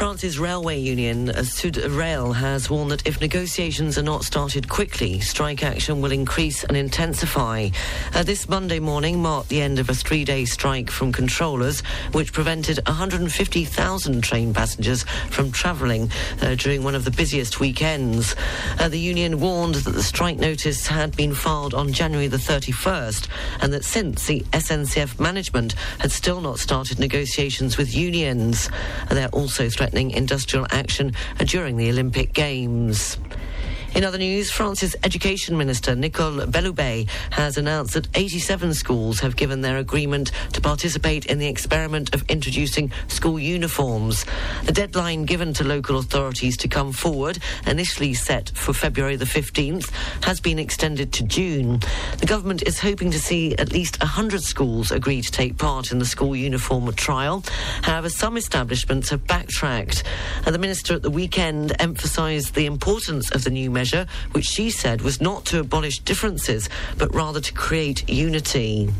France's 0.00 0.38
railway 0.38 0.78
union, 0.78 1.28
uh, 1.28 1.42
Sud 1.42 1.76
Rail, 1.76 2.32
has 2.32 2.70
warned 2.70 2.90
that 2.90 3.06
if 3.06 3.20
negotiations 3.20 3.98
are 3.98 4.02
not 4.02 4.24
started 4.24 4.66
quickly, 4.66 5.20
strike 5.20 5.62
action 5.62 6.00
will 6.00 6.10
increase 6.10 6.64
and 6.64 6.74
intensify. 6.74 7.68
Uh, 8.14 8.22
this 8.22 8.48
Monday 8.48 8.80
morning 8.80 9.20
marked 9.20 9.50
the 9.50 9.60
end 9.60 9.78
of 9.78 9.90
a 9.90 9.94
three-day 9.94 10.46
strike 10.46 10.90
from 10.90 11.12
controllers, 11.12 11.82
which 12.12 12.32
prevented 12.32 12.80
150,000 12.86 14.24
train 14.24 14.54
passengers 14.54 15.02
from 15.28 15.52
travelling 15.52 16.10
uh, 16.40 16.54
during 16.54 16.82
one 16.82 16.94
of 16.94 17.04
the 17.04 17.10
busiest 17.10 17.60
weekends. 17.60 18.34
Uh, 18.78 18.88
the 18.88 18.98
union 18.98 19.38
warned 19.38 19.74
that 19.74 19.90
the 19.90 20.02
strike 20.02 20.38
notice 20.38 20.86
had 20.86 21.14
been 21.14 21.34
filed 21.34 21.74
on 21.74 21.92
January 21.92 22.26
the 22.26 22.38
31st, 22.38 23.28
and 23.60 23.70
that 23.70 23.84
since 23.84 24.26
the 24.26 24.40
SNCF 24.54 25.20
management 25.20 25.74
had 25.98 26.10
still 26.10 26.40
not 26.40 26.58
started 26.58 26.98
negotiations 26.98 27.76
with 27.76 27.94
unions, 27.94 28.70
they're 29.10 29.28
also 29.28 29.68
threatening 29.68 29.89
industrial 29.92 30.66
action 30.70 31.12
during 31.44 31.76
the 31.76 31.88
Olympic 31.90 32.32
Games. 32.32 33.18
In 33.94 34.04
other 34.04 34.18
news, 34.18 34.50
France's 34.50 34.94
Education 35.02 35.58
Minister 35.58 35.94
Nicole 35.96 36.46
Belloubet 36.46 37.08
has 37.30 37.58
announced 37.58 37.94
that 37.94 38.08
87 38.14 38.72
schools 38.72 39.18
have 39.20 39.36
given 39.36 39.60
their 39.60 39.78
agreement 39.78 40.30
to 40.52 40.60
participate 40.60 41.26
in 41.26 41.38
the 41.38 41.48
experiment 41.48 42.14
of 42.14 42.22
introducing 42.30 42.92
school 43.08 43.38
uniforms. 43.38 44.24
The 44.64 44.72
deadline 44.72 45.24
given 45.24 45.52
to 45.54 45.64
local 45.64 45.98
authorities 45.98 46.56
to 46.58 46.68
come 46.68 46.92
forward, 46.92 47.40
initially 47.66 48.14
set 48.14 48.50
for 48.54 48.72
February 48.72 49.16
the 49.16 49.24
15th, 49.24 49.90
has 50.22 50.40
been 50.40 50.58
extended 50.60 51.12
to 51.14 51.24
June. 51.24 51.80
The 52.18 52.26
government 52.26 52.62
is 52.62 52.78
hoping 52.78 53.10
to 53.10 53.18
see 53.18 53.56
at 53.56 53.72
least 53.72 53.98
100 54.00 54.42
schools 54.42 54.92
agree 54.92 55.20
to 55.20 55.30
take 55.32 55.58
part 55.58 55.90
in 55.90 55.98
the 55.98 56.06
school 56.06 56.36
uniform 56.36 56.90
trial. 56.94 57.42
However, 57.82 58.08
some 58.08 58.36
establishments 58.36 59.10
have 59.10 59.26
backtracked. 59.26 60.04
And 60.46 60.54
the 60.54 60.58
minister 60.58 60.94
at 60.94 61.02
the 61.02 61.10
weekend 61.10 61.74
emphasised 61.80 62.54
the 62.54 62.66
importance 62.66 63.30
of 63.32 63.44
the 63.44 63.50
new 63.50 63.70
measure, 63.80 64.06
which 64.32 64.44
she 64.44 64.68
said 64.68 65.00
was 65.00 65.22
not 65.22 65.46
to 65.46 65.58
abolish 65.58 66.00
differences, 66.00 66.68
but 66.98 67.14
rather 67.14 67.40
to 67.40 67.52
create 67.54 68.06
unity. 68.10 68.90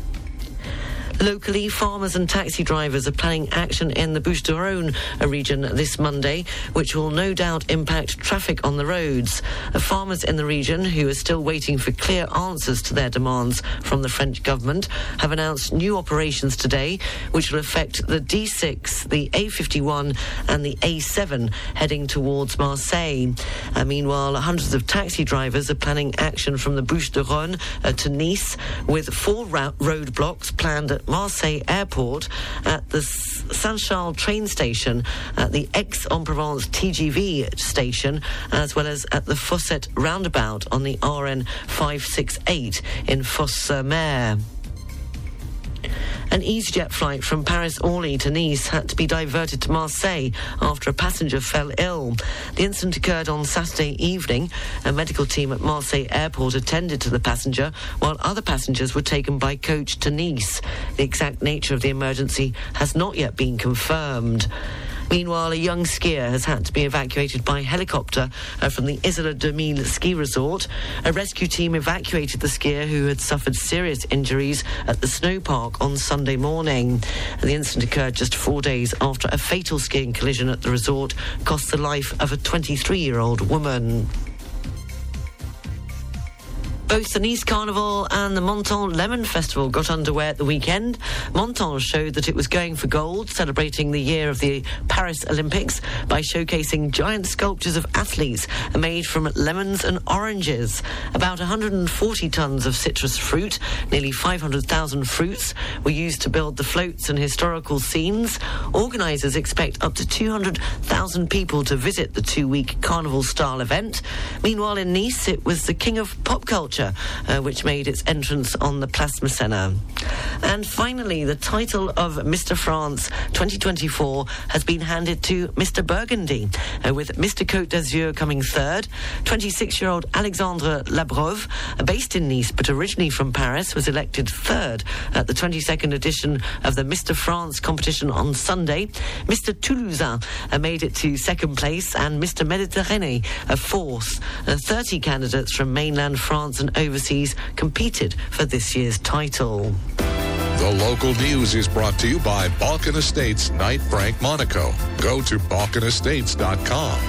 Locally, 1.21 1.69
farmers 1.69 2.15
and 2.15 2.27
taxi 2.27 2.63
drivers 2.63 3.07
are 3.07 3.11
planning 3.11 3.47
action 3.49 3.91
in 3.91 4.13
the 4.13 4.19
Bouches 4.19 4.41
du 4.41 4.53
Rhône 4.53 4.95
region 5.29 5.61
this 5.61 5.99
Monday, 5.99 6.45
which 6.73 6.95
will 6.95 7.11
no 7.11 7.31
doubt 7.35 7.69
impact 7.69 8.17
traffic 8.17 8.65
on 8.65 8.77
the 8.77 8.85
roads. 8.87 9.43
Farmers 9.73 10.23
in 10.23 10.35
the 10.35 10.45
region, 10.45 10.83
who 10.83 11.07
are 11.07 11.13
still 11.13 11.43
waiting 11.43 11.77
for 11.77 11.91
clear 11.91 12.25
answers 12.35 12.81
to 12.81 12.95
their 12.95 13.11
demands 13.11 13.61
from 13.83 14.01
the 14.01 14.09
French 14.09 14.41
government, 14.41 14.87
have 15.19 15.31
announced 15.31 15.71
new 15.71 15.95
operations 15.95 16.57
today, 16.57 16.97
which 17.33 17.51
will 17.51 17.59
affect 17.59 18.07
the 18.07 18.19
D6, 18.19 19.07
the 19.09 19.29
A51, 19.29 20.17
and 20.47 20.65
the 20.65 20.75
A7 20.81 21.53
heading 21.75 22.07
towards 22.07 22.57
Marseille. 22.57 23.33
Uh, 23.75 23.85
meanwhile, 23.85 24.33
hundreds 24.37 24.73
of 24.73 24.87
taxi 24.87 25.23
drivers 25.23 25.69
are 25.69 25.75
planning 25.75 26.15
action 26.17 26.57
from 26.57 26.75
the 26.75 26.81
Bouches 26.81 27.11
du 27.11 27.23
Rhône 27.23 27.61
uh, 27.83 27.91
to 27.91 28.09
Nice, 28.09 28.57
with 28.87 29.13
four 29.13 29.45
ra- 29.45 29.73
roadblocks 29.77 30.57
planned 30.57 30.89
at 30.89 31.07
Marseille 31.11 31.61
Airport, 31.67 32.29
at 32.65 32.89
the 32.89 33.01
Saint 33.01 33.79
Charles 33.79 34.15
train 34.15 34.47
station, 34.47 35.03
at 35.35 35.51
the 35.51 35.67
Aix-en-Provence 35.75 36.67
TGV 36.67 37.59
station, 37.59 38.21
as 38.53 38.75
well 38.75 38.87
as 38.87 39.05
at 39.11 39.25
the 39.25 39.33
Fosset 39.33 39.89
roundabout 39.95 40.65
on 40.71 40.83
the 40.83 40.97
RN 41.03 41.45
568 41.67 42.81
in 43.09 43.23
Fos-sur-Mer. 43.23 44.37
An 46.31 46.41
EasyJet 46.41 46.93
flight 46.93 47.25
from 47.25 47.43
Paris 47.43 47.77
Orly 47.79 48.17
to 48.19 48.31
Nice 48.31 48.67
had 48.67 48.87
to 48.87 48.95
be 48.95 49.05
diverted 49.05 49.61
to 49.63 49.71
Marseille 49.71 50.29
after 50.61 50.89
a 50.89 50.93
passenger 50.93 51.41
fell 51.41 51.71
ill. 51.77 52.15
The 52.55 52.63
incident 52.63 52.95
occurred 52.95 53.27
on 53.27 53.43
Saturday 53.43 54.01
evening. 54.01 54.49
A 54.85 54.93
medical 54.93 55.25
team 55.25 55.51
at 55.51 55.59
Marseille 55.59 56.07
Airport 56.09 56.55
attended 56.55 57.01
to 57.01 57.09
the 57.09 57.19
passenger, 57.19 57.73
while 57.99 58.15
other 58.21 58.41
passengers 58.41 58.95
were 58.95 59.01
taken 59.01 59.39
by 59.39 59.57
coach 59.57 59.99
to 59.99 60.09
Nice. 60.09 60.61
The 60.95 61.03
exact 61.03 61.41
nature 61.41 61.73
of 61.73 61.81
the 61.81 61.89
emergency 61.89 62.53
has 62.75 62.95
not 62.95 63.17
yet 63.17 63.35
been 63.35 63.57
confirmed. 63.57 64.47
Meanwhile, 65.11 65.51
a 65.51 65.55
young 65.55 65.83
skier 65.83 66.29
has 66.29 66.45
had 66.45 66.63
to 66.67 66.71
be 66.71 66.85
evacuated 66.85 67.43
by 67.43 67.63
helicopter 67.63 68.29
uh, 68.61 68.69
from 68.69 68.85
the 68.85 68.97
Isola 69.05 69.33
2000 69.33 69.85
ski 69.85 70.13
resort. 70.13 70.69
A 71.03 71.11
rescue 71.11 71.47
team 71.47 71.75
evacuated 71.75 72.39
the 72.39 72.47
skier 72.47 72.87
who 72.87 73.07
had 73.07 73.19
suffered 73.19 73.57
serious 73.57 74.05
injuries 74.09 74.63
at 74.87 75.01
the 75.01 75.07
snow 75.09 75.41
park 75.41 75.81
on 75.81 75.97
Sunday 75.97 76.37
morning. 76.37 77.03
The 77.41 77.53
incident 77.53 77.91
occurred 77.91 78.13
just 78.13 78.33
four 78.35 78.61
days 78.61 78.93
after 79.01 79.27
a 79.33 79.37
fatal 79.37 79.79
skiing 79.79 80.13
collision 80.13 80.47
at 80.47 80.61
the 80.61 80.71
resort 80.71 81.13
cost 81.43 81.71
the 81.71 81.77
life 81.77 82.13
of 82.21 82.31
a 82.31 82.37
23 82.37 82.97
year 82.97 83.19
old 83.19 83.41
woman. 83.49 84.07
Both 86.91 87.13
the 87.13 87.21
Nice 87.21 87.45
Carnival 87.45 88.05
and 88.11 88.35
the 88.35 88.41
Menton 88.41 88.91
Lemon 88.91 89.23
Festival 89.23 89.69
got 89.69 89.89
underway 89.89 90.27
at 90.27 90.37
the 90.37 90.43
weekend. 90.43 90.97
Menton 91.33 91.79
showed 91.79 92.15
that 92.15 92.27
it 92.27 92.35
was 92.35 92.47
going 92.47 92.75
for 92.75 92.87
gold, 92.87 93.29
celebrating 93.29 93.91
the 93.91 94.01
year 94.01 94.29
of 94.29 94.39
the 94.39 94.61
Paris 94.89 95.25
Olympics 95.29 95.79
by 96.09 96.19
showcasing 96.19 96.91
giant 96.91 97.27
sculptures 97.27 97.77
of 97.77 97.85
athletes 97.95 98.45
made 98.77 99.05
from 99.05 99.29
lemons 99.37 99.85
and 99.85 99.99
oranges. 100.05 100.83
About 101.13 101.39
140 101.39 102.29
tons 102.29 102.65
of 102.65 102.75
citrus 102.75 103.15
fruit, 103.15 103.57
nearly 103.89 104.11
500,000 104.11 105.07
fruits, 105.07 105.53
were 105.85 105.91
used 105.91 106.21
to 106.23 106.29
build 106.29 106.57
the 106.57 106.65
floats 106.65 107.09
and 107.09 107.17
historical 107.17 107.79
scenes. 107.79 108.37
Organisers 108.73 109.37
expect 109.37 109.81
up 109.81 109.93
to 109.95 110.05
200,000 110.05 111.29
people 111.29 111.63
to 111.63 111.77
visit 111.77 112.15
the 112.15 112.21
two 112.21 112.49
week 112.49 112.81
carnival 112.81 113.23
style 113.23 113.61
event. 113.61 114.01
Meanwhile, 114.43 114.75
in 114.75 114.91
Nice, 114.91 115.29
it 115.29 115.45
was 115.45 115.65
the 115.65 115.73
king 115.73 115.97
of 115.97 116.21
pop 116.25 116.43
culture 116.45 116.80
uh, 116.81 117.39
which 117.39 117.63
made 117.63 117.87
its 117.87 118.03
entrance 118.07 118.55
on 118.55 118.79
the 118.79 118.87
Place 118.87 119.19
Masséna. 119.19 119.75
And 120.43 120.65
finally, 120.65 121.23
the 121.23 121.35
title 121.35 121.89
of 121.89 122.15
Mr. 122.17 122.57
France 122.57 123.09
2024 123.33 124.25
has 124.49 124.63
been 124.63 124.81
handed 124.81 125.21
to 125.23 125.49
Mr. 125.49 125.85
Burgundy, 125.85 126.49
uh, 126.87 126.93
with 126.93 127.17
Mr. 127.17 127.45
Côte 127.45 127.69
d'Azur 127.69 128.15
coming 128.15 128.41
third. 128.41 128.87
26-year-old 129.25 130.05
Alexandre 130.13 130.83
Labrove, 130.85 131.47
uh, 131.79 131.83
based 131.83 132.15
in 132.15 132.27
Nice 132.27 132.51
but 132.51 132.69
originally 132.69 133.09
from 133.09 133.33
Paris, 133.33 133.75
was 133.75 133.87
elected 133.87 134.29
third 134.29 134.83
at 135.13 135.27
the 135.27 135.33
22nd 135.33 135.93
edition 135.93 136.41
of 136.63 136.75
the 136.75 136.83
Mr. 136.83 137.15
France 137.15 137.59
competition 137.59 138.09
on 138.09 138.33
Sunday. 138.33 138.87
Mr. 139.27 139.53
Toulousain 139.53 140.23
uh, 140.51 140.57
made 140.57 140.83
it 140.83 140.95
to 140.95 141.17
second 141.17 141.57
place, 141.57 141.95
and 141.95 142.21
Mr. 142.21 142.47
Méditerranée 142.47 143.25
a 143.49 143.57
fourth. 143.57 144.19
Uh, 144.47 144.57
30 144.57 144.99
candidates 144.99 145.53
from 145.55 145.73
mainland 145.73 146.19
France 146.19 146.59
and 146.61 146.77
overseas 146.77 147.35
competed 147.55 148.15
for 148.29 148.45
this 148.45 148.75
year's 148.75 148.99
title. 148.99 149.75
The 149.97 150.77
local 150.79 151.13
news 151.15 151.55
is 151.55 151.67
brought 151.67 151.97
to 151.99 152.07
you 152.07 152.19
by 152.19 152.47
Balkan 152.59 152.95
Estates 152.95 153.49
Knight 153.49 153.81
Frank 153.81 154.21
Monaco. 154.21 154.73
Go 154.99 155.21
to 155.23 155.37
balkanestates.com. 155.39 156.99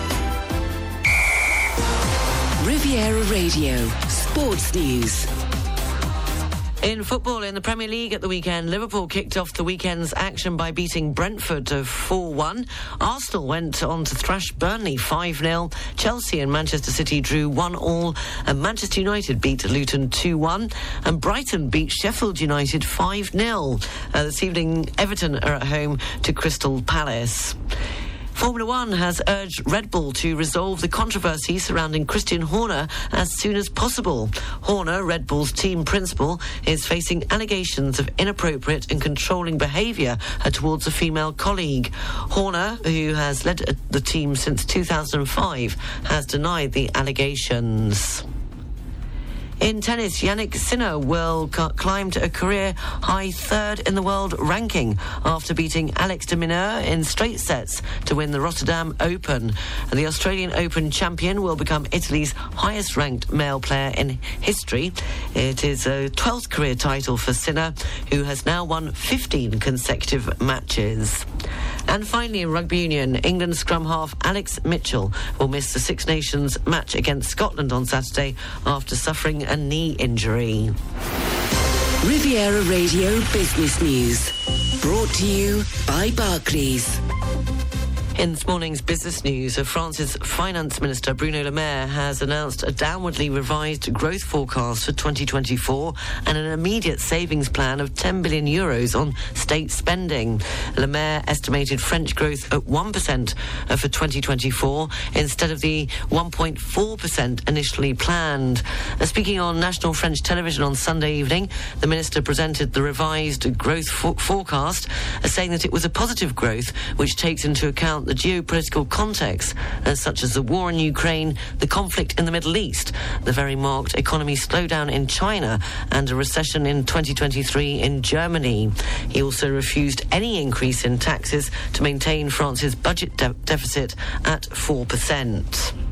Riviera 2.67 3.23
Radio, 3.25 3.89
Sports 4.09 4.75
News. 4.75 5.42
In 6.83 7.05
football, 7.05 7.45
in 7.45 7.55
the 7.55 7.61
Premier 7.61 7.87
League 7.87 8.13
at 8.13 8.21
the 8.21 8.29
weekend, 8.29 8.69
Liverpool 8.69 9.07
kicked 9.07 9.37
off 9.37 9.53
the 9.53 9.63
weekend's 9.63 10.13
action 10.17 10.57
by 10.57 10.73
beating 10.73 11.13
Brentford 11.13 11.69
to 11.69 11.85
4 11.85 12.35
1. 12.35 12.67
Arsenal 13.01 13.47
went 13.47 13.85
on 13.85 14.05
to 14.05 14.17
thrash 14.17 14.51
Burnley 14.51 14.97
5 14.97 15.37
0. 15.37 15.71
Chelsea 15.95 16.41
and 16.41 16.51
Manchester 16.51 16.91
City 16.91 17.21
drew 17.21 17.49
1 17.49 17.77
all. 17.77 18.17
And 18.47 18.61
Manchester 18.61 18.99
United 18.99 19.41
beat 19.41 19.65
Luton 19.71 20.11
2 20.11 20.37
1. 20.37 20.71
And 21.05 21.21
Brighton 21.21 21.69
beat 21.69 21.93
Sheffield 21.93 22.41
United 22.41 22.85
5 22.85 23.27
0. 23.27 23.79
Uh, 24.13 24.23
this 24.25 24.43
evening, 24.43 24.91
Everton 24.99 25.37
are 25.37 25.55
at 25.55 25.63
home 25.63 26.01
to 26.25 26.33
Crystal 26.33 26.83
Palace. 26.83 27.55
Formula 28.33 28.67
One 28.67 28.93
has 28.93 29.23
urged 29.29 29.63
Red 29.71 29.91
Bull 29.91 30.13
to 30.15 30.37
resolve 30.37 30.81
the 30.81 30.89
controversy 30.89 31.59
surrounding 31.59 32.07
Christian 32.07 32.43
Horner 32.43 32.89
as 33.13 33.33
soon 33.33 33.57
as 33.57 33.69
possible. 33.69 34.31
Horner, 34.63 35.05
Red 35.05 35.27
Bull's 35.27 35.53
team 35.53 35.85
principal, 35.85 36.41
is 36.67 36.87
facing 36.87 37.25
allegations 37.31 37.99
of 37.99 38.09
inappropriate 38.19 38.91
and 38.91 39.01
controlling 39.01 39.59
behaviour 39.59 40.19
uh, 40.45 40.51
towards 40.51 40.87
a 40.87 40.91
female 40.91 41.33
colleague. 41.33 41.93
Horner, 41.95 42.79
who 42.85 43.15
has 43.15 43.45
led 43.45 43.69
uh, 43.69 43.75
the 43.91 44.01
team 44.01 44.35
since 44.35 44.65
2005, 44.65 45.75
has 46.05 46.27
denied 46.27 46.73
the 46.73 46.91
allegations. 46.95 48.25
In 49.63 49.81
tennis, 49.81 50.21
Jannik 50.21 50.57
Sinner 50.57 50.99
will 50.99 51.49
c- 51.55 51.69
climb 51.77 52.11
to 52.11 52.25
a 52.25 52.29
career 52.29 52.75
high 52.77 53.31
third 53.31 53.79
in 53.87 53.95
the 53.95 54.03
world 54.03 54.35
ranking 54.41 54.99
after 55.25 55.55
beating 55.55 55.93
Alex 55.99 56.27
de 56.27 56.35
Minaur 56.35 56.85
in 56.85 57.05
straight 57.05 57.39
sets 57.39 57.81
to 58.07 58.17
win 58.17 58.33
the 58.33 58.41
Rotterdam 58.41 58.97
Open. 58.99 59.53
The 59.93 60.07
Australian 60.07 60.53
Open 60.53 60.91
champion 60.91 61.43
will 61.43 61.55
become 61.55 61.87
Italy's 61.93 62.33
highest 62.33 62.97
ranked 62.97 63.33
male 63.33 63.61
player 63.61 63.93
in 63.97 64.19
history. 64.41 64.93
It 65.37 65.63
is 65.63 65.87
a 65.87 66.11
12th 66.11 66.51
career 66.51 66.75
title 66.75 67.17
for 67.17 67.33
Sinner, 67.33 67.73
who 68.11 68.25
has 68.25 68.45
now 68.45 68.65
won 68.65 68.91
15 68.91 69.61
consecutive 69.61 70.41
matches. 70.41 71.25
And 71.89 72.07
finally, 72.07 72.43
in 72.43 72.51
rugby 72.51 72.79
union, 72.79 73.17
England 73.17 73.57
scrum 73.57 73.85
half 73.85 74.15
Alex 74.23 74.63
Mitchell 74.65 75.13
will 75.39 75.49
miss 75.49 75.73
the 75.73 75.79
Six 75.81 76.07
Nations 76.07 76.59
match 76.67 76.95
against 76.95 77.31
Scotland 77.31 77.73
on 77.73 77.87
Saturday 77.87 78.35
after 78.67 78.97
suffering 78.97 79.43
a 79.43 79.57
knee 79.57 79.93
injury. 79.99 80.71
Riviera 82.05 82.63
Radio 82.63 83.21
Business 83.33 83.81
News. 83.81 84.81
Brought 84.81 85.11
to 85.11 85.27
you 85.27 85.63
by 85.87 86.11
Barclays. 86.11 86.99
In 88.23 88.31
this 88.31 88.47
morning's 88.47 88.81
business 88.81 89.25
news, 89.25 89.59
France's 89.59 90.15
finance 90.19 90.81
minister 90.81 91.13
Bruno 91.13 91.43
Le 91.43 91.51
Maire 91.51 91.89
has 91.89 92.23
announced 92.23 92.63
a 92.63 92.67
downwardly 92.67 93.35
revised 93.35 93.93
growth 93.93 94.23
forecast 94.23 94.85
for 94.85 94.93
2024 94.93 95.93
and 96.27 96.39
an 96.39 96.47
immediate 96.53 97.01
savings 97.01 97.49
plan 97.49 97.81
of 97.81 97.97
10 97.97 98.23
billion 98.23 98.47
euros 98.47 98.97
on 98.97 99.13
state 99.35 99.73
spending. 99.73 100.41
Le 100.77 100.87
Maire 100.87 101.25
estimated 101.27 101.81
French 101.81 102.15
growth 102.15 102.45
at 102.53 102.61
1% 102.61 103.35
uh, 103.69 103.77
for 103.77 103.89
2024 103.89 104.89
instead 105.17 105.51
of 105.51 105.61
the 105.61 105.89
1.4% 106.11 107.49
initially 107.49 107.93
planned. 107.93 108.63
Uh, 109.01 109.05
speaking 109.05 109.41
on 109.41 109.59
national 109.59 109.93
French 109.93 110.23
television 110.23 110.63
on 110.63 110.77
Sunday 110.77 111.15
evening, 111.15 111.51
the 111.81 111.89
minister 111.89 112.23
presented 112.23 112.73
the 112.73 112.83
revised 112.83 113.59
growth 113.59 113.89
fo- 113.89 114.15
forecast, 114.15 114.87
uh, 115.25 115.27
saying 115.27 115.51
that 115.51 115.65
it 115.65 115.73
was 115.73 115.85
a 115.85 115.91
positive 115.91 116.37
growth 116.37 116.71
which 116.95 117.17
takes 117.17 117.45
into 117.45 117.67
account 117.67 118.12
the 118.13 118.29
geopolitical 118.29 118.87
context, 118.91 119.55
uh, 119.87 119.95
such 119.95 120.23
as 120.23 120.35
the 120.35 120.43
war 120.43 120.69
in 120.69 120.79
Ukraine, 120.79 121.35
the 121.61 121.67
conflict 121.67 122.19
in 122.19 122.27
the 122.27 122.31
Middle 122.31 122.59
East, 122.59 122.93
the 123.25 123.33
very 123.33 123.57
marked 123.57 123.95
economy 123.95 124.37
slowdown 124.37 124.93
in 124.93 125.07
China, 125.07 125.59
and 125.91 126.11
a 126.11 126.15
recession 126.15 126.67
in 126.67 126.85
2023 126.85 127.81
in 127.81 128.03
Germany. 128.03 128.71
He 129.09 129.23
also 129.23 129.49
refused 129.51 130.05
any 130.13 130.43
increase 130.43 130.85
in 130.85 130.99
taxes 130.99 131.51
to 131.73 131.83
maintain 131.83 132.29
France's 132.29 132.75
budget 132.75 133.17
de- 133.17 133.35
deficit 133.47 133.95
at 134.27 134.43
4%. 134.43 135.92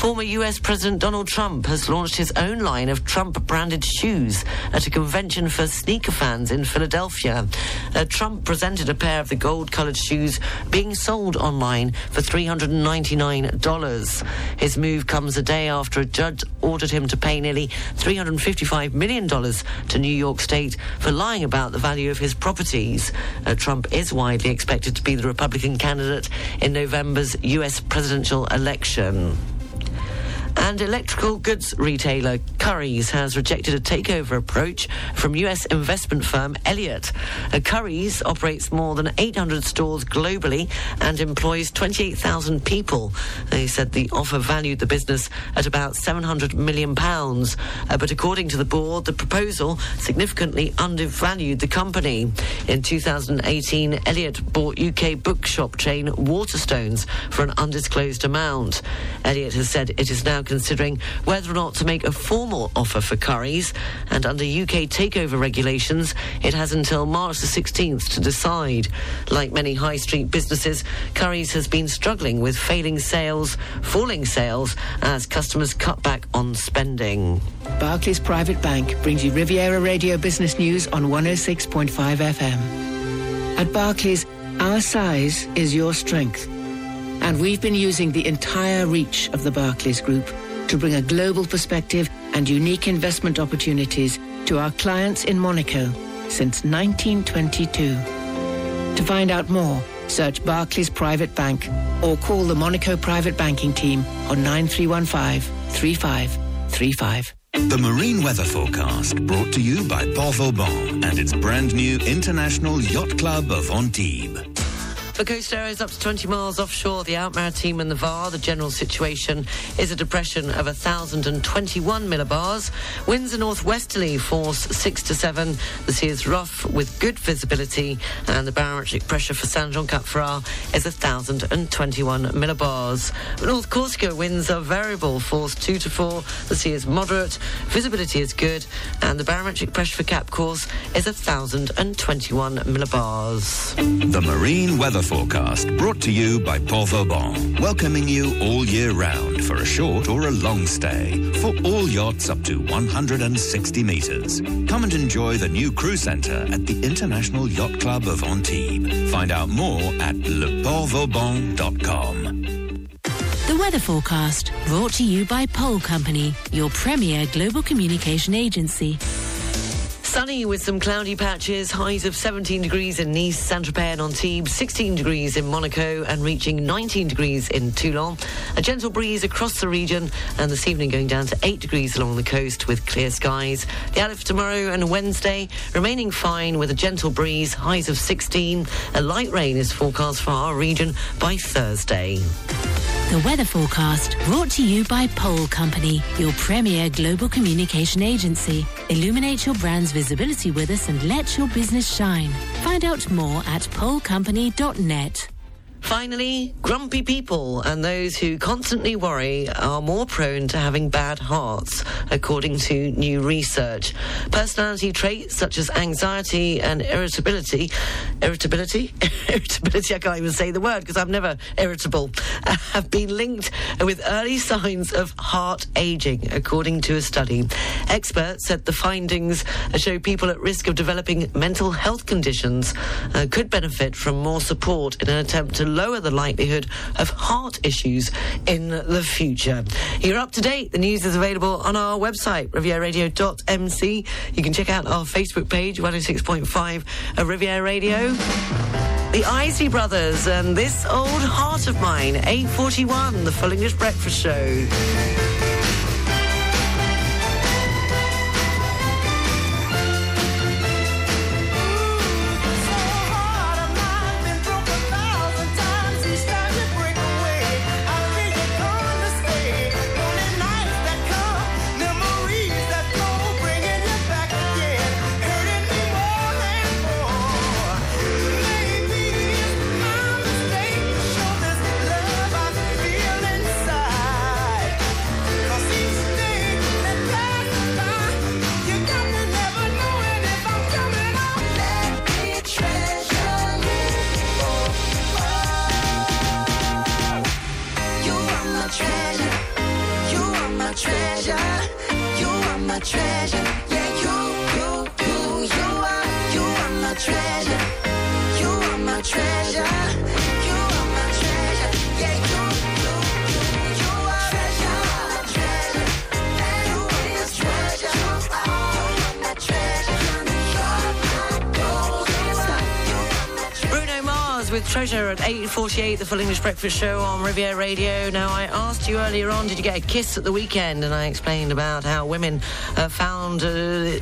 Former 0.00 0.22
US 0.22 0.58
President 0.58 0.98
Donald 0.98 1.28
Trump 1.28 1.66
has 1.66 1.90
launched 1.90 2.16
his 2.16 2.32
own 2.36 2.60
line 2.60 2.88
of 2.88 3.04
Trump 3.04 3.46
branded 3.46 3.84
shoes 3.84 4.46
at 4.72 4.86
a 4.86 4.90
convention 4.90 5.50
for 5.50 5.66
sneaker 5.66 6.10
fans 6.10 6.50
in 6.50 6.64
Philadelphia. 6.64 7.46
Uh, 7.94 8.06
Trump 8.08 8.46
presented 8.46 8.88
a 8.88 8.94
pair 8.94 9.20
of 9.20 9.28
the 9.28 9.36
gold 9.36 9.70
colored 9.70 9.98
shoes 9.98 10.40
being 10.70 10.94
sold 10.94 11.36
online 11.36 11.92
for 12.12 12.22
$399. 12.22 14.26
His 14.58 14.78
move 14.78 15.06
comes 15.06 15.36
a 15.36 15.42
day 15.42 15.68
after 15.68 16.00
a 16.00 16.06
judge 16.06 16.44
ordered 16.62 16.90
him 16.90 17.06
to 17.06 17.18
pay 17.18 17.38
nearly 17.38 17.68
$355 17.96 18.94
million 18.94 19.28
to 19.28 19.98
New 19.98 20.08
York 20.08 20.40
State 20.40 20.78
for 20.98 21.12
lying 21.12 21.44
about 21.44 21.72
the 21.72 21.78
value 21.78 22.10
of 22.10 22.16
his 22.16 22.32
properties. 22.32 23.12
Uh, 23.44 23.54
Trump 23.54 23.92
is 23.92 24.14
widely 24.14 24.48
expected 24.48 24.96
to 24.96 25.02
be 25.02 25.14
the 25.14 25.28
Republican 25.28 25.76
candidate 25.76 26.30
in 26.62 26.72
November's 26.72 27.36
US 27.42 27.80
presidential 27.80 28.46
election. 28.46 29.36
And 30.56 30.80
electrical 30.80 31.38
goods 31.38 31.74
retailer 31.78 32.38
Currys 32.58 33.10
has 33.10 33.36
rejected 33.36 33.74
a 33.74 33.80
takeover 33.80 34.36
approach 34.36 34.88
from 35.14 35.34
US 35.36 35.66
investment 35.66 36.24
firm 36.24 36.56
Elliott. 36.64 37.12
Uh, 37.52 37.58
Currys 37.58 38.22
operates 38.24 38.70
more 38.70 38.94
than 38.94 39.10
800 39.18 39.64
stores 39.64 40.04
globally 40.04 40.68
and 41.00 41.20
employs 41.20 41.70
28,000 41.70 42.64
people. 42.64 43.12
They 43.50 43.66
said 43.66 43.92
the 43.92 44.08
offer 44.12 44.38
valued 44.38 44.78
the 44.78 44.86
business 44.86 45.30
at 45.56 45.66
about 45.66 45.96
700 45.96 46.54
million 46.54 46.94
pounds. 46.94 47.56
Uh, 47.88 47.96
but 47.96 48.10
according 48.10 48.48
to 48.50 48.56
the 48.56 48.64
board, 48.64 49.04
the 49.04 49.12
proposal 49.12 49.78
significantly 49.98 50.72
undervalued 50.78 51.60
the 51.60 51.68
company. 51.68 52.32
In 52.68 52.82
2018, 52.82 54.00
Elliott 54.06 54.52
bought 54.52 54.80
UK 54.80 55.20
bookshop 55.22 55.76
chain 55.76 56.08
Waterstones 56.08 57.06
for 57.30 57.42
an 57.42 57.52
undisclosed 57.56 58.24
amount. 58.24 58.82
Elliott 59.24 59.54
has 59.54 59.68
said 59.68 59.90
it 59.90 60.10
is 60.10 60.24
now 60.24 60.39
considering 60.42 61.00
whether 61.24 61.50
or 61.50 61.54
not 61.54 61.74
to 61.76 61.84
make 61.84 62.04
a 62.04 62.12
formal 62.12 62.70
offer 62.74 63.00
for 63.00 63.16
Currys, 63.16 63.72
and 64.10 64.26
under 64.26 64.44
UK 64.44 64.88
takeover 64.88 65.38
regulations, 65.38 66.14
it 66.42 66.54
has 66.54 66.72
until 66.72 67.06
March 67.06 67.38
the 67.40 67.46
16th 67.46 68.08
to 68.14 68.20
decide. 68.20 68.88
Like 69.30 69.52
many 69.52 69.74
high 69.74 69.96
street 69.96 70.30
businesses, 70.30 70.84
Currys 71.14 71.52
has 71.52 71.68
been 71.68 71.88
struggling 71.88 72.40
with 72.40 72.56
failing 72.56 72.98
sales, 72.98 73.56
falling 73.82 74.24
sales, 74.24 74.76
as 75.02 75.26
customers 75.26 75.74
cut 75.74 76.02
back 76.02 76.26
on 76.34 76.54
spending. 76.54 77.40
Barclays 77.78 78.20
Private 78.20 78.60
Bank 78.62 79.00
brings 79.02 79.24
you 79.24 79.32
Riviera 79.32 79.80
Radio 79.80 80.16
Business 80.16 80.58
News 80.58 80.86
on 80.88 81.04
106.5 81.04 81.88
FM. 81.88 83.58
At 83.58 83.72
Barclays, 83.72 84.26
our 84.58 84.80
size 84.80 85.46
is 85.54 85.74
your 85.74 85.94
strength. 85.94 86.48
And 87.20 87.40
we've 87.40 87.60
been 87.60 87.74
using 87.74 88.12
the 88.12 88.26
entire 88.26 88.86
reach 88.86 89.28
of 89.32 89.42
the 89.42 89.50
Barclays 89.50 90.00
Group 90.00 90.26
to 90.68 90.78
bring 90.78 90.94
a 90.94 91.02
global 91.02 91.44
perspective 91.44 92.08
and 92.34 92.48
unique 92.48 92.88
investment 92.88 93.38
opportunities 93.38 94.18
to 94.46 94.58
our 94.58 94.70
clients 94.72 95.24
in 95.24 95.38
Monaco 95.38 95.92
since 96.28 96.64
1922. 96.64 97.94
To 98.96 99.02
find 99.04 99.30
out 99.30 99.48
more, 99.48 99.82
search 100.08 100.44
Barclays 100.44 100.90
Private 100.90 101.34
Bank 101.34 101.68
or 102.02 102.16
call 102.16 102.44
the 102.44 102.54
Monaco 102.54 102.96
Private 102.96 103.36
Banking 103.36 103.72
Team 103.72 104.04
on 104.28 104.42
9315 104.42 105.40
3535. 105.70 107.34
The 107.52 107.78
Marine 107.78 108.22
Weather 108.22 108.44
Forecast 108.44 109.26
brought 109.26 109.52
to 109.54 109.60
you 109.60 109.86
by 109.88 110.06
Port 110.14 110.36
Vauban 110.36 111.04
and 111.04 111.18
its 111.18 111.32
brand 111.32 111.74
new 111.74 111.98
International 111.98 112.80
Yacht 112.80 113.18
Club 113.18 113.50
of 113.50 113.70
Antibes. 113.70 114.59
For 115.20 115.26
coast 115.26 115.52
areas 115.52 115.82
up 115.82 115.90
to 115.90 116.00
20 116.00 116.28
miles 116.28 116.58
offshore, 116.58 117.04
the 117.04 117.16
Alpes-Maritimes 117.16 117.82
and 117.82 117.90
the 117.90 117.94
VAR, 117.94 118.30
the 118.30 118.38
general 118.38 118.70
situation 118.70 119.44
is 119.76 119.90
a 119.90 119.94
depression 119.94 120.48
of 120.48 120.64
1,021 120.64 122.08
millibars. 122.08 122.70
Winds 123.06 123.34
are 123.34 123.38
northwesterly, 123.38 124.16
force 124.16 124.60
6 124.60 125.02
to 125.02 125.14
7. 125.14 125.58
The 125.84 125.92
sea 125.92 126.06
is 126.06 126.26
rough 126.26 126.64
with 126.72 126.98
good 127.00 127.18
visibility, 127.18 127.98
and 128.28 128.46
the 128.46 128.52
barometric 128.52 129.06
pressure 129.06 129.34
for 129.34 129.46
Saint 129.46 129.74
Jean 129.74 129.86
Cap 129.86 130.04
is 130.72 130.84
1,021 130.86 132.22
millibars. 132.28 133.12
North 133.44 133.68
Corsica 133.68 134.14
winds 134.14 134.50
are 134.50 134.62
variable, 134.62 135.20
force 135.20 135.54
2 135.54 135.78
to 135.80 135.90
4. 135.90 136.22
The 136.48 136.56
sea 136.56 136.72
is 136.72 136.86
moderate, 136.86 137.38
visibility 137.66 138.22
is 138.22 138.32
good, 138.32 138.64
and 139.02 139.20
the 139.20 139.24
barometric 139.24 139.74
pressure 139.74 139.96
for 139.98 140.04
Cap 140.04 140.30
Corse 140.30 140.66
is 140.94 141.04
1,021 141.04 142.56
millibars. 142.60 143.76
The 144.10 144.22
Marine 144.22 144.78
Weather 144.78 145.02
Forecast 145.10 145.66
brought 145.76 146.00
to 146.02 146.12
you 146.12 146.38
by 146.38 146.60
Port 146.60 146.90
Vauban, 146.90 147.56
welcoming 147.56 148.06
you 148.06 148.32
all 148.40 148.64
year 148.64 148.92
round 148.92 149.44
for 149.44 149.56
a 149.56 149.64
short 149.64 150.08
or 150.08 150.28
a 150.28 150.30
long 150.30 150.68
stay 150.68 151.32
for 151.40 151.52
all 151.64 151.88
yachts 151.88 152.30
up 152.30 152.40
to 152.44 152.60
160 152.60 153.82
metres. 153.82 154.40
Come 154.40 154.84
and 154.84 154.94
enjoy 154.94 155.36
the 155.36 155.48
new 155.48 155.72
crew 155.72 155.96
centre 155.96 156.46
at 156.52 156.64
the 156.64 156.80
International 156.84 157.48
Yacht 157.48 157.80
Club 157.80 158.06
of 158.06 158.22
Antibes. 158.22 159.10
Find 159.10 159.32
out 159.32 159.48
more 159.48 159.82
at 160.00 160.14
leportvauban.com. 160.14 162.46
The 163.48 163.56
weather 163.58 163.80
forecast 163.80 164.52
brought 164.66 164.92
to 164.92 165.02
you 165.02 165.24
by 165.24 165.46
Pole 165.46 165.80
Company, 165.80 166.32
your 166.52 166.70
premier 166.70 167.26
global 167.32 167.64
communication 167.64 168.32
agency. 168.32 168.96
Sunny 170.10 170.44
with 170.44 170.60
some 170.60 170.80
cloudy 170.80 171.14
patches, 171.14 171.70
highs 171.70 172.04
of 172.04 172.16
17 172.16 172.62
degrees 172.62 172.98
in 172.98 173.12
Nice, 173.12 173.38
Saint-Tropez 173.38 173.92
and 173.92 174.00
Antibes, 174.00 174.50
16 174.50 174.96
degrees 174.96 175.36
in 175.36 175.46
Monaco 175.46 176.02
and 176.02 176.20
reaching 176.20 176.66
19 176.66 177.06
degrees 177.06 177.48
in 177.48 177.70
Toulon. 177.70 178.18
A 178.56 178.60
gentle 178.60 178.90
breeze 178.90 179.22
across 179.22 179.60
the 179.60 179.68
region 179.68 180.10
and 180.36 180.50
this 180.50 180.66
evening 180.66 180.90
going 180.90 181.06
down 181.06 181.26
to 181.26 181.38
8 181.44 181.60
degrees 181.60 181.96
along 181.96 182.16
the 182.16 182.24
coast 182.24 182.66
with 182.66 182.84
clear 182.86 183.08
skies. 183.08 183.66
The 183.94 184.00
outlook 184.00 184.18
for 184.18 184.26
tomorrow 184.26 184.72
and 184.72 184.90
Wednesday 184.90 185.48
remaining 185.76 186.10
fine 186.10 186.58
with 186.58 186.72
a 186.72 186.74
gentle 186.74 187.10
breeze, 187.10 187.54
highs 187.54 187.88
of 187.88 187.96
16. 187.96 188.66
A 188.96 189.00
light 189.00 189.30
rain 189.30 189.56
is 189.56 189.70
forecast 189.70 190.22
for 190.22 190.32
our 190.32 190.56
region 190.56 190.92
by 191.20 191.36
Thursday. 191.36 192.18
The 193.10 193.18
weather 193.24 193.44
forecast 193.44 194.16
brought 194.24 194.52
to 194.52 194.64
you 194.64 194.84
by 194.84 195.08
Pole 195.08 195.48
Company, 195.48 196.00
your 196.16 196.30
premier 196.34 196.88
global 196.88 197.28
communication 197.28 198.02
agency. 198.02 198.64
Illuminate 198.88 199.46
your 199.46 199.56
brand's 199.56 199.90
visibility 199.90 200.52
with 200.52 200.70
us 200.70 200.88
and 200.88 201.02
let 201.02 201.36
your 201.36 201.48
business 201.48 201.92
shine. 201.92 202.30
Find 202.62 202.84
out 202.84 203.10
more 203.10 203.42
at 203.48 203.62
polecompany.net. 203.62 205.28
Finally, 205.80 206.54
grumpy 206.62 207.02
people 207.02 207.62
and 207.62 207.84
those 207.84 208.16
who 208.16 208.38
constantly 208.38 208.94
worry 208.96 209.48
are 209.50 209.82
more 209.82 210.06
prone 210.06 210.46
to 210.48 210.56
having 210.56 210.88
bad 210.88 211.18
hearts, 211.18 211.84
according 212.10 212.56
to 212.56 212.92
new 212.92 213.20
research. 213.20 213.94
Personality 214.30 214.92
traits 214.92 215.36
such 215.36 215.58
as 215.58 215.68
anxiety 215.70 216.60
and 216.60 216.82
irritability, 216.82 217.70
irritability, 218.22 218.92
irritability, 219.28 219.94
I 219.94 219.98
can't 219.98 220.18
even 220.18 220.32
say 220.32 220.50
the 220.50 220.60
word 220.60 220.80
because 220.80 220.96
I'm 220.96 221.10
never 221.10 221.36
irritable, 221.58 222.10
have 222.72 222.90
been 222.90 223.16
linked 223.16 223.50
with 223.80 224.00
early 224.06 224.38
signs 224.38 224.92
of 224.92 225.12
heart 225.18 225.66
aging, 225.76 226.32
according 226.32 226.82
to 226.82 226.96
a 226.96 227.02
study. 227.02 227.48
Experts 227.88 228.46
said 228.46 228.64
the 228.64 228.72
findings 228.72 229.44
show 229.76 229.98
people 229.98 230.30
at 230.30 230.38
risk 230.40 230.68
of 230.68 230.74
developing 230.74 231.30
mental 231.34 231.70
health 231.72 232.06
conditions 232.06 232.74
uh, 233.14 233.26
could 233.30 233.50
benefit 233.50 233.96
from 233.96 234.22
more 234.22 234.40
support 234.40 235.00
in 235.02 235.08
an 235.08 235.16
attempt 235.16 235.54
to 235.56 235.64
lower 235.70 236.00
the 236.00 236.10
likelihood 236.10 236.66
of 236.98 237.10
heart 237.10 237.58
issues 237.64 238.10
in 238.46 238.68
the 238.68 239.02
future. 239.02 239.64
You're 240.00 240.18
up 240.18 240.32
to 240.32 240.40
date. 240.40 240.72
The 240.72 240.78
news 240.78 241.04
is 241.04 241.16
available 241.16 241.62
on 241.62 241.76
our 241.76 241.98
website, 241.98 242.48
rivieradio.mc. 242.48 244.04
You 244.34 244.42
can 244.42 244.52
check 244.52 244.70
out 244.70 244.86
our 244.86 245.04
Facebook 245.04 245.48
page, 245.48 245.80
106.5 245.80 246.84
of 247.18 247.28
Riviera 247.28 247.62
Radio. 247.62 248.12
The 249.12 249.24
Isley 249.26 249.68
Brothers 249.68 250.26
and 250.26 250.56
this 250.56 250.86
old 250.86 251.08
heart 251.08 251.66
of 251.66 251.80
mine, 251.80 252.16
841, 252.16 253.24
the 253.24 253.32
Full 253.32 253.52
English 253.52 253.74
Breakfast 253.74 254.16
Show. 254.16 255.29
48, 325.70 325.98
the 326.00 326.04
Full 326.04 326.18
English 326.18 326.40
Breakfast 326.40 326.76
Show 326.76 326.98
on 326.98 327.22
Riviera 327.22 327.54
Radio. 327.54 328.10
Now, 328.10 328.28
I 328.28 328.46
asked 328.46 328.88
you 328.88 328.98
earlier 328.98 329.30
on, 329.30 329.46
did 329.46 329.56
you 329.56 329.62
get 329.62 329.76
a 329.76 329.80
kiss 329.80 330.18
at 330.18 330.24
the 330.24 330.32
weekend? 330.32 330.82
And 330.82 330.92
I 330.92 331.06
explained 331.06 331.52
about 331.52 331.84
how 331.84 332.06
women 332.06 332.40
uh, 332.76 332.88
found 332.88 333.44
uh, 333.44 334.00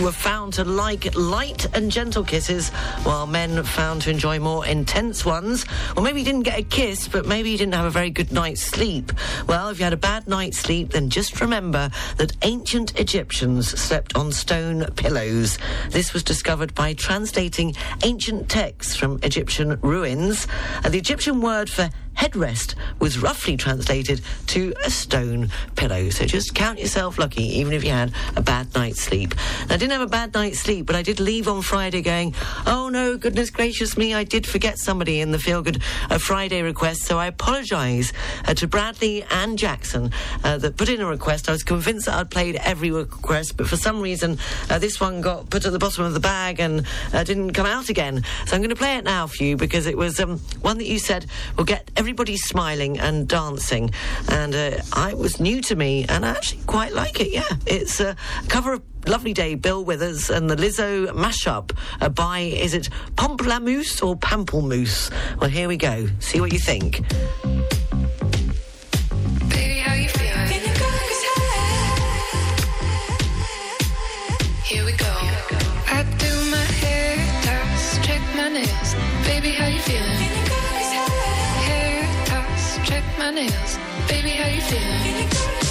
were 0.00 0.12
found 0.12 0.54
to 0.54 0.64
like 0.64 1.14
light 1.14 1.66
and 1.74 1.90
gentle 1.90 2.24
kisses, 2.24 2.70
while 3.02 3.26
men 3.26 3.62
found 3.62 4.02
to 4.02 4.10
enjoy 4.10 4.38
more 4.38 4.66
intense 4.66 5.24
ones. 5.24 5.64
Or 5.96 6.02
maybe 6.02 6.20
you 6.20 6.24
didn't 6.24 6.42
get 6.42 6.58
a 6.58 6.62
kiss, 6.62 7.08
but 7.08 7.26
maybe 7.26 7.50
you 7.50 7.58
didn't 7.58 7.74
have 7.74 7.84
a 7.84 7.90
very 7.90 8.10
good 8.10 8.32
night's 8.32 8.62
sleep. 8.62 9.12
Well, 9.46 9.68
if 9.68 9.78
you 9.78 9.84
had 9.84 9.92
a 9.92 9.98
bad 9.98 10.26
night's 10.26 10.58
sleep, 10.58 10.90
then 10.90 11.10
just 11.10 11.40
remember 11.40 11.90
that 12.16 12.32
ancient 12.42 12.98
Egyptians 12.98 13.68
slept 13.78 14.16
on 14.16 14.32
stone 14.32 14.84
pillows. 14.96 15.58
This 15.90 16.12
was 16.12 16.22
discovered 16.22 16.74
by 16.74 16.94
translating 16.94 17.74
ancient 18.02 18.48
texts 18.48 18.96
from 18.96 19.18
Egyptian 19.22 19.78
ruins. 19.80 20.46
And 20.82 20.92
the 20.94 20.98
Egyptian 20.98 21.40
word 21.40 21.68
for 21.68 21.90
headrest 22.20 22.74
was 22.98 23.18
roughly 23.18 23.56
translated 23.56 24.20
to 24.46 24.74
a 24.84 24.90
stone 24.90 25.48
pillow. 25.74 26.10
So 26.10 26.26
just 26.26 26.54
count 26.54 26.78
yourself 26.78 27.18
lucky, 27.18 27.44
even 27.60 27.72
if 27.72 27.82
you 27.82 27.92
had 27.92 28.12
a 28.36 28.42
bad 28.42 28.74
night's 28.74 29.00
sleep. 29.00 29.34
I 29.70 29.78
didn't 29.78 29.92
have 29.92 30.02
a 30.02 30.06
bad 30.06 30.34
night's 30.34 30.58
sleep, 30.58 30.84
but 30.84 30.96
I 30.96 31.02
did 31.02 31.18
leave 31.18 31.48
on 31.48 31.62
Friday 31.62 32.02
going, 32.02 32.34
oh 32.66 32.90
no, 32.90 33.16
goodness 33.16 33.48
gracious 33.48 33.96
me, 33.96 34.12
I 34.12 34.24
did 34.24 34.46
forget 34.46 34.78
somebody 34.78 35.22
in 35.22 35.30
the 35.30 35.38
Feel 35.38 35.62
Good 35.62 35.82
uh, 36.10 36.18
Friday 36.18 36.60
request. 36.60 37.04
So 37.04 37.18
I 37.18 37.26
apologise 37.26 38.12
uh, 38.46 38.52
to 38.52 38.66
Bradley 38.66 39.24
and 39.30 39.58
Jackson 39.58 40.12
uh, 40.44 40.58
that 40.58 40.76
put 40.76 40.90
in 40.90 41.00
a 41.00 41.06
request. 41.06 41.48
I 41.48 41.52
was 41.52 41.62
convinced 41.62 42.04
that 42.04 42.16
I'd 42.16 42.30
played 42.30 42.56
every 42.56 42.90
request, 42.90 43.56
but 43.56 43.66
for 43.66 43.76
some 43.76 43.98
reason 43.98 44.36
uh, 44.68 44.78
this 44.78 45.00
one 45.00 45.22
got 45.22 45.48
put 45.48 45.64
at 45.64 45.72
the 45.72 45.78
bottom 45.78 46.04
of 46.04 46.12
the 46.12 46.20
bag 46.20 46.60
and 46.60 46.86
uh, 47.14 47.24
didn't 47.24 47.54
come 47.54 47.66
out 47.66 47.88
again. 47.88 48.22
So 48.44 48.56
I'm 48.56 48.60
going 48.60 48.68
to 48.68 48.76
play 48.76 48.96
it 48.98 49.04
now 49.04 49.26
for 49.26 49.42
you 49.42 49.56
because 49.56 49.86
it 49.86 49.96
was 49.96 50.20
um, 50.20 50.38
one 50.60 50.76
that 50.76 50.86
you 50.86 50.98
said 50.98 51.24
will 51.56 51.64
get 51.64 51.90
everybody 52.10 52.36
smiling 52.36 52.98
and 52.98 53.28
dancing. 53.28 53.88
And 54.30 54.52
uh, 54.52 54.78
I 54.92 55.10
it 55.10 55.18
was 55.18 55.38
new 55.38 55.60
to 55.62 55.76
me 55.76 56.06
and 56.08 56.26
I 56.26 56.30
actually 56.30 56.60
quite 56.66 56.92
like 56.92 57.20
it. 57.20 57.32
Yeah, 57.32 57.46
it's 57.66 58.00
a 58.00 58.16
cover 58.48 58.72
of 58.72 58.82
Lovely 59.06 59.32
Day, 59.32 59.54
Bill 59.54 59.84
Withers, 59.84 60.28
and 60.28 60.50
the 60.50 60.56
Lizzo 60.56 61.06
mashup 61.14 61.70
uh, 62.00 62.08
by, 62.08 62.40
is 62.40 62.74
it 62.74 62.88
Pomplamoose 63.14 64.04
or 64.04 64.16
Pamplemousse? 64.16 65.12
Well, 65.40 65.50
here 65.50 65.68
we 65.68 65.76
go. 65.76 66.08
See 66.18 66.40
what 66.40 66.52
you 66.52 66.58
think. 66.58 67.00
My 83.20 83.30
nails. 83.30 83.78
Baby, 84.08 84.30
how 84.30 84.48
you 84.48 84.62
feeling? 84.62 85.69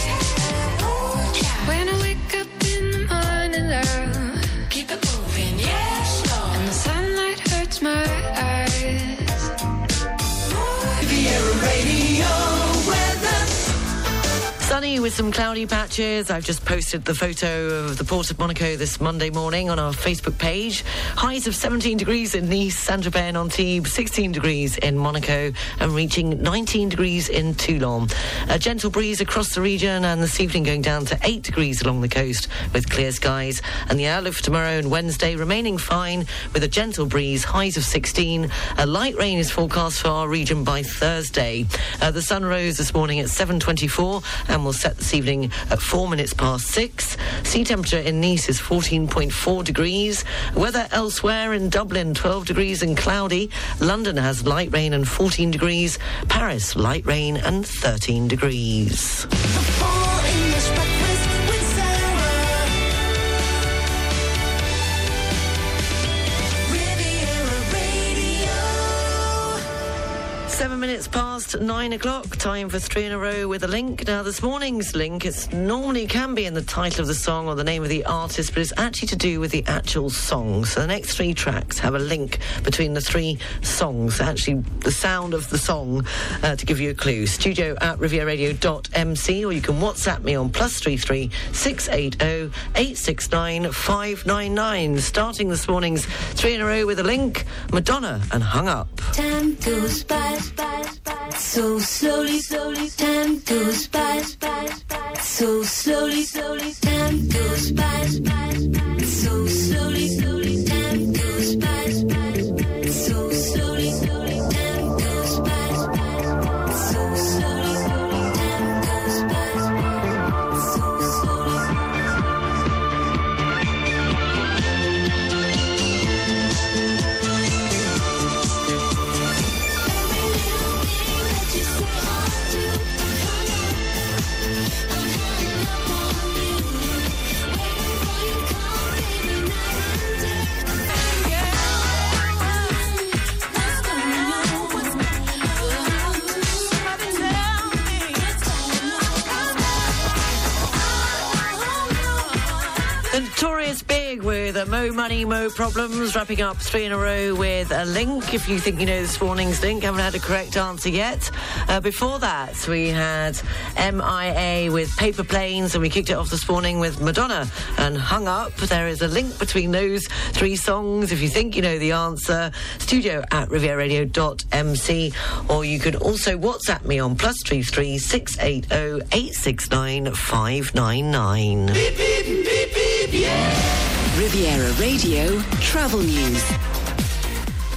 Sunny 14.80 15.02
with 15.02 15.14
some 15.14 15.30
cloudy 15.30 15.66
patches. 15.66 16.32
I've 16.32 16.46
just 16.46 16.64
posted 16.64 17.04
the 17.04 17.14
photo 17.14 17.84
of 17.84 17.98
the 17.98 18.06
port 18.06 18.32
of 18.32 18.40
Monaco 18.40 18.78
this 18.78 19.02
Monday 19.02 19.30
morning 19.30 19.70
on 19.70 19.78
our 19.78 19.92
Facebook 19.92 20.38
page. 20.38 20.86
Highs 21.18 21.48
of 21.48 21.56
17 21.56 21.98
degrees 21.98 22.34
in 22.34 22.48
Nice, 22.48 22.80
Saint-Tropez 22.80 23.36
Antibes, 23.36 23.92
16 23.92 24.32
degrees 24.32 24.78
in 24.78 24.98
Monaco 24.98 25.52
and 25.82 25.92
reaching 25.92 26.42
19 26.42 26.88
degrees 26.88 27.28
in 27.28 27.56
Toulon. 27.56 28.08
A 28.48 28.58
gentle 28.58 28.90
breeze 28.90 29.20
across 29.20 29.54
the 29.54 29.60
region 29.60 30.06
and 30.06 30.24
this 30.24 30.40
evening 30.40 30.64
going 30.64 30.82
down 30.82 31.04
to 31.08 31.20
8 31.24 31.44
degrees 31.44 31.82
along 31.82 32.00
the 32.00 32.08
coast 32.08 32.48
with 32.72 32.90
clear 32.90 33.12
skies. 33.12 33.62
And 33.90 34.00
the 34.00 34.08
outlook 34.08 34.36
for 34.36 34.44
tomorrow 34.44 34.78
and 34.78 34.90
Wednesday 34.90 35.36
remaining 35.36 35.78
fine 35.78 36.26
with 36.54 36.64
a 36.64 36.70
gentle 36.70 37.06
breeze, 37.06 37.44
highs 37.44 37.76
of 37.76 37.84
16. 37.84 38.50
A 38.78 38.86
light 38.86 39.18
rain 39.18 39.40
is 39.40 39.52
forecast 39.52 40.00
for 40.00 40.08
our 40.08 40.30
region 40.30 40.64
by 40.64 40.84
Thursday. 40.84 41.66
Uh, 42.02 42.12
the 42.12 42.22
sun 42.22 42.46
rose 42.46 42.78
this 42.78 42.94
morning 42.94 43.20
at 43.20 43.26
7.24 43.26 44.24
and 44.48 44.64
will 44.64 44.69
set 44.74 44.98
this 44.98 45.14
evening 45.14 45.52
at 45.70 45.80
4 45.80 46.08
minutes 46.10 46.34
past 46.34 46.68
6. 46.68 47.18
Sea 47.44 47.64
temperature 47.64 48.00
in 48.00 48.22
Nice 48.22 48.50
is 48.50 48.60
14.4 48.60 49.64
degrees. 49.64 50.26
Weather 50.56 50.88
elsewhere 50.92 51.54
in 51.54 51.70
Dublin, 51.70 52.14
12 52.14 52.46
degrees 52.46 52.84
and 52.84 52.98
cloudy. 52.98 53.50
London 53.80 54.18
has 54.18 54.46
light 54.46 54.72
rain 54.72 54.94
and 54.94 55.08
14 55.08 55.52
degrees. 55.52 56.00
Paris, 56.28 56.76
light 56.76 57.06
rain 57.06 57.38
and 57.38 57.66
13 57.66 58.28
degrees. 58.28 59.28
Seven 70.48 70.80
minutes 70.82 71.08
past 71.08 71.29
nine 71.62 71.94
o'clock. 71.94 72.36
Time 72.38 72.70
for 72.70 72.80
three 72.80 73.06
in 73.06 73.12
a 73.12 73.18
row 73.18 73.48
with 73.48 73.64
a 73.64 73.68
link. 73.68 74.06
Now, 74.08 74.24
this 74.24 74.44
morning's 74.44 74.96
link, 74.96 75.26
it's 75.26 75.52
normally 75.52 76.06
can 76.06 76.36
be 76.36 76.46
in 76.46 76.54
the 76.54 76.62
title 76.62 77.02
of 77.02 77.08
the 77.08 77.16
song 77.16 77.48
or 77.48 77.56
the 77.56 77.64
name 77.64 77.82
of 77.82 77.90
the 77.90 78.04
artist, 78.06 78.54
but 78.54 78.62
it's 78.62 78.74
actually 78.78 79.08
to 79.10 79.16
do 79.16 79.40
with 79.40 79.52
the 79.52 79.64
actual 79.68 80.10
song. 80.10 80.66
So 80.66 80.82
the 80.82 80.88
next 80.88 81.16
three 81.16 81.34
tracks 81.34 81.80
have 81.80 81.96
a 81.96 82.00
link 82.00 82.40
between 82.64 82.94
the 82.94 83.02
three 83.02 83.38
songs. 83.62 84.20
Actually, 84.20 84.64
the 84.80 84.92
sound 84.92 85.34
of 85.34 85.50
the 85.50 85.58
song 85.58 86.06
uh, 86.44 86.56
to 86.56 86.66
give 86.66 86.80
you 86.80 86.90
a 86.90 86.94
clue. 86.94 87.26
Studio 87.26 87.76
at 87.80 87.98
rivieradio.mc 88.00 89.46
or 89.46 89.54
you 89.54 89.62
can 89.62 89.76
WhatsApp 89.76 90.24
me 90.24 90.36
on 90.36 90.50
plus 90.50 90.80
three 90.80 90.98
three 90.98 91.32
six 91.54 91.88
eight 91.90 92.22
zero 92.22 92.52
eight 92.76 92.98
six 92.98 93.32
nine 93.32 93.72
five 93.72 94.26
nine 94.26 94.54
nine. 94.54 95.00
Starting 95.00 95.50
this 95.50 95.68
morning's 95.68 96.06
three 96.34 96.56
in 96.56 96.62
a 96.62 96.66
row 96.66 96.86
with 96.86 97.00
a 97.00 97.04
link. 97.04 97.46
Madonna 97.72 98.22
and 98.32 98.44
Hung 98.44 98.68
Up. 98.68 98.90
So 101.36 101.80
slowly, 101.80 102.40
slowly. 102.40 102.90
Time 102.90 103.40
goes 103.40 103.88
by, 103.88 104.22
so 105.20 105.64
slowly, 105.64 106.24
slowly. 106.24 106.74
Time 106.82 107.28
goes 107.30 107.72
by, 107.72 108.06
so 109.04 109.48
slowly, 109.48 110.08
slowly. 110.08 110.49
Uh, 154.58 154.66
Mo 154.66 154.92
Money, 154.92 155.24
Mo 155.24 155.50
Problems, 155.50 156.14
wrapping 156.14 156.42
up 156.42 156.58
three 156.58 156.84
in 156.84 156.92
a 156.92 156.98
row 156.98 157.34
with 157.34 157.72
a 157.72 157.86
link. 157.86 158.34
If 158.34 158.50
you 158.50 158.60
think 158.60 158.80
you 158.82 158.86
know 158.86 159.00
this 159.00 159.22
morning's 159.22 159.62
link, 159.62 159.84
haven't 159.84 160.02
had 160.02 160.14
a 160.14 160.20
correct 160.20 160.58
answer 160.58 160.90
yet. 160.90 161.32
Uh, 161.70 161.80
before 161.80 162.20
that, 162.20 162.68
we 162.68 162.90
had 162.90 163.40
MIA 163.78 164.70
with 164.70 164.94
Paper 164.98 165.24
Planes, 165.24 165.74
and 165.74 165.82
we 165.82 165.90
kicked 165.90 166.10
it 166.10 166.14
off 166.14 166.30
this 166.30 166.50
morning 166.50 166.80
with 166.80 167.00
Madonna 167.00 167.50
and 167.78 167.98
Hung 167.98 168.28
Up. 168.28 168.54
There 168.58 168.90
is 168.90 169.02
a 169.02 169.08
link 169.08 169.40
between 169.40 169.72
those 169.72 170.06
three 170.34 170.58
songs. 170.58 171.14
If 171.14 171.22
you 171.22 171.30
think 171.30 171.56
you 171.56 171.62
know 171.62 171.80
the 171.80 171.94
answer, 171.94 172.52
studio 172.80 173.24
at 173.32 173.48
rivieradio.mc, 173.48 175.14
or 175.50 175.64
you 175.64 175.80
can 175.80 175.96
also 175.96 176.38
WhatsApp 176.38 176.84
me 176.84 177.00
on 177.00 177.16
plus 177.16 177.38
three 177.46 177.64
three 177.64 177.98
six 177.98 178.38
eight 178.40 178.66
zero 178.66 179.00
eight 179.14 179.34
six 179.34 179.70
nine 179.70 180.14
five 180.14 180.76
nine 180.76 181.12
nine. 181.12 181.68
Riviera 183.12 184.72
Radio 184.78 185.42
Travel 185.60 186.02
News. 186.02 186.69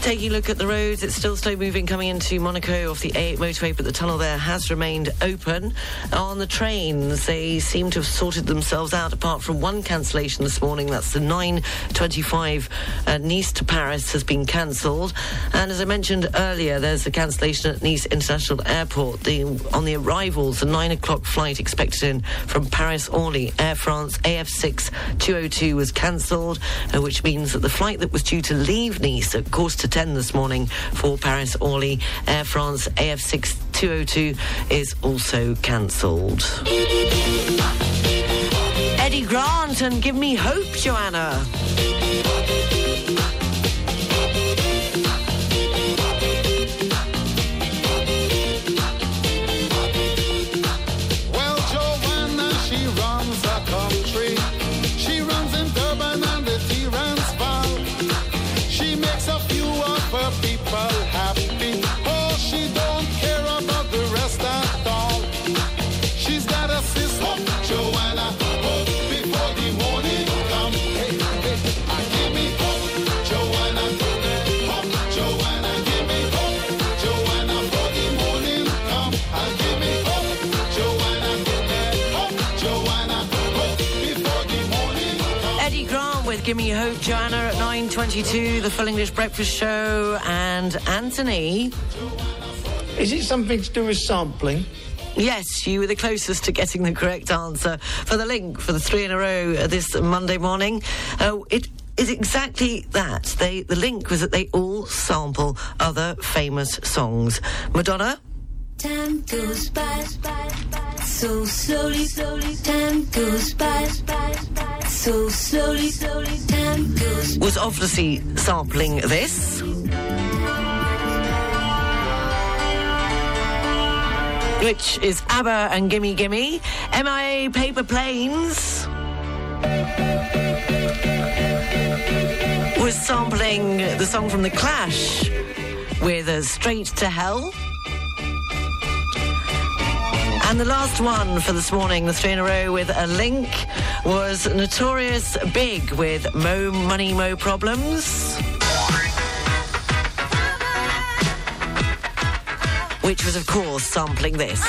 Taking 0.03 0.31
a 0.31 0.33
look 0.33 0.51
at 0.51 0.59
the 0.59 0.67
roads, 0.67 1.05
it's 1.05 1.15
still 1.15 1.37
slow 1.37 1.55
moving 1.55 1.87
coming 1.87 2.09
into 2.09 2.41
Monaco 2.41 2.91
off 2.91 2.99
the 2.99 3.13
A8 3.13 3.39
motorway, 3.39 3.77
but 3.77 3.85
the 3.85 3.93
tunnel 3.93 4.19
there 4.19 4.37
has 4.37 4.69
remained 4.69 5.11
open. 5.23 5.75
On 6.13 6.39
the 6.39 6.47
trains, 6.47 7.25
they 7.27 7.61
seem 7.61 7.89
to 7.91 8.01
have 8.01 8.07
sorted 8.07 8.47
themselves 8.47 8.93
out, 8.93 9.13
apart 9.13 9.43
from 9.43 9.61
one 9.61 9.85
cancellation 9.85 10.43
this 10.43 10.61
morning. 10.61 10.89
That's 10.89 11.13
the 11.13 11.21
9.25 11.21 12.69
uh, 13.07 13.19
Nice 13.19 13.53
to 13.53 13.65
Paris 13.65 14.11
has 14.11 14.25
been 14.25 14.45
cancelled. 14.45 15.13
And 15.53 15.71
as 15.71 15.81
I 15.81 15.85
mentioned 15.85 16.29
earlier, 16.35 16.81
there's 16.81 17.07
a 17.07 17.13
cancellation 17.13 17.73
at 17.73 17.81
Nice 17.81 18.05
International 18.07 18.61
Airport. 18.67 19.21
The, 19.21 19.45
on 19.73 19.85
the 19.85 19.95
arrivals, 19.95 20.59
the 20.59 20.67
9 20.67 20.91
o'clock 20.91 21.25
flight 21.25 21.61
expected 21.61 22.03
in 22.03 22.21
from 22.49 22.67
Paris 22.67 23.09
Orly, 23.09 23.53
Air 23.57 23.77
France 23.77 24.19
AF6 24.19 24.91
202 25.21 25.77
was 25.77 25.93
cancelled, 25.93 26.59
uh, 26.93 27.01
which 27.01 27.23
means 27.23 27.53
that 27.53 27.61
the 27.61 27.71
flight 27.71 28.01
that 28.01 28.13
was 28.13 28.25
due 28.25 28.43
to 28.43 28.55
leave 28.55 29.01
Nice 29.01 29.37
at 29.37 29.49
quarter 29.53 29.79
to 29.79 29.92
10 29.93 30.15
this 30.15 30.33
morning 30.33 30.65
for 30.95 31.19
Paris 31.19 31.55
Orly 31.61 32.01
Air 32.27 32.45
France 32.45 32.89
AF6 32.89 33.55
202 33.73 34.35
is 34.71 34.95
also 35.03 35.55
cancelled. 35.57 36.43
Eddie 38.99 39.27
Grant 39.27 39.83
and 39.83 40.03
Give 40.03 40.17
Me 40.17 40.35
Hope, 40.35 40.73
Joanna. 40.79 41.45
22, 88.03 88.63
the 88.63 88.69
Full 88.69 88.89
English 88.89 89.13
Breakfast 89.13 89.49
Show, 89.49 90.19
and 90.25 90.75
Anthony. 90.89 91.71
Is 92.99 93.13
it 93.13 93.23
something 93.23 93.63
to 93.63 93.71
do 93.71 93.85
with 93.85 93.97
sampling? 93.97 94.65
Yes, 95.15 95.69
you 95.69 95.79
were 95.79 95.87
the 95.87 95.95
closest 95.95 96.43
to 96.47 96.53
getting 96.53 96.83
the 96.83 96.91
correct 96.91 97.31
answer 97.31 97.79
for 97.79 98.17
the 98.17 98.27
link 98.27 98.59
for 98.59 98.73
the 98.73 98.81
three 98.81 99.05
in 99.05 99.13
a 99.13 99.17
row 99.17 99.53
this 99.69 99.95
Monday 99.95 100.37
morning. 100.37 100.83
Uh, 101.21 101.43
it 101.49 101.69
is 101.97 102.11
exactly 102.11 102.85
that. 102.91 103.37
They, 103.39 103.63
the 103.63 103.77
link 103.77 104.11
was 104.11 104.21
that 104.21 104.33
they 104.33 104.49
all 104.53 104.85
sample 104.87 105.57
other 105.79 106.17
famous 106.17 106.81
songs. 106.83 107.41
Madonna. 107.73 108.19
Time 108.83 109.21
goes 109.31 109.71
by 109.71 110.05
so 111.05 111.45
slowly, 111.45 112.05
slowly. 112.05 112.57
Time 112.57 113.05
goes 113.11 113.55
by 113.55 113.85
so 114.89 115.29
slowly, 115.29 115.89
slowly. 115.89 116.37
Time 116.49 116.93
goes 116.97 117.39
was 117.39 117.57
obviously 117.57 118.21
sampling 118.37 118.97
this. 118.97 119.63
Which 124.65 124.99
is 124.99 125.23
ABBA 125.29 125.69
and 125.71 125.89
Gimme 125.89 126.15
Gimme. 126.15 126.61
MIA 126.93 127.51
Paper 127.51 127.85
Planes 127.85 128.89
was 132.83 132.97
sampling 132.97 133.77
the 133.77 134.07
song 134.07 134.29
from 134.29 134.43
The 134.43 134.51
Clash 134.51 135.31
with 136.03 136.29
a 136.29 136.43
Straight 136.43 136.87
to 136.97 137.09
Hell. 137.09 137.53
And 140.53 140.61
the 140.61 140.67
last 140.67 141.01
one 141.01 141.41
for 141.41 141.55
this 141.55 141.73
morning, 141.73 142.05
the 142.05 142.13
three 142.13 142.33
in 142.33 142.39
a 142.39 142.45
row 142.45 142.73
with 142.75 142.91
a 142.95 143.07
link, 143.07 143.49
was 144.05 144.47
Notorious 144.47 145.39
Big 145.55 145.91
with 145.93 146.27
Mo 146.35 146.71
Money 146.71 147.15
Mo 147.15 147.37
Problems. 147.37 148.37
Which 153.01 153.25
was, 153.25 153.35
of 153.35 153.47
course, 153.47 153.85
sampling 153.85 154.37
this. 154.37 154.61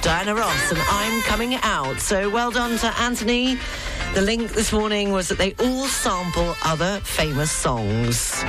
Diana 0.00 0.36
Ross 0.36 0.70
and 0.70 0.80
I'm 0.90 1.22
Coming 1.22 1.56
Out. 1.64 1.98
So 1.98 2.30
well 2.30 2.52
done 2.52 2.78
to 2.78 3.00
Anthony. 3.00 3.58
The 4.14 4.20
link 4.20 4.52
this 4.52 4.72
morning 4.72 5.10
was 5.10 5.26
that 5.26 5.38
they 5.38 5.54
all 5.58 5.88
sample 5.88 6.54
other 6.62 7.00
famous 7.00 7.50
songs. 7.50 8.44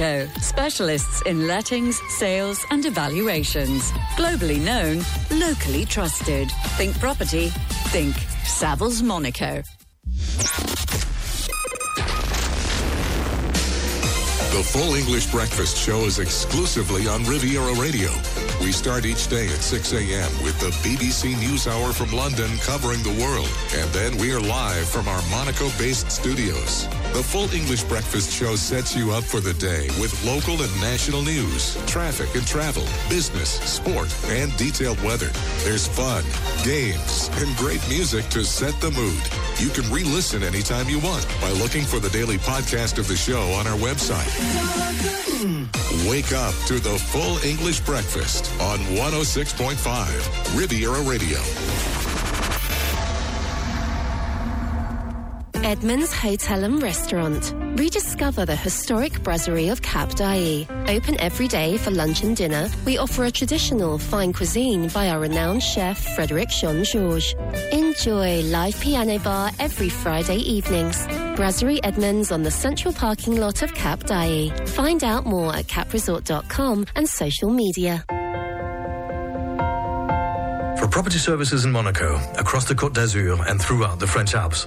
Monaco, 0.00 0.32
specialists 0.40 1.20
in 1.22 1.46
lettings, 1.46 2.00
sales, 2.08 2.64
and 2.70 2.86
evaluations. 2.86 3.92
Globally 4.16 4.58
known, 4.58 5.04
locally 5.38 5.84
trusted. 5.84 6.50
Think 6.78 6.98
property, 6.98 7.48
think 7.92 8.14
Savills 8.44 9.02
Monaco. 9.02 9.62
The 14.50 14.66
Full 14.72 14.94
English 14.94 15.26
Breakfast 15.30 15.76
Show 15.76 16.00
is 16.06 16.18
exclusively 16.18 17.06
on 17.06 17.22
Riviera 17.24 17.74
Radio. 17.74 18.10
We 18.62 18.72
start 18.72 19.04
each 19.04 19.28
day 19.28 19.48
at 19.48 19.60
6 19.60 19.92
a.m. 19.92 20.30
with 20.42 20.58
the 20.60 20.70
BBC 20.86 21.38
News 21.40 21.66
Hour 21.66 21.92
from 21.92 22.10
London 22.12 22.50
covering 22.58 23.02
the 23.02 23.22
world. 23.22 23.50
And 23.76 23.90
then 23.90 24.16
we 24.16 24.32
are 24.32 24.40
live 24.40 24.88
from 24.88 25.08
our 25.08 25.20
Monaco-based 25.30 26.10
studios. 26.10 26.88
The 27.12 27.24
Full 27.24 27.52
English 27.52 27.82
Breakfast 27.84 28.30
Show 28.30 28.54
sets 28.54 28.94
you 28.94 29.10
up 29.10 29.24
for 29.24 29.40
the 29.40 29.52
day 29.54 29.88
with 30.00 30.14
local 30.24 30.62
and 30.62 30.80
national 30.80 31.22
news, 31.22 31.76
traffic 31.86 32.34
and 32.36 32.46
travel, 32.46 32.84
business, 33.08 33.50
sport, 33.60 34.14
and 34.28 34.56
detailed 34.56 35.00
weather. 35.02 35.28
There's 35.64 35.88
fun, 35.88 36.22
games, 36.64 37.28
and 37.34 37.54
great 37.56 37.86
music 37.88 38.28
to 38.30 38.44
set 38.44 38.80
the 38.80 38.92
mood. 38.92 39.20
You 39.58 39.70
can 39.70 39.90
re-listen 39.92 40.44
anytime 40.44 40.88
you 40.88 41.00
want 41.00 41.26
by 41.40 41.50
looking 41.50 41.82
for 41.82 41.98
the 41.98 42.10
daily 42.10 42.38
podcast 42.38 42.98
of 42.98 43.08
the 43.08 43.16
show 43.16 43.42
on 43.58 43.66
our 43.66 43.76
website. 43.78 44.30
Wake 46.08 46.32
up 46.32 46.54
to 46.66 46.78
the 46.78 46.96
full 46.96 47.38
English 47.44 47.80
breakfast 47.80 48.52
on 48.60 48.78
106.5 48.94 50.56
Riviera 50.56 51.02
Radio. 51.02 51.38
Edmonds 55.70 56.12
Hotel 56.12 56.64
and 56.64 56.82
Restaurant. 56.82 57.54
Rediscover 57.78 58.44
the 58.44 58.56
historic 58.56 59.22
brasserie 59.22 59.68
of 59.68 59.80
Cap 59.82 60.10
d'Ail. 60.16 60.66
Open 60.88 61.14
every 61.20 61.46
day 61.46 61.78
for 61.78 61.92
lunch 61.92 62.24
and 62.24 62.36
dinner, 62.36 62.68
we 62.84 62.98
offer 62.98 63.22
a 63.26 63.30
traditional 63.30 63.96
fine 63.96 64.32
cuisine 64.32 64.88
by 64.88 65.08
our 65.10 65.20
renowned 65.20 65.62
chef 65.62 65.96
Frederic 66.16 66.48
Jean 66.48 66.82
Georges. 66.82 67.36
Enjoy 67.70 68.42
live 68.42 68.80
piano 68.80 69.20
bar 69.20 69.52
every 69.60 69.88
Friday 69.88 70.38
evenings. 70.38 71.06
Brasserie 71.36 71.78
Edmonds 71.84 72.32
on 72.32 72.42
the 72.42 72.50
central 72.50 72.92
parking 72.92 73.36
lot 73.36 73.62
of 73.62 73.72
Cap 73.72 74.00
d'Ail. 74.00 74.50
Find 74.66 75.04
out 75.04 75.24
more 75.24 75.54
at 75.54 75.66
capresort.com 75.68 76.86
and 76.96 77.08
social 77.08 77.50
media. 77.50 78.04
For 80.80 80.88
property 80.88 81.18
services 81.18 81.64
in 81.64 81.70
Monaco, 81.70 82.16
across 82.38 82.64
the 82.64 82.74
Côte 82.74 82.94
d'Azur, 82.94 83.38
and 83.48 83.62
throughout 83.62 84.00
the 84.00 84.06
French 84.06 84.34
Alps, 84.34 84.66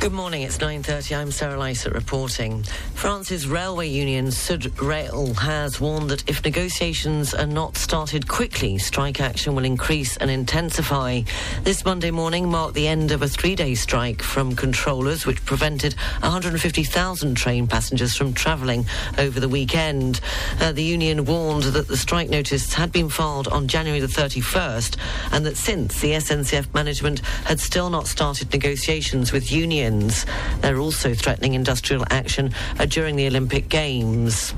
Good 0.00 0.12
morning, 0.12 0.42
it's 0.42 0.58
9.30. 0.58 1.18
I'm 1.18 1.32
Sarah 1.32 1.58
Lysett 1.58 1.92
reporting. 1.92 2.62
France's 2.94 3.48
railway 3.48 3.88
union 3.88 4.30
SUD-Rail 4.30 5.34
has 5.34 5.80
warned 5.80 6.10
that 6.10 6.28
if 6.30 6.44
negotiations 6.44 7.34
are 7.34 7.48
not 7.48 7.76
started 7.76 8.28
quickly, 8.28 8.78
strike 8.78 9.20
action 9.20 9.56
will 9.56 9.64
increase 9.64 10.16
and 10.16 10.30
intensify. 10.30 11.22
This 11.64 11.84
Monday 11.84 12.12
morning 12.12 12.48
marked 12.48 12.74
the 12.74 12.86
end 12.86 13.10
of 13.10 13.22
a 13.22 13.28
three-day 13.28 13.74
strike 13.74 14.22
from 14.22 14.54
controllers, 14.54 15.26
which 15.26 15.44
prevented 15.44 15.94
150,000 16.20 17.34
train 17.34 17.66
passengers 17.66 18.14
from 18.14 18.32
travelling 18.32 18.86
over 19.18 19.40
the 19.40 19.48
weekend. 19.48 20.20
Uh, 20.60 20.70
the 20.70 20.82
union 20.82 21.24
warned 21.24 21.64
that 21.64 21.88
the 21.88 21.96
strike 21.96 22.30
notice 22.30 22.72
had 22.72 22.92
been 22.92 23.08
filed 23.08 23.48
on 23.48 23.66
January 23.66 23.98
the 24.00 24.06
31st 24.06 24.96
and 25.32 25.44
that 25.44 25.56
since 25.56 26.00
the 26.00 26.12
SNCF 26.12 26.72
management 26.72 27.18
had 27.46 27.58
still 27.58 27.90
not 27.90 28.06
started 28.06 28.52
negotiations 28.52 29.32
with 29.32 29.50
unions, 29.50 29.87
they're 30.60 30.78
also 30.78 31.14
threatening 31.14 31.54
industrial 31.54 32.04
action 32.10 32.52
uh, 32.78 32.86
during 32.86 33.16
the 33.16 33.26
Olympic 33.26 33.68
Games. 33.68 34.54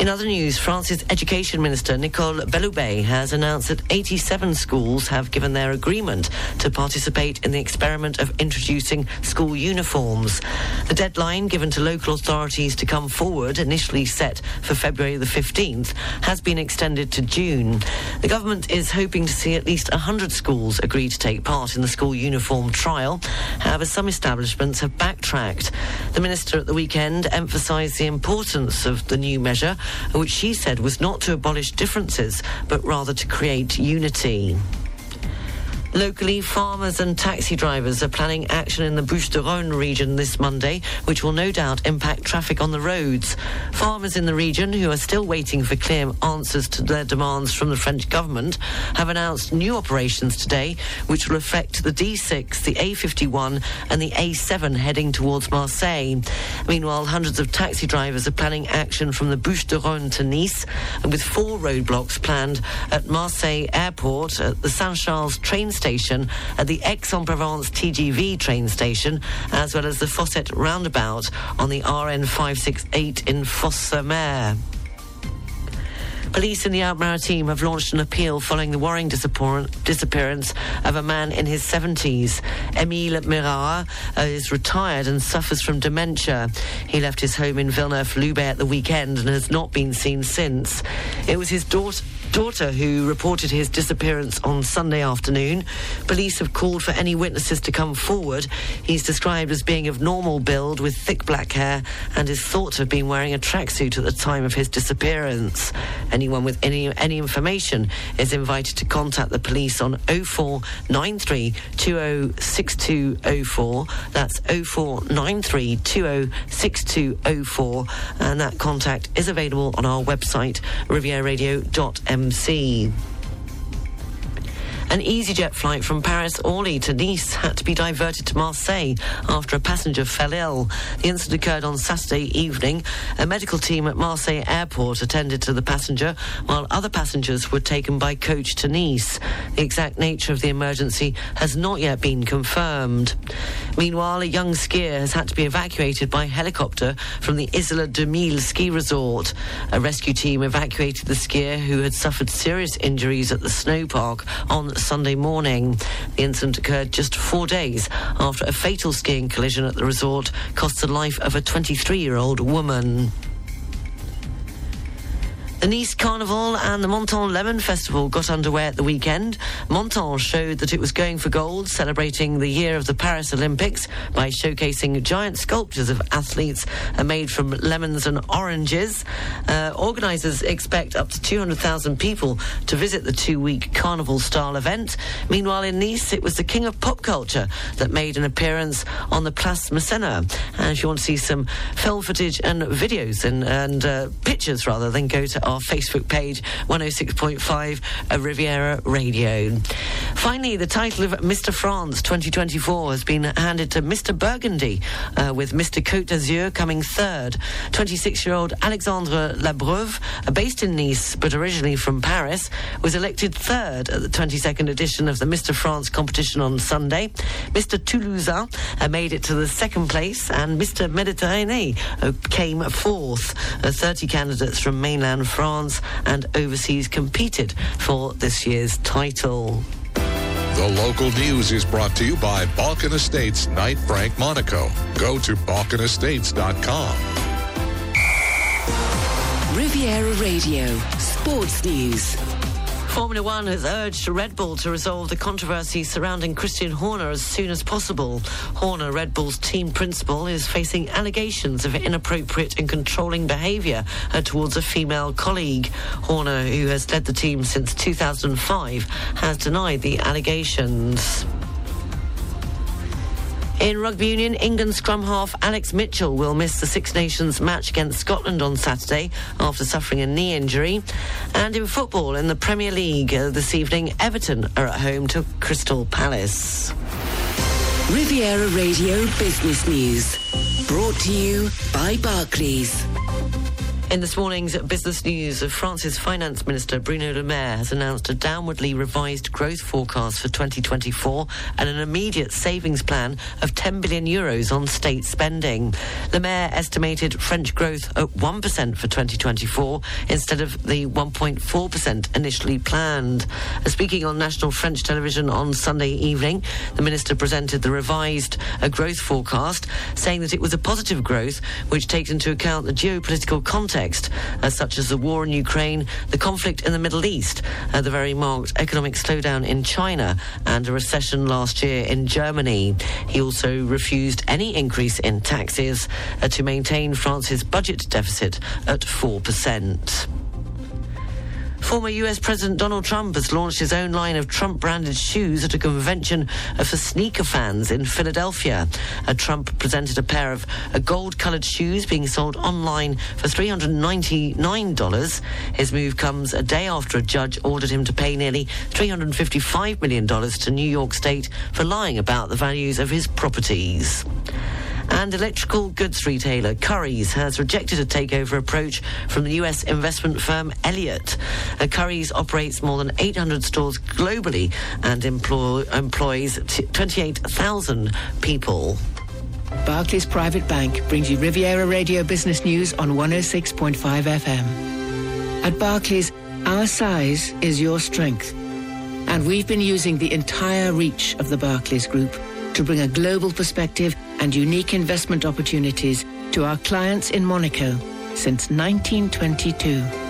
In 0.00 0.08
other 0.08 0.24
news, 0.24 0.56
France's 0.56 1.04
Education 1.10 1.60
Minister 1.60 1.98
Nicole 1.98 2.40
Belloubet 2.46 3.04
has 3.04 3.34
announced 3.34 3.68
that 3.68 3.82
87 3.90 4.54
schools 4.54 5.08
have 5.08 5.30
given 5.30 5.52
their 5.52 5.72
agreement 5.72 6.30
to 6.60 6.70
participate 6.70 7.44
in 7.44 7.50
the 7.50 7.60
experiment 7.60 8.18
of 8.18 8.32
introducing 8.40 9.06
school 9.20 9.54
uniforms. 9.54 10.40
The 10.88 10.94
deadline 10.94 11.48
given 11.48 11.70
to 11.72 11.82
local 11.82 12.14
authorities 12.14 12.74
to 12.76 12.86
come 12.86 13.10
forward, 13.10 13.58
initially 13.58 14.06
set 14.06 14.40
for 14.62 14.74
February 14.74 15.18
the 15.18 15.26
15th, 15.26 15.92
has 16.22 16.40
been 16.40 16.56
extended 16.56 17.12
to 17.12 17.20
June. 17.20 17.82
The 18.22 18.28
government 18.28 18.70
is 18.70 18.90
hoping 18.90 19.26
to 19.26 19.32
see 19.34 19.54
at 19.54 19.66
least 19.66 19.90
100 19.90 20.32
schools 20.32 20.78
agree 20.78 21.10
to 21.10 21.18
take 21.18 21.44
part 21.44 21.76
in 21.76 21.82
the 21.82 21.88
school 21.88 22.14
uniform 22.14 22.70
trial. 22.70 23.20
However, 23.58 23.84
some 23.84 24.08
establishments 24.08 24.80
have 24.80 24.96
backtracked. 24.96 25.72
The 26.14 26.22
minister 26.22 26.58
at 26.58 26.66
the 26.66 26.72
weekend 26.74 27.26
emphasised 27.30 27.98
the 27.98 28.06
importance 28.06 28.86
of 28.86 29.06
the 29.08 29.18
new 29.18 29.38
measure 29.38 29.76
which 30.12 30.30
she 30.30 30.54
said 30.54 30.78
was 30.78 31.00
not 31.00 31.20
to 31.22 31.32
abolish 31.32 31.72
differences, 31.72 32.42
but 32.68 32.84
rather 32.84 33.14
to 33.14 33.26
create 33.26 33.78
unity. 33.78 34.56
Locally, 35.92 36.40
farmers 36.40 37.00
and 37.00 37.18
taxi 37.18 37.56
drivers 37.56 38.00
are 38.00 38.08
planning 38.08 38.46
action 38.46 38.84
in 38.84 38.94
the 38.94 39.02
Bouches-du-Rhône 39.02 39.76
region 39.76 40.14
this 40.14 40.38
Monday, 40.38 40.82
which 41.04 41.24
will 41.24 41.32
no 41.32 41.50
doubt 41.50 41.84
impact 41.84 42.22
traffic 42.22 42.60
on 42.60 42.70
the 42.70 42.80
roads. 42.80 43.36
Farmers 43.72 44.16
in 44.16 44.24
the 44.24 44.34
region, 44.34 44.72
who 44.72 44.88
are 44.92 44.96
still 44.96 45.26
waiting 45.26 45.64
for 45.64 45.74
clear 45.74 46.12
answers 46.22 46.68
to 46.68 46.82
their 46.82 47.02
demands 47.02 47.52
from 47.52 47.70
the 47.70 47.76
French 47.76 48.08
government, 48.08 48.56
have 48.94 49.08
announced 49.08 49.52
new 49.52 49.76
operations 49.76 50.36
today, 50.36 50.76
which 51.08 51.28
will 51.28 51.36
affect 51.36 51.82
the 51.82 51.92
D6, 51.92 52.62
the 52.62 52.74
A51 52.76 53.60
and 53.90 54.00
the 54.00 54.10
A7 54.12 54.76
heading 54.76 55.10
towards 55.10 55.50
Marseille. 55.50 56.20
Meanwhile, 56.68 57.06
hundreds 57.06 57.40
of 57.40 57.50
taxi 57.50 57.88
drivers 57.88 58.28
are 58.28 58.32
planning 58.32 58.68
action 58.68 59.10
from 59.10 59.30
the 59.30 59.36
Bouches-du-Rhône 59.36 60.12
to 60.12 60.22
Nice, 60.22 60.66
and 61.02 61.10
with 61.10 61.22
four 61.22 61.58
roadblocks 61.58 62.22
planned 62.22 62.60
at 62.92 63.08
Marseille 63.08 63.66
Airport, 63.72 64.38
at 64.38 64.62
the 64.62 64.70
Saint-Charles 64.70 65.38
train 65.38 65.72
station, 65.72 65.79
at 66.58 66.66
the 66.66 66.80
Aix-en-Provence 66.84 67.70
TGV 67.70 68.38
train 68.38 68.68
station, 68.68 69.20
as 69.52 69.74
well 69.74 69.86
as 69.86 69.98
the 69.98 70.06
Fosset 70.06 70.54
roundabout 70.54 71.30
on 71.58 71.70
the 71.70 71.80
RN 71.80 72.26
568 72.26 73.26
in 73.28 73.44
Fos-sur-Mer. 73.44 74.56
Police 76.32 76.64
in 76.64 76.70
the 76.70 76.82
Alpes-Maritimes 76.82 77.48
have 77.48 77.62
launched 77.62 77.92
an 77.92 77.98
appeal 77.98 78.38
following 78.38 78.70
the 78.70 78.78
worrying 78.78 79.08
disappearance 79.08 80.54
of 80.84 80.94
a 80.94 81.02
man 81.02 81.32
in 81.32 81.44
his 81.44 81.62
70s. 81.62 82.40
Emile 82.76 83.20
Mirat 83.22 83.88
is 84.18 84.52
retired 84.52 85.08
and 85.08 85.20
suffers 85.20 85.60
from 85.60 85.80
dementia. 85.80 86.48
He 86.86 87.00
left 87.00 87.20
his 87.20 87.34
home 87.34 87.58
in 87.58 87.70
Villeneuve-Loubet 87.70 88.38
at 88.38 88.58
the 88.58 88.66
weekend 88.66 89.18
and 89.18 89.28
has 89.28 89.50
not 89.50 89.72
been 89.72 89.92
seen 89.92 90.22
since. 90.22 90.84
It 91.26 91.36
was 91.36 91.48
his 91.48 91.64
daughter 91.64 92.04
daughter 92.32 92.70
who 92.70 93.08
reported 93.08 93.50
his 93.50 93.68
disappearance 93.68 94.38
on 94.44 94.62
Sunday 94.62 95.02
afternoon. 95.02 95.64
Police 96.06 96.38
have 96.38 96.52
called 96.52 96.82
for 96.82 96.92
any 96.92 97.14
witnesses 97.14 97.60
to 97.62 97.72
come 97.72 97.94
forward. 97.94 98.46
He's 98.82 99.02
described 99.02 99.50
as 99.50 99.62
being 99.62 99.88
of 99.88 100.00
normal 100.00 100.38
build 100.38 100.80
with 100.80 100.96
thick 100.96 101.26
black 101.26 101.52
hair 101.52 101.82
and 102.16 102.28
is 102.28 102.40
thought 102.40 102.74
to 102.74 102.82
have 102.82 102.88
been 102.88 103.08
wearing 103.08 103.34
a 103.34 103.38
tracksuit 103.38 103.98
at 103.98 104.04
the 104.04 104.12
time 104.12 104.44
of 104.44 104.54
his 104.54 104.68
disappearance. 104.68 105.72
Anyone 106.12 106.44
with 106.44 106.58
any 106.62 106.96
any 106.96 107.18
information 107.18 107.90
is 108.18 108.32
invited 108.32 108.76
to 108.78 108.84
contact 108.84 109.30
the 109.30 109.40
police 109.40 109.80
on 109.80 109.98
0493 110.06 111.54
206204. 111.76 113.86
That's 114.12 114.38
0493 114.40 115.76
206204 115.82 117.84
and 118.20 118.40
that 118.40 118.58
contact 118.58 119.08
is 119.16 119.28
available 119.28 119.74
on 119.76 119.84
our 119.84 120.02
website 120.02 120.60
rivieradio.m 120.86 122.19
MC. 122.20 122.92
An 124.90 124.98
EasyJet 124.98 125.54
flight 125.54 125.84
from 125.84 126.02
Paris 126.02 126.40
Orly 126.40 126.80
to 126.80 126.92
Nice 126.92 127.32
had 127.32 127.56
to 127.58 127.64
be 127.64 127.74
diverted 127.74 128.26
to 128.26 128.36
Marseille 128.36 128.94
after 129.28 129.54
a 129.54 129.60
passenger 129.60 130.04
fell 130.04 130.32
ill. 130.32 130.68
The 130.98 131.10
incident 131.10 131.44
occurred 131.44 131.62
on 131.62 131.78
Saturday 131.78 132.36
evening. 132.36 132.82
A 133.16 133.24
medical 133.24 133.60
team 133.60 133.86
at 133.86 133.96
Marseille 133.96 134.42
Airport 134.48 135.00
attended 135.00 135.42
to 135.42 135.52
the 135.52 135.62
passenger, 135.62 136.16
while 136.46 136.66
other 136.72 136.88
passengers 136.88 137.52
were 137.52 137.60
taken 137.60 138.00
by 138.00 138.16
coach 138.16 138.56
to 138.56 138.68
Nice. 138.68 139.20
The 139.54 139.62
exact 139.62 139.96
nature 139.96 140.32
of 140.32 140.40
the 140.40 140.48
emergency 140.48 141.14
has 141.36 141.56
not 141.56 141.78
yet 141.78 142.00
been 142.00 142.24
confirmed. 142.24 143.14
Meanwhile, 143.78 144.22
a 144.22 144.26
young 144.26 144.54
skier 144.54 144.98
has 144.98 145.12
had 145.12 145.28
to 145.28 145.36
be 145.36 145.44
evacuated 145.44 146.10
by 146.10 146.26
helicopter 146.26 146.96
from 147.20 147.36
the 147.36 147.48
Isola 147.54 147.86
2000 147.86 148.40
ski 148.40 148.70
resort. 148.70 149.34
A 149.70 149.78
rescue 149.78 150.14
team 150.14 150.42
evacuated 150.42 151.06
the 151.06 151.14
skier 151.14 151.60
who 151.60 151.78
had 151.82 151.94
suffered 151.94 152.28
serious 152.28 152.76
injuries 152.78 153.30
at 153.30 153.40
the 153.40 153.50
snow 153.50 153.86
park 153.86 154.26
on 154.50 154.79
Sunday 154.80 155.14
morning. 155.14 155.78
The 156.16 156.24
incident 156.24 156.58
occurred 156.58 156.92
just 156.92 157.14
four 157.14 157.46
days 157.46 157.88
after 158.18 158.44
a 158.46 158.52
fatal 158.52 158.92
skiing 158.92 159.28
collision 159.28 159.64
at 159.64 159.74
the 159.74 159.84
resort 159.84 160.32
cost 160.54 160.80
the 160.80 160.86
life 160.86 161.18
of 161.20 161.34
a 161.36 161.40
23 161.40 161.98
year 161.98 162.16
old 162.16 162.40
woman. 162.40 163.12
The 165.60 165.66
Nice 165.66 165.94
Carnival 165.94 166.56
and 166.56 166.82
the 166.82 166.88
Menton 166.88 167.34
Lemon 167.34 167.60
Festival 167.60 168.08
got 168.08 168.30
underway 168.30 168.64
at 168.64 168.76
the 168.76 168.82
weekend. 168.82 169.36
Menton 169.68 170.16
showed 170.16 170.56
that 170.60 170.72
it 170.72 170.80
was 170.80 170.90
going 170.90 171.18
for 171.18 171.28
gold, 171.28 171.68
celebrating 171.68 172.38
the 172.38 172.48
year 172.48 172.78
of 172.78 172.86
the 172.86 172.94
Paris 172.94 173.34
Olympics 173.34 173.86
by 174.14 174.30
showcasing 174.30 175.02
giant 175.02 175.36
sculptures 175.36 175.90
of 175.90 176.00
athletes 176.12 176.64
uh, 176.96 177.04
made 177.04 177.30
from 177.30 177.50
lemons 177.50 178.06
and 178.06 178.24
oranges. 178.30 179.04
Uh, 179.48 179.74
organisers 179.76 180.40
expect 180.40 180.96
up 180.96 181.10
to 181.10 181.20
200,000 181.20 181.98
people 181.98 182.38
to 182.66 182.74
visit 182.74 183.04
the 183.04 183.12
two-week 183.12 183.74
carnival-style 183.74 184.56
event. 184.56 184.96
Meanwhile, 185.28 185.64
in 185.64 185.78
Nice, 185.78 186.14
it 186.14 186.22
was 186.22 186.38
the 186.38 186.44
king 186.44 186.64
of 186.64 186.80
pop 186.80 187.02
culture 187.02 187.48
that 187.76 187.90
made 187.90 188.16
an 188.16 188.24
appearance 188.24 188.86
on 189.10 189.24
the 189.24 189.32
Place 189.32 189.68
Masséna. 189.68 190.20
And 190.56 190.72
if 190.72 190.82
you 190.82 190.88
want 190.88 191.00
to 191.00 191.04
see 191.04 191.18
some 191.18 191.46
film 191.76 192.00
footage 192.00 192.40
and 192.42 192.62
videos 192.62 193.26
and, 193.26 193.44
and 193.44 193.84
uh, 193.84 194.08
pictures, 194.24 194.66
rather, 194.66 194.90
then 194.90 195.06
go 195.06 195.26
to 195.26 195.49
our 195.50 195.60
Facebook 195.60 196.06
page, 196.08 196.42
106.5 196.68 198.22
Riviera 198.22 198.80
Radio. 198.84 199.56
Finally, 200.14 200.56
the 200.56 200.66
title 200.66 201.04
of 201.04 201.10
Mr. 201.20 201.52
France 201.52 202.02
2024 202.02 202.92
has 202.92 203.02
been 203.02 203.24
handed 203.24 203.70
to 203.72 203.82
Mr. 203.82 204.16
Burgundy, 204.16 204.80
uh, 205.16 205.32
with 205.34 205.52
Mr. 205.52 205.82
Côte 205.82 206.06
d'Azur 206.06 206.54
coming 206.54 206.82
third. 206.82 207.36
26-year-old 207.72 208.54
Alexandre 208.62 209.34
Labreuve, 209.36 210.00
uh, 210.28 210.30
based 210.30 210.62
in 210.62 210.76
Nice 210.76 211.16
but 211.16 211.34
originally 211.34 211.74
from 211.74 212.00
Paris, 212.00 212.48
was 212.82 212.94
elected 212.94 213.34
third 213.34 213.88
at 213.88 214.02
the 214.02 214.08
22nd 214.08 214.70
edition 214.70 215.08
of 215.08 215.18
the 215.18 215.26
Mr. 215.26 215.52
France 215.52 215.88
competition 215.88 216.40
on 216.40 216.60
Sunday. 216.60 217.08
Mr. 217.54 217.76
Toulousain 217.76 218.48
uh, 218.80 218.88
made 218.88 219.12
it 219.12 219.24
to 219.24 219.34
the 219.34 219.48
second 219.48 219.88
place, 219.88 220.30
and 220.30 220.60
Mr. 220.60 220.88
Mediterranee 220.88 221.76
uh, 222.02 222.12
came 222.28 222.62
fourth. 222.70 223.34
Uh, 223.64 223.72
30 223.72 224.06
candidates 224.06 224.60
from 224.60 224.80
mainland 224.80 225.26
France 225.26 225.39
and 226.06 226.26
overseas 226.34 226.88
competed 226.88 227.52
for 227.78 228.12
this 228.14 228.46
year's 228.46 228.78
title. 228.78 229.62
The 229.94 230.68
local 230.76 231.10
news 231.12 231.52
is 231.52 231.64
brought 231.64 231.96
to 231.96 232.04
you 232.04 232.16
by 232.16 232.44
Balkan 232.56 232.92
Estates 232.92 233.46
Knight 233.48 233.78
Frank 233.78 234.18
Monaco. 234.18 234.70
Go 234.98 235.18
to 235.20 235.34
balkanestates.com. 235.34 236.96
Riviera 239.56 240.12
Radio, 240.14 240.66
Sports 240.98 241.64
News. 241.64 242.29
Formula 242.90 243.22
One 243.22 243.46
has 243.46 243.64
urged 243.64 244.08
Red 244.08 244.34
Bull 244.34 244.56
to 244.56 244.70
resolve 244.70 245.08
the 245.08 245.16
controversy 245.16 245.84
surrounding 245.84 246.34
Christian 246.34 246.72
Horner 246.72 247.10
as 247.10 247.22
soon 247.22 247.48
as 247.48 247.62
possible. 247.62 248.20
Horner, 248.56 248.90
Red 248.90 249.14
Bull's 249.14 249.38
team 249.38 249.70
principal, 249.70 250.26
is 250.26 250.46
facing 250.46 250.88
allegations 250.90 251.64
of 251.64 251.76
inappropriate 251.76 252.58
and 252.58 252.68
controlling 252.68 253.28
behaviour 253.28 253.84
uh, 254.12 254.22
towards 254.22 254.56
a 254.56 254.62
female 254.62 255.12
colleague. 255.12 255.68
Horner, 256.02 256.42
who 256.42 256.66
has 256.66 256.90
led 256.90 257.04
the 257.04 257.12
team 257.12 257.44
since 257.44 257.74
2005, 257.74 258.82
has 259.16 259.36
denied 259.36 259.82
the 259.82 260.00
allegations. 260.00 261.24
In 263.60 263.78
rugby 263.78 264.06
union, 264.06 264.34
England 264.36 264.74
scrum 264.74 265.02
half 265.02 265.34
Alex 265.42 265.74
Mitchell 265.74 266.16
will 266.16 266.32
miss 266.32 266.60
the 266.60 266.66
Six 266.66 266.94
Nations 266.94 267.42
match 267.42 267.68
against 267.68 267.98
Scotland 267.98 268.40
on 268.40 268.56
Saturday 268.56 269.10
after 269.38 269.66
suffering 269.66 270.00
a 270.00 270.06
knee 270.06 270.34
injury. 270.34 270.82
And 271.34 271.54
in 271.54 271.66
football, 271.66 272.16
in 272.16 272.26
the 272.26 272.34
Premier 272.34 272.70
League 272.70 273.12
uh, 273.12 273.28
this 273.28 273.54
evening, 273.54 273.92
Everton 274.00 274.46
are 274.56 274.66
at 274.66 274.80
home 274.80 275.06
to 275.08 275.26
Crystal 275.40 275.84
Palace. 275.84 276.72
Riviera 277.90 278.48
Radio 278.48 279.04
Business 279.18 279.68
News. 279.68 280.66
Brought 280.66 280.94
to 281.00 281.12
you 281.12 281.50
by 281.72 281.98
Barclays. 281.98 282.86
In 283.90 283.98
this 283.98 284.16
morning's 284.16 284.56
business 284.56 285.04
news, 285.04 285.42
France's 285.52 285.98
finance 285.98 286.46
minister 286.46 286.78
Bruno 286.78 287.12
Le 287.12 287.24
Maire 287.24 287.56
has 287.56 287.72
announced 287.72 288.08
a 288.08 288.14
downwardly 288.14 288.72
revised 288.78 289.32
growth 289.32 289.60
forecast 289.60 290.20
for 290.20 290.28
2024 290.28 291.26
and 291.58 291.68
an 291.68 291.80
immediate 291.80 292.30
savings 292.30 292.84
plan 292.84 293.16
of 293.42 293.52
10 293.56 293.80
billion 293.80 294.06
euros 294.06 294.54
on 294.54 294.68
state 294.68 295.04
spending. 295.04 295.74
Le 296.12 296.20
Maire 296.20 296.50
estimated 296.52 297.20
French 297.20 297.52
growth 297.52 297.90
at 297.98 298.06
1% 298.10 298.76
for 298.76 298.86
2024 298.86 299.80
instead 300.08 300.40
of 300.40 300.62
the 300.62 300.86
1.4% 300.86 302.16
initially 302.16 302.60
planned. 302.60 303.26
Speaking 303.66 304.04
on 304.04 304.16
national 304.16 304.52
French 304.52 304.84
television 304.84 305.28
on 305.28 305.52
Sunday 305.52 305.90
evening, 305.90 306.44
the 306.76 306.82
minister 306.82 307.16
presented 307.16 307.62
the 307.62 307.72
revised 307.72 308.36
uh, 308.62 308.68
growth 308.68 309.00
forecast, 309.00 309.66
saying 309.96 310.20
that 310.20 310.32
it 310.32 310.40
was 310.40 310.54
a 310.54 310.58
positive 310.58 311.02
growth 311.02 311.40
which 311.70 311.88
takes 311.88 312.10
into 312.10 312.30
account 312.30 312.66
the 312.66 312.72
geopolitical 312.72 313.44
context 313.44 313.79
uh, 313.80 314.50
such 314.50 314.78
as 314.78 314.88
the 314.88 314.96
war 314.96 315.24
in 315.24 315.30
Ukraine, 315.30 315.86
the 316.10 316.18
conflict 316.18 316.66
in 316.66 316.72
the 316.72 316.78
Middle 316.78 317.04
East, 317.06 317.42
uh, 317.72 317.80
the 317.80 317.90
very 317.90 318.14
marked 318.14 318.52
economic 318.56 318.94
slowdown 318.94 319.46
in 319.46 319.62
China, 319.62 320.16
and 320.46 320.68
a 320.68 320.72
recession 320.72 321.26
last 321.26 321.62
year 321.62 321.84
in 321.86 322.06
Germany. 322.06 322.76
He 323.08 323.20
also 323.20 323.64
refused 323.64 324.22
any 324.28 324.54
increase 324.54 324.98
in 324.98 325.20
taxes 325.20 325.88
uh, 326.22 326.28
to 326.28 326.42
maintain 326.42 326.94
France's 326.94 327.42
budget 327.42 327.86
deficit 327.88 328.38
at 328.66 328.80
4%. 328.80 330.29
Former 331.60 331.88
US 331.88 332.18
President 332.18 332.58
Donald 332.58 332.84
Trump 332.84 333.14
has 333.14 333.32
launched 333.32 333.60
his 333.60 333.72
own 333.72 333.92
line 333.92 334.16
of 334.16 334.26
Trump 334.26 334.58
branded 334.60 334.96
shoes 334.96 335.44
at 335.44 335.54
a 335.54 335.58
convention 335.58 336.28
for 336.56 336.76
sneaker 336.76 337.22
fans 337.24 337.70
in 337.70 337.84
Philadelphia. 337.84 338.66
Uh, 339.06 339.14
Trump 339.14 339.56
presented 339.58 339.96
a 339.96 340.02
pair 340.02 340.32
of 340.32 340.44
uh, 340.74 340.80
gold 340.80 341.16
colored 341.18 341.44
shoes 341.44 341.86
being 341.86 342.06
sold 342.06 342.36
online 342.36 342.96
for 343.16 343.28
$399. 343.28 345.20
His 345.54 345.72
move 345.72 345.96
comes 345.96 346.34
a 346.34 346.42
day 346.42 346.66
after 346.66 346.98
a 346.98 347.02
judge 347.02 347.38
ordered 347.44 347.70
him 347.70 347.84
to 347.84 347.92
pay 347.92 348.16
nearly 348.16 348.46
$355 348.70 349.80
million 349.80 350.06
to 350.06 350.50
New 350.50 350.68
York 350.68 350.92
State 350.92 351.28
for 351.52 351.62
lying 351.64 351.98
about 351.98 352.28
the 352.30 352.36
values 352.36 352.78
of 352.78 352.90
his 352.90 353.06
properties. 353.06 354.04
And 354.90 355.14
electrical 355.14 355.68
goods 355.70 356.04
retailer 356.04 356.54
Currys 356.54 357.12
has 357.12 357.38
rejected 357.38 357.78
a 357.78 357.86
takeover 357.86 358.36
approach 358.36 358.82
from 359.08 359.24
the 359.24 359.32
US 359.34 359.62
investment 359.62 360.20
firm 360.20 360.52
Elliott. 360.64 361.16
Currys 361.58 362.12
operates 362.14 362.62
more 362.62 362.78
than 362.78 362.92
800 362.98 363.44
stores 363.44 363.78
globally 363.78 364.52
and 364.82 365.04
employ, 365.04 365.62
employs 365.72 366.38
t- 366.46 366.66
28,000 366.66 367.90
people. 368.20 368.76
Barclays 369.66 370.06
Private 370.06 370.46
Bank 370.46 370.86
brings 370.88 371.10
you 371.10 371.18
Riviera 371.18 371.66
Radio 371.66 372.04
Business 372.04 372.44
News 372.44 372.72
on 372.74 372.90
106.5 372.90 373.74
FM. 373.74 375.44
At 375.44 375.58
Barclays, 375.58 376.12
our 376.46 376.66
size 376.66 377.32
is 377.40 377.60
your 377.60 377.80
strength. 377.80 378.32
And 379.08 379.26
we've 379.26 379.46
been 379.46 379.60
using 379.60 379.98
the 379.98 380.12
entire 380.12 380.72
reach 380.72 381.16
of 381.18 381.28
the 381.28 381.36
Barclays 381.36 381.86
Group 381.86 382.16
to 382.54 382.62
bring 382.62 382.80
a 382.80 382.88
global 382.88 383.32
perspective 383.32 383.96
and 384.20 384.34
unique 384.34 384.72
investment 384.74 385.24
opportunities 385.24 386.04
to 386.32 386.44
our 386.44 386.56
clients 386.58 387.10
in 387.10 387.24
Monaco 387.24 387.76
since 388.14 388.50
1922. 388.50 390.09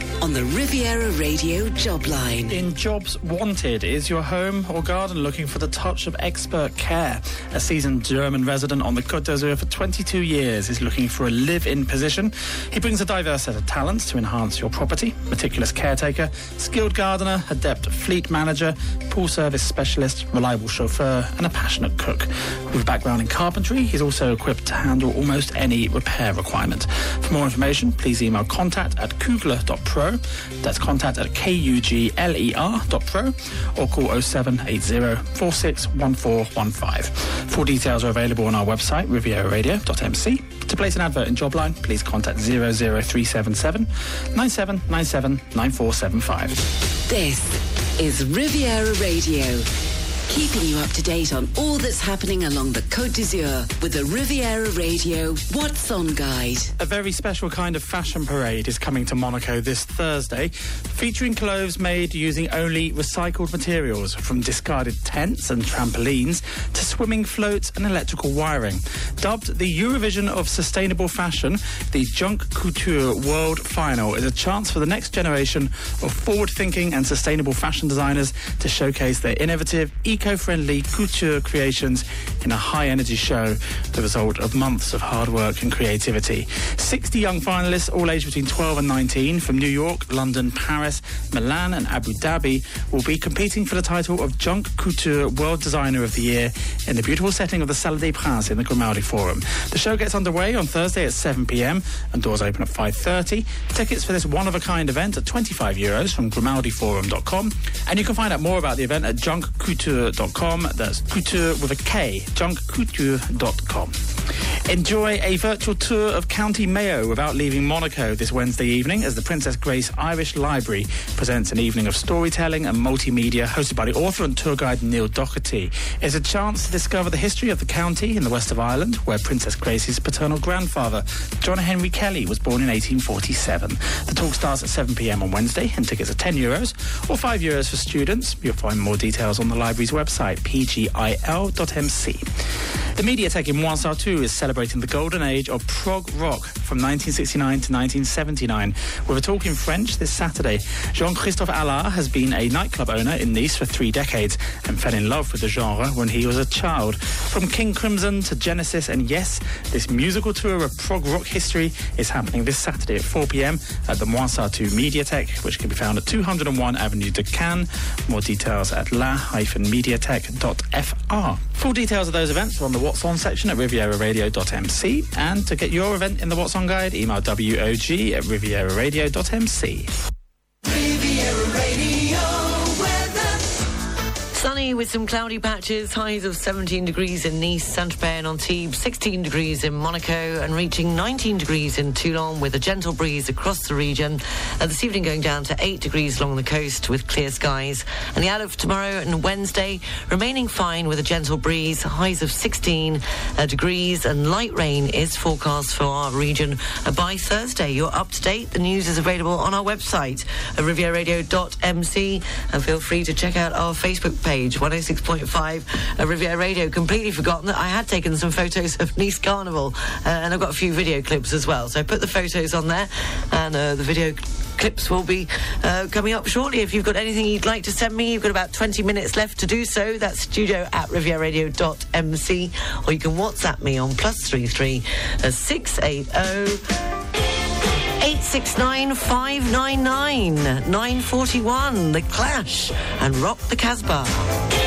on 0.21 0.33
the 0.33 0.43
Riviera 0.43 1.09
Radio 1.11 1.67
job 1.69 2.05
line. 2.05 2.51
In 2.51 2.75
Jobs 2.75 3.21
Wanted, 3.23 3.83
is 3.83 4.07
your 4.07 4.21
home 4.21 4.65
or 4.69 4.83
garden 4.83 5.17
looking 5.17 5.47
for 5.47 5.57
the 5.57 5.67
touch 5.69 6.05
of 6.05 6.15
expert 6.19 6.77
care? 6.77 7.19
A 7.53 7.59
seasoned 7.59 8.05
German 8.05 8.45
resident 8.45 8.83
on 8.83 8.93
the 8.93 9.01
Côte 9.01 9.23
d'Azur 9.23 9.57
for 9.57 9.65
22 9.65 10.19
years 10.19 10.69
is 10.69 10.79
looking 10.79 11.07
for 11.07 11.25
a 11.25 11.31
live-in 11.31 11.87
position. 11.87 12.31
He 12.71 12.79
brings 12.79 13.01
a 13.01 13.05
diverse 13.05 13.43
set 13.43 13.55
of 13.55 13.65
talents 13.65 14.11
to 14.11 14.19
enhance 14.19 14.59
your 14.59 14.69
property. 14.69 15.15
Meticulous 15.27 15.71
caretaker, 15.71 16.29
skilled 16.57 16.93
gardener, 16.93 17.43
adept 17.49 17.87
fleet 17.87 18.29
manager, 18.29 18.75
pool 19.09 19.27
service 19.27 19.63
specialist, 19.63 20.27
reliable 20.33 20.67
chauffeur, 20.67 21.27
and 21.37 21.47
a 21.47 21.49
passionate 21.49 21.97
cook. 21.97 22.27
With 22.67 22.83
a 22.83 22.85
background 22.85 23.21
in 23.21 23.27
carpentry, 23.27 23.81
he's 23.83 24.03
also 24.03 24.33
equipped 24.33 24.67
to 24.67 24.75
handle 24.75 25.15
almost 25.15 25.55
any 25.55 25.87
repair 25.87 26.33
requirement. 26.35 26.85
For 27.21 27.33
more 27.33 27.45
information, 27.45 27.91
please 27.91 28.21
email 28.21 28.43
contact 28.43 28.99
at 28.99 29.19
kugler.pro 29.19 30.10
that's 30.61 30.77
contact 30.77 31.17
at 31.17 31.33
kugler.pro 31.33 33.33
or 33.77 33.87
call 33.87 34.21
0780 34.21 35.15
461415. 35.35 37.03
Full 37.49 37.63
details 37.65 38.03
are 38.03 38.09
available 38.09 38.45
on 38.47 38.55
our 38.55 38.65
website, 38.65 39.07
rivieraradio.mc. 39.07 40.37
To 40.67 40.75
place 40.77 40.95
an 40.95 41.01
advert 41.01 41.27
in 41.27 41.35
Jobline, 41.35 41.73
please 41.83 42.01
contact 42.01 42.39
00377 42.39 43.83
9797 44.35 45.41
9475. 45.55 47.09
This 47.09 47.99
is 47.99 48.25
Riviera 48.25 48.93
Radio. 48.95 49.90
Keeping 50.31 50.69
you 50.69 50.77
up 50.77 50.89
to 50.91 51.03
date 51.03 51.33
on 51.33 51.49
all 51.57 51.77
that's 51.77 51.99
happening 51.99 52.45
along 52.45 52.71
the 52.71 52.81
Côte 52.83 53.13
d'Azur 53.13 53.67
with 53.81 53.91
the 53.91 54.05
Riviera 54.05 54.69
Radio 54.71 55.33
What's 55.51 55.91
On 55.91 56.07
Guide. 56.15 56.57
A 56.79 56.85
very 56.85 57.11
special 57.11 57.49
kind 57.49 57.75
of 57.75 57.83
fashion 57.83 58.25
parade 58.25 58.69
is 58.69 58.79
coming 58.79 59.05
to 59.07 59.15
Monaco 59.15 59.59
this 59.59 59.83
Thursday, 59.83 60.47
featuring 60.47 61.35
clothes 61.35 61.77
made 61.77 62.13
using 62.13 62.49
only 62.51 62.93
recycled 62.93 63.51
materials, 63.51 64.15
from 64.15 64.39
discarded 64.39 64.95
tents 65.03 65.49
and 65.49 65.63
trampolines 65.63 66.41
to 66.73 66.85
swimming 66.85 67.25
floats 67.25 67.73
and 67.75 67.85
electrical 67.85 68.31
wiring. 68.31 68.77
Dubbed 69.17 69.57
the 69.59 69.79
Eurovision 69.79 70.29
of 70.29 70.47
Sustainable 70.47 71.09
Fashion, 71.09 71.57
the 71.91 72.05
Junk 72.05 72.49
Couture 72.55 73.15
World 73.27 73.59
Final 73.59 74.15
is 74.15 74.23
a 74.23 74.31
chance 74.31 74.71
for 74.71 74.79
the 74.79 74.85
next 74.85 75.13
generation 75.13 75.65
of 76.01 76.13
forward-thinking 76.13 76.93
and 76.93 77.05
sustainable 77.05 77.53
fashion 77.53 77.89
designers 77.89 78.33
to 78.59 78.69
showcase 78.69 79.19
their 79.19 79.35
innovative, 79.37 79.91
eco-friendly 80.21 80.83
couture 80.83 81.41
creations 81.41 82.05
in 82.45 82.51
a 82.51 82.55
high-energy 82.55 83.15
show, 83.15 83.55
the 83.93 84.01
result 84.03 84.39
of 84.39 84.53
months 84.53 84.93
of 84.93 85.01
hard 85.01 85.27
work 85.27 85.63
and 85.63 85.71
creativity. 85.71 86.45
60 86.77 87.19
young 87.19 87.41
finalists, 87.41 87.91
all 87.91 88.11
aged 88.11 88.25
between 88.25 88.45
12 88.45 88.77
and 88.79 88.87
19, 88.87 89.39
from 89.39 89.57
New 89.57 89.67
York, 89.67 90.13
London, 90.13 90.51
Paris, 90.51 91.01
Milan 91.33 91.73
and 91.73 91.87
Abu 91.87 92.13
Dhabi, 92.13 92.63
will 92.91 93.01
be 93.01 93.17
competing 93.17 93.65
for 93.65 93.73
the 93.73 93.81
title 93.81 94.21
of 94.21 94.37
Junk 94.37 94.75
Couture 94.77 95.27
World 95.27 95.61
Designer 95.63 96.03
of 96.03 96.13
the 96.13 96.21
Year 96.21 96.51
in 96.87 96.95
the 96.95 97.01
beautiful 97.01 97.31
setting 97.31 97.63
of 97.63 97.67
the 97.67 97.73
Salle 97.73 97.97
des 97.97 98.11
Princes 98.11 98.51
in 98.51 98.57
the 98.57 98.63
Grimaldi 98.63 99.01
Forum. 99.01 99.41
The 99.71 99.79
show 99.79 99.97
gets 99.97 100.13
underway 100.13 100.53
on 100.53 100.67
Thursday 100.67 101.05
at 101.05 101.11
7pm 101.11 101.83
and 102.13 102.21
doors 102.21 102.43
open 102.43 102.61
at 102.61 102.67
5.30. 102.67 103.43
Tickets 103.69 104.03
for 104.03 104.13
this 104.13 104.27
one-of-a-kind 104.27 104.87
event 104.87 105.17
are 105.17 105.21
25 105.21 105.77
euros 105.77 106.13
from 106.13 106.29
grimaldiforum.com 106.29 107.51
and 107.89 107.97
you 107.97 108.05
can 108.05 108.13
find 108.13 108.31
out 108.31 108.39
more 108.39 108.59
about 108.59 108.77
the 108.77 108.83
event 108.83 109.03
at 109.03 109.15
junkcouture.com. 109.15 110.10
That's 110.75 111.01
couture 111.01 111.53
with 111.61 111.71
a 111.71 111.75
K, 111.75 112.21
junkcouture.com. 112.35 113.91
Enjoy 114.69 115.19
a 115.23 115.37
virtual 115.37 115.75
tour 115.75 116.09
of 116.09 116.27
County 116.27 116.65
Mayo 116.65 117.07
without 117.07 117.35
leaving 117.35 117.65
Monaco 117.65 118.15
this 118.15 118.31
Wednesday 118.31 118.67
evening 118.67 119.03
as 119.03 119.15
the 119.15 119.21
Princess 119.21 119.55
Grace 119.55 119.91
Irish 119.97 120.35
Library 120.35 120.85
presents 121.17 121.51
an 121.51 121.59
evening 121.59 121.87
of 121.87 121.95
storytelling 121.95 122.67
and 122.67 122.77
multimedia 122.77 123.45
hosted 123.45 123.75
by 123.75 123.85
the 123.85 123.93
author 123.93 124.23
and 124.23 124.37
tour 124.37 124.55
guide 124.55 124.81
Neil 124.83 125.07
Doherty. 125.07 125.71
It's 126.01 126.15
a 126.15 126.21
chance 126.21 126.67
to 126.67 126.71
discover 126.71 127.09
the 127.09 127.17
history 127.17 127.49
of 127.49 127.59
the 127.59 127.65
county 127.65 128.15
in 128.15 128.23
the 128.23 128.29
west 128.29 128.51
of 128.51 128.59
Ireland 128.59 128.95
where 128.97 129.17
Princess 129.19 129.55
Grace's 129.55 129.99
paternal 129.99 130.39
grandfather, 130.39 131.03
John 131.41 131.57
Henry 131.57 131.89
Kelly, 131.89 132.25
was 132.25 132.39
born 132.39 132.61
in 132.61 132.67
1847. 132.67 133.69
The 134.05 134.13
talk 134.15 134.33
starts 134.33 134.63
at 134.63 134.69
7pm 134.87 135.21
on 135.21 135.31
Wednesday 135.31 135.73
and 135.75 135.87
tickets 135.87 136.09
are 136.09 136.15
10 136.15 136.35
euros 136.35 136.73
or 137.09 137.17
5 137.17 137.41
euros 137.41 137.69
for 137.69 137.77
students. 137.77 138.35
You'll 138.41 138.53
find 138.53 138.79
more 138.79 138.95
details 138.95 139.39
on 139.39 139.49
the 139.49 139.55
library's 139.55 139.90
website, 139.91 140.39
pgil.mc. 140.39 142.13
The 142.95 143.03
Mediatek 143.03 143.47
in 143.47 143.55
Mouans-Sartoux 143.55 144.21
is 144.21 144.31
celebrating 144.31 144.81
the 144.81 144.85
golden 144.85 145.21
age 145.23 145.49
of 145.49 145.65
prog 145.65 146.09
rock 146.15 146.45
from 146.45 146.77
1969 146.77 147.39
to 147.61 147.73
1979 147.73 148.75
with 149.07 149.17
a 149.17 149.21
talk 149.21 149.45
in 149.45 149.55
French 149.55 149.97
this 149.97 150.11
Saturday. 150.11 150.59
Jean-Christophe 150.93 151.49
Allard 151.49 151.93
has 151.93 152.09
been 152.09 152.33
a 152.33 152.49
nightclub 152.49 152.89
owner 152.89 153.15
in 153.15 153.33
Nice 153.33 153.55
for 153.55 153.65
three 153.65 153.91
decades 153.91 154.37
and 154.67 154.79
fell 154.79 154.93
in 154.93 155.09
love 155.09 155.31
with 155.31 155.41
the 155.41 155.47
genre 155.47 155.87
when 155.87 156.09
he 156.09 156.27
was 156.27 156.37
a 156.37 156.45
child. 156.45 156.95
From 157.01 157.47
King 157.47 157.73
Crimson 157.73 158.21
to 158.23 158.35
Genesis 158.35 158.89
and 158.89 159.09
Yes, 159.09 159.39
this 159.71 159.89
musical 159.89 160.33
tour 160.33 160.63
of 160.63 160.77
prog 160.77 161.05
rock 161.07 161.25
history 161.25 161.71
is 161.97 162.09
happening 162.09 162.43
this 162.43 162.57
Saturday 162.57 162.95
at 162.95 163.01
4pm 163.01 163.89
at 163.89 163.99
the 163.99 164.05
Mouans-Sartoux 164.05 164.67
Mediatek, 164.67 165.43
which 165.43 165.59
can 165.59 165.69
be 165.69 165.75
found 165.75 165.97
at 165.97 166.05
201 166.05 166.75
Avenue 166.75 167.09
de 167.09 167.23
Cannes. 167.23 167.67
More 168.09 168.21
details 168.21 168.73
at 168.73 168.91
la-mediatek.fr. 169.81 171.39
Full 171.53 171.73
details 171.73 172.07
of 172.07 172.13
those 172.13 172.29
events 172.29 172.61
are 172.61 172.65
on 172.65 172.71
the 172.71 172.79
What's 172.79 173.03
On 173.05 173.17
section 173.17 173.49
at 173.49 173.57
rivieraradio.mc. 173.57 175.03
And 175.17 175.47
to 175.47 175.55
get 175.55 175.71
your 175.71 175.95
event 175.95 176.21
in 176.21 176.29
the 176.29 176.35
What's 176.35 176.55
On 176.55 176.67
guide, 176.67 176.93
email 176.93 177.17
WOG 177.17 178.13
at 178.13 178.23
rivieraradio.mc. 178.23 179.87
With 184.75 184.89
some 184.89 185.05
cloudy 185.05 185.37
patches, 185.37 185.93
highs 185.93 186.23
of 186.23 186.35
17 186.35 186.85
degrees 186.85 187.25
in 187.25 187.39
Nice, 187.39 187.63
Saint-Tropez 187.63 188.03
and 188.03 188.27
Antibes, 188.27 188.77
16 188.77 189.21
degrees 189.21 189.63
in 189.63 189.73
Monaco 189.73 190.41
and 190.41 190.55
reaching 190.55 190.95
19 190.95 191.37
degrees 191.37 191.77
in 191.77 191.93
Toulon 191.93 192.39
with 192.39 192.55
a 192.55 192.59
gentle 192.59 192.93
breeze 192.93 193.27
across 193.27 193.67
the 193.67 193.75
region. 193.75 194.19
Uh, 194.59 194.67
this 194.67 194.83
evening 194.83 195.03
going 195.03 195.19
down 195.19 195.43
to 195.43 195.55
8 195.59 195.81
degrees 195.81 196.21
along 196.21 196.37
the 196.37 196.43
coast 196.43 196.89
with 196.89 197.05
clear 197.05 197.29
skies. 197.31 197.83
And 198.15 198.23
the 198.23 198.29
outlook 198.29 198.51
for 198.51 198.59
tomorrow 198.59 198.99
and 198.99 199.21
Wednesday 199.21 199.81
remaining 200.09 200.47
fine 200.47 200.87
with 200.87 200.99
a 200.99 201.03
gentle 201.03 201.37
breeze, 201.37 201.83
highs 201.83 202.21
of 202.21 202.31
16 202.31 203.01
uh, 203.37 203.45
degrees 203.47 204.05
and 204.05 204.31
light 204.31 204.53
rain 204.53 204.87
is 204.87 205.17
forecast 205.17 205.75
for 205.75 205.83
our 205.83 206.11
region 206.11 206.57
uh, 206.85 206.91
by 206.91 207.17
Thursday. 207.17 207.71
You're 207.71 207.93
up 207.93 208.09
to 208.11 208.21
date. 208.21 208.51
The 208.51 208.59
news 208.59 208.87
is 208.87 208.97
available 208.97 209.33
on 209.33 209.53
our 209.53 209.63
website, 209.63 210.23
rivieradio.mc 210.55 212.21
and 212.53 212.63
feel 212.63 212.79
free 212.79 213.03
to 213.03 213.13
check 213.13 213.35
out 213.35 213.53
our 213.53 213.73
Facebook 213.73 214.23
page, 214.23 214.60
106.5 214.61 215.99
uh, 215.99 216.07
Riviera 216.07 216.37
Radio. 216.37 216.69
Completely 216.69 217.11
forgotten 217.11 217.47
that 217.47 217.57
I 217.57 217.67
had 217.67 217.87
taken 217.87 218.15
some 218.15 218.29
photos 218.29 218.79
of 218.79 218.95
Nice 218.97 219.17
Carnival, 219.17 219.73
uh, 220.05 220.09
and 220.09 220.33
I've 220.33 220.39
got 220.39 220.51
a 220.51 220.53
few 220.53 220.71
video 220.71 221.01
clips 221.01 221.33
as 221.33 221.47
well. 221.47 221.67
So 221.67 221.79
I 221.79 221.83
put 221.83 221.99
the 221.99 222.07
photos 222.07 222.53
on 222.53 222.67
there, 222.67 222.87
and 223.31 223.55
uh, 223.55 223.75
the 223.75 223.83
video 223.83 224.13
clips 224.57 224.91
will 224.91 225.03
be 225.03 225.27
uh, 225.63 225.87
coming 225.91 226.13
up 226.13 226.27
shortly. 226.27 226.59
If 226.59 226.75
you've 226.75 226.85
got 226.85 226.95
anything 226.95 227.25
you'd 227.25 227.47
like 227.47 227.63
to 227.63 227.71
send 227.71 227.95
me, 227.95 228.13
you've 228.13 228.21
got 228.21 228.29
about 228.29 228.53
20 228.53 228.83
minutes 228.83 229.15
left 229.15 229.39
to 229.39 229.47
do 229.47 229.65
so. 229.65 229.97
That's 229.97 230.19
studio 230.19 230.67
at 230.71 230.89
rivieradio.mc, 230.89 232.51
or 232.85 232.93
you 232.93 232.99
can 232.99 233.11
WhatsApp 233.11 233.61
me 233.63 233.79
on 233.79 233.95
plus 233.95 234.29
three 234.29 234.45
three 234.45 234.83
uh, 235.23 235.31
six 235.31 235.79
eight 235.79 236.05
zero. 236.05 237.00
869 238.21 238.93
599 238.93 240.35
941 240.69 241.91
The 241.91 242.03
Clash 242.03 242.71
and 243.01 243.15
Rock 243.15 243.39
the 243.49 243.55
Casbah. 243.55 244.60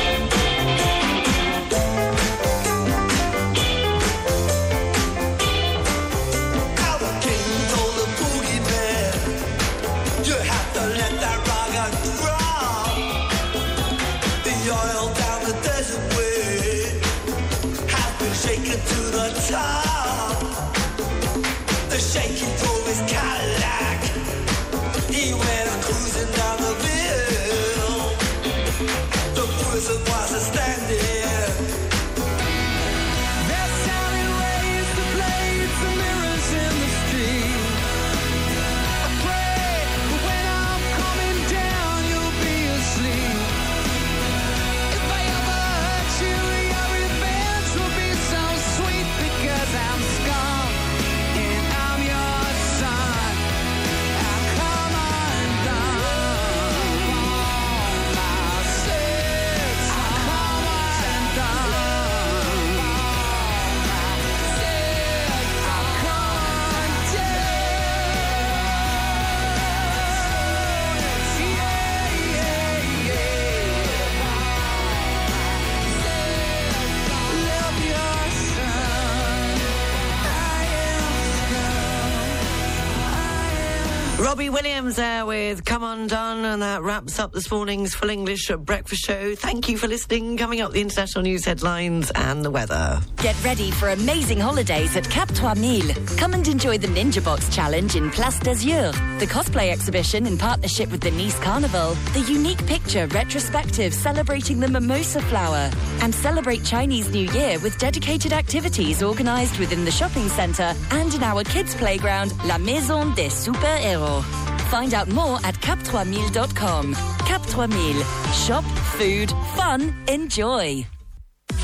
Robbie 84.35 84.49
Williams 84.49 84.97
there 84.97 85.25
with 85.25 85.63
Come 85.63 85.81
On 85.81 86.01
Undone, 86.01 86.43
and 86.43 86.61
that 86.61 86.83
wraps 86.83 87.19
up 87.19 87.31
this 87.31 87.49
morning's 87.49 87.95
Full 87.95 88.09
English 88.09 88.51
Breakfast 88.59 89.05
Show. 89.05 89.33
Thank 89.33 89.69
you 89.69 89.77
for 89.77 89.87
listening. 89.87 90.35
Coming 90.35 90.59
up, 90.59 90.73
the 90.73 90.81
international 90.81 91.23
news 91.23 91.45
headlines 91.45 92.11
and 92.15 92.43
the 92.43 92.51
weather. 92.51 92.99
Get 93.15 93.41
ready 93.45 93.71
for 93.71 93.87
amazing 93.87 94.41
holidays 94.41 94.97
at 94.97 95.09
Cap 95.09 95.29
3000. 95.29 96.17
Come 96.17 96.33
and 96.33 96.45
enjoy 96.49 96.77
the 96.77 96.87
Ninja 96.87 97.23
Box 97.23 97.47
Challenge 97.55 97.95
in 97.95 98.11
Place 98.11 98.37
d'Azur, 98.39 98.91
the 99.19 99.25
cosplay 99.25 99.71
exhibition 99.71 100.27
in 100.27 100.37
partnership 100.37 100.91
with 100.91 100.99
the 100.99 101.11
Nice 101.11 101.39
Carnival, 101.39 101.93
the 102.11 102.19
unique 102.29 102.65
picture 102.67 103.07
retrospective 103.07 103.93
celebrating 103.93 104.59
the 104.59 104.67
mimosa 104.67 105.21
flower, 105.21 105.71
and 106.01 106.13
celebrate 106.13 106.65
Chinese 106.65 107.07
New 107.07 107.31
Year 107.31 107.57
with 107.59 107.77
dedicated 107.77 108.33
activities 108.33 109.01
organised 109.01 109.59
within 109.59 109.85
the 109.85 109.91
shopping 109.91 110.27
centre 110.27 110.73
and 110.91 111.13
in 111.13 111.23
our 111.23 111.45
kids' 111.45 111.73
playground, 111.73 112.33
La 112.43 112.57
Maison 112.57 113.13
des 113.15 113.29
Super-Héros. 113.29 114.25
Find 114.69 114.93
out 114.93 115.07
more 115.09 115.37
at 115.43 115.55
cap3000.com. 115.55 116.93
Cap 117.25 117.41
3000. 117.41 118.03
Shop, 118.33 118.63
food, 118.97 119.31
fun, 119.55 119.93
enjoy. 120.07 120.85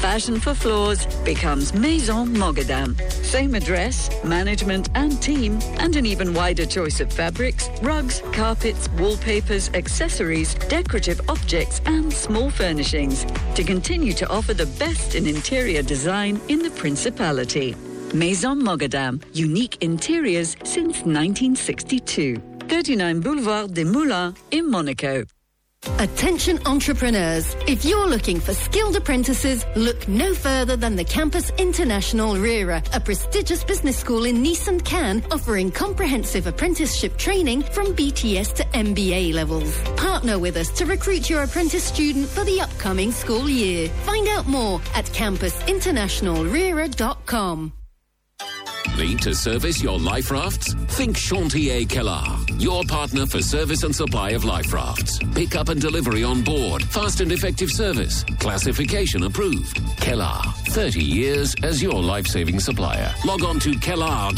Fashion 0.01 0.39
for 0.39 0.55
Floors 0.55 1.05
becomes 1.23 1.73
Maison 1.73 2.27
Mogadam. 2.29 2.99
Same 3.11 3.53
address, 3.53 4.09
management 4.23 4.89
and 4.95 5.21
team, 5.21 5.59
and 5.77 5.95
an 5.95 6.07
even 6.07 6.33
wider 6.33 6.65
choice 6.65 6.99
of 6.99 7.13
fabrics, 7.13 7.69
rugs, 7.83 8.21
carpets, 8.31 8.89
wallpapers, 8.97 9.69
accessories, 9.75 10.55
decorative 10.69 11.21
objects, 11.29 11.81
and 11.85 12.11
small 12.11 12.49
furnishings 12.49 13.25
to 13.53 13.63
continue 13.63 14.13
to 14.13 14.27
offer 14.29 14.55
the 14.55 14.65
best 14.79 15.13
in 15.13 15.27
interior 15.27 15.83
design 15.83 16.41
in 16.47 16.59
the 16.59 16.71
Principality. 16.71 17.75
Maison 18.13 18.59
Mogadam, 18.59 19.23
unique 19.33 19.77
interiors 19.81 20.55
since 20.63 21.03
1962. 21.05 22.50
39 22.71 23.19
Boulevard 23.19 23.73
des 23.73 23.83
Moulins 23.83 24.33
in 24.51 24.71
Monaco. 24.71 25.25
Attention 25.99 26.57
entrepreneurs. 26.65 27.53
If 27.67 27.83
you're 27.83 28.07
looking 28.07 28.39
for 28.39 28.53
skilled 28.53 28.95
apprentices, 28.95 29.65
look 29.75 30.07
no 30.07 30.33
further 30.33 30.77
than 30.77 30.95
the 30.95 31.03
Campus 31.03 31.51
International 31.57 32.37
RERA, 32.37 32.81
a 32.93 32.99
prestigious 33.01 33.65
business 33.65 33.97
school 33.97 34.23
in 34.23 34.41
Nice 34.41 34.69
and 34.69 34.85
Cannes 34.85 35.21
offering 35.31 35.69
comprehensive 35.69 36.47
apprenticeship 36.47 37.17
training 37.17 37.61
from 37.61 37.87
BTS 37.87 38.53
to 38.53 38.63
MBA 38.67 39.33
levels. 39.33 39.77
Partner 39.97 40.39
with 40.39 40.55
us 40.55 40.69
to 40.77 40.85
recruit 40.85 41.29
your 41.29 41.43
apprentice 41.43 41.83
student 41.83 42.29
for 42.29 42.45
the 42.45 42.61
upcoming 42.61 43.11
school 43.11 43.49
year. 43.49 43.89
Find 44.05 44.29
out 44.29 44.47
more 44.47 44.79
at 44.95 45.07
campusinternationalrera.com. 45.07 47.73
To 49.01 49.33
service 49.33 49.81
your 49.81 49.97
life 49.97 50.29
rafts? 50.29 50.75
Think 50.75 51.17
Chantier 51.17 51.87
Kellar, 51.87 52.23
your 52.61 52.83
partner 52.83 53.25
for 53.25 53.41
service 53.41 53.81
and 53.81 53.95
supply 53.95 54.29
of 54.31 54.45
life 54.45 54.71
rafts. 54.71 55.17
Pick 55.33 55.55
up 55.55 55.69
and 55.69 55.81
delivery 55.81 56.23
on 56.23 56.43
board, 56.43 56.83
fast 56.83 57.19
and 57.19 57.31
effective 57.31 57.71
service, 57.71 58.23
classification 58.39 59.23
approved. 59.23 59.77
Kellar, 59.97 60.43
30 60.69 61.03
years 61.03 61.55
as 61.63 61.81
your 61.81 61.99
life-saving 61.99 62.59
supplier. 62.59 63.11
Log 63.25 63.43
on 63.43 63.59
to 63.61 63.71
Kellar. 63.71 64.35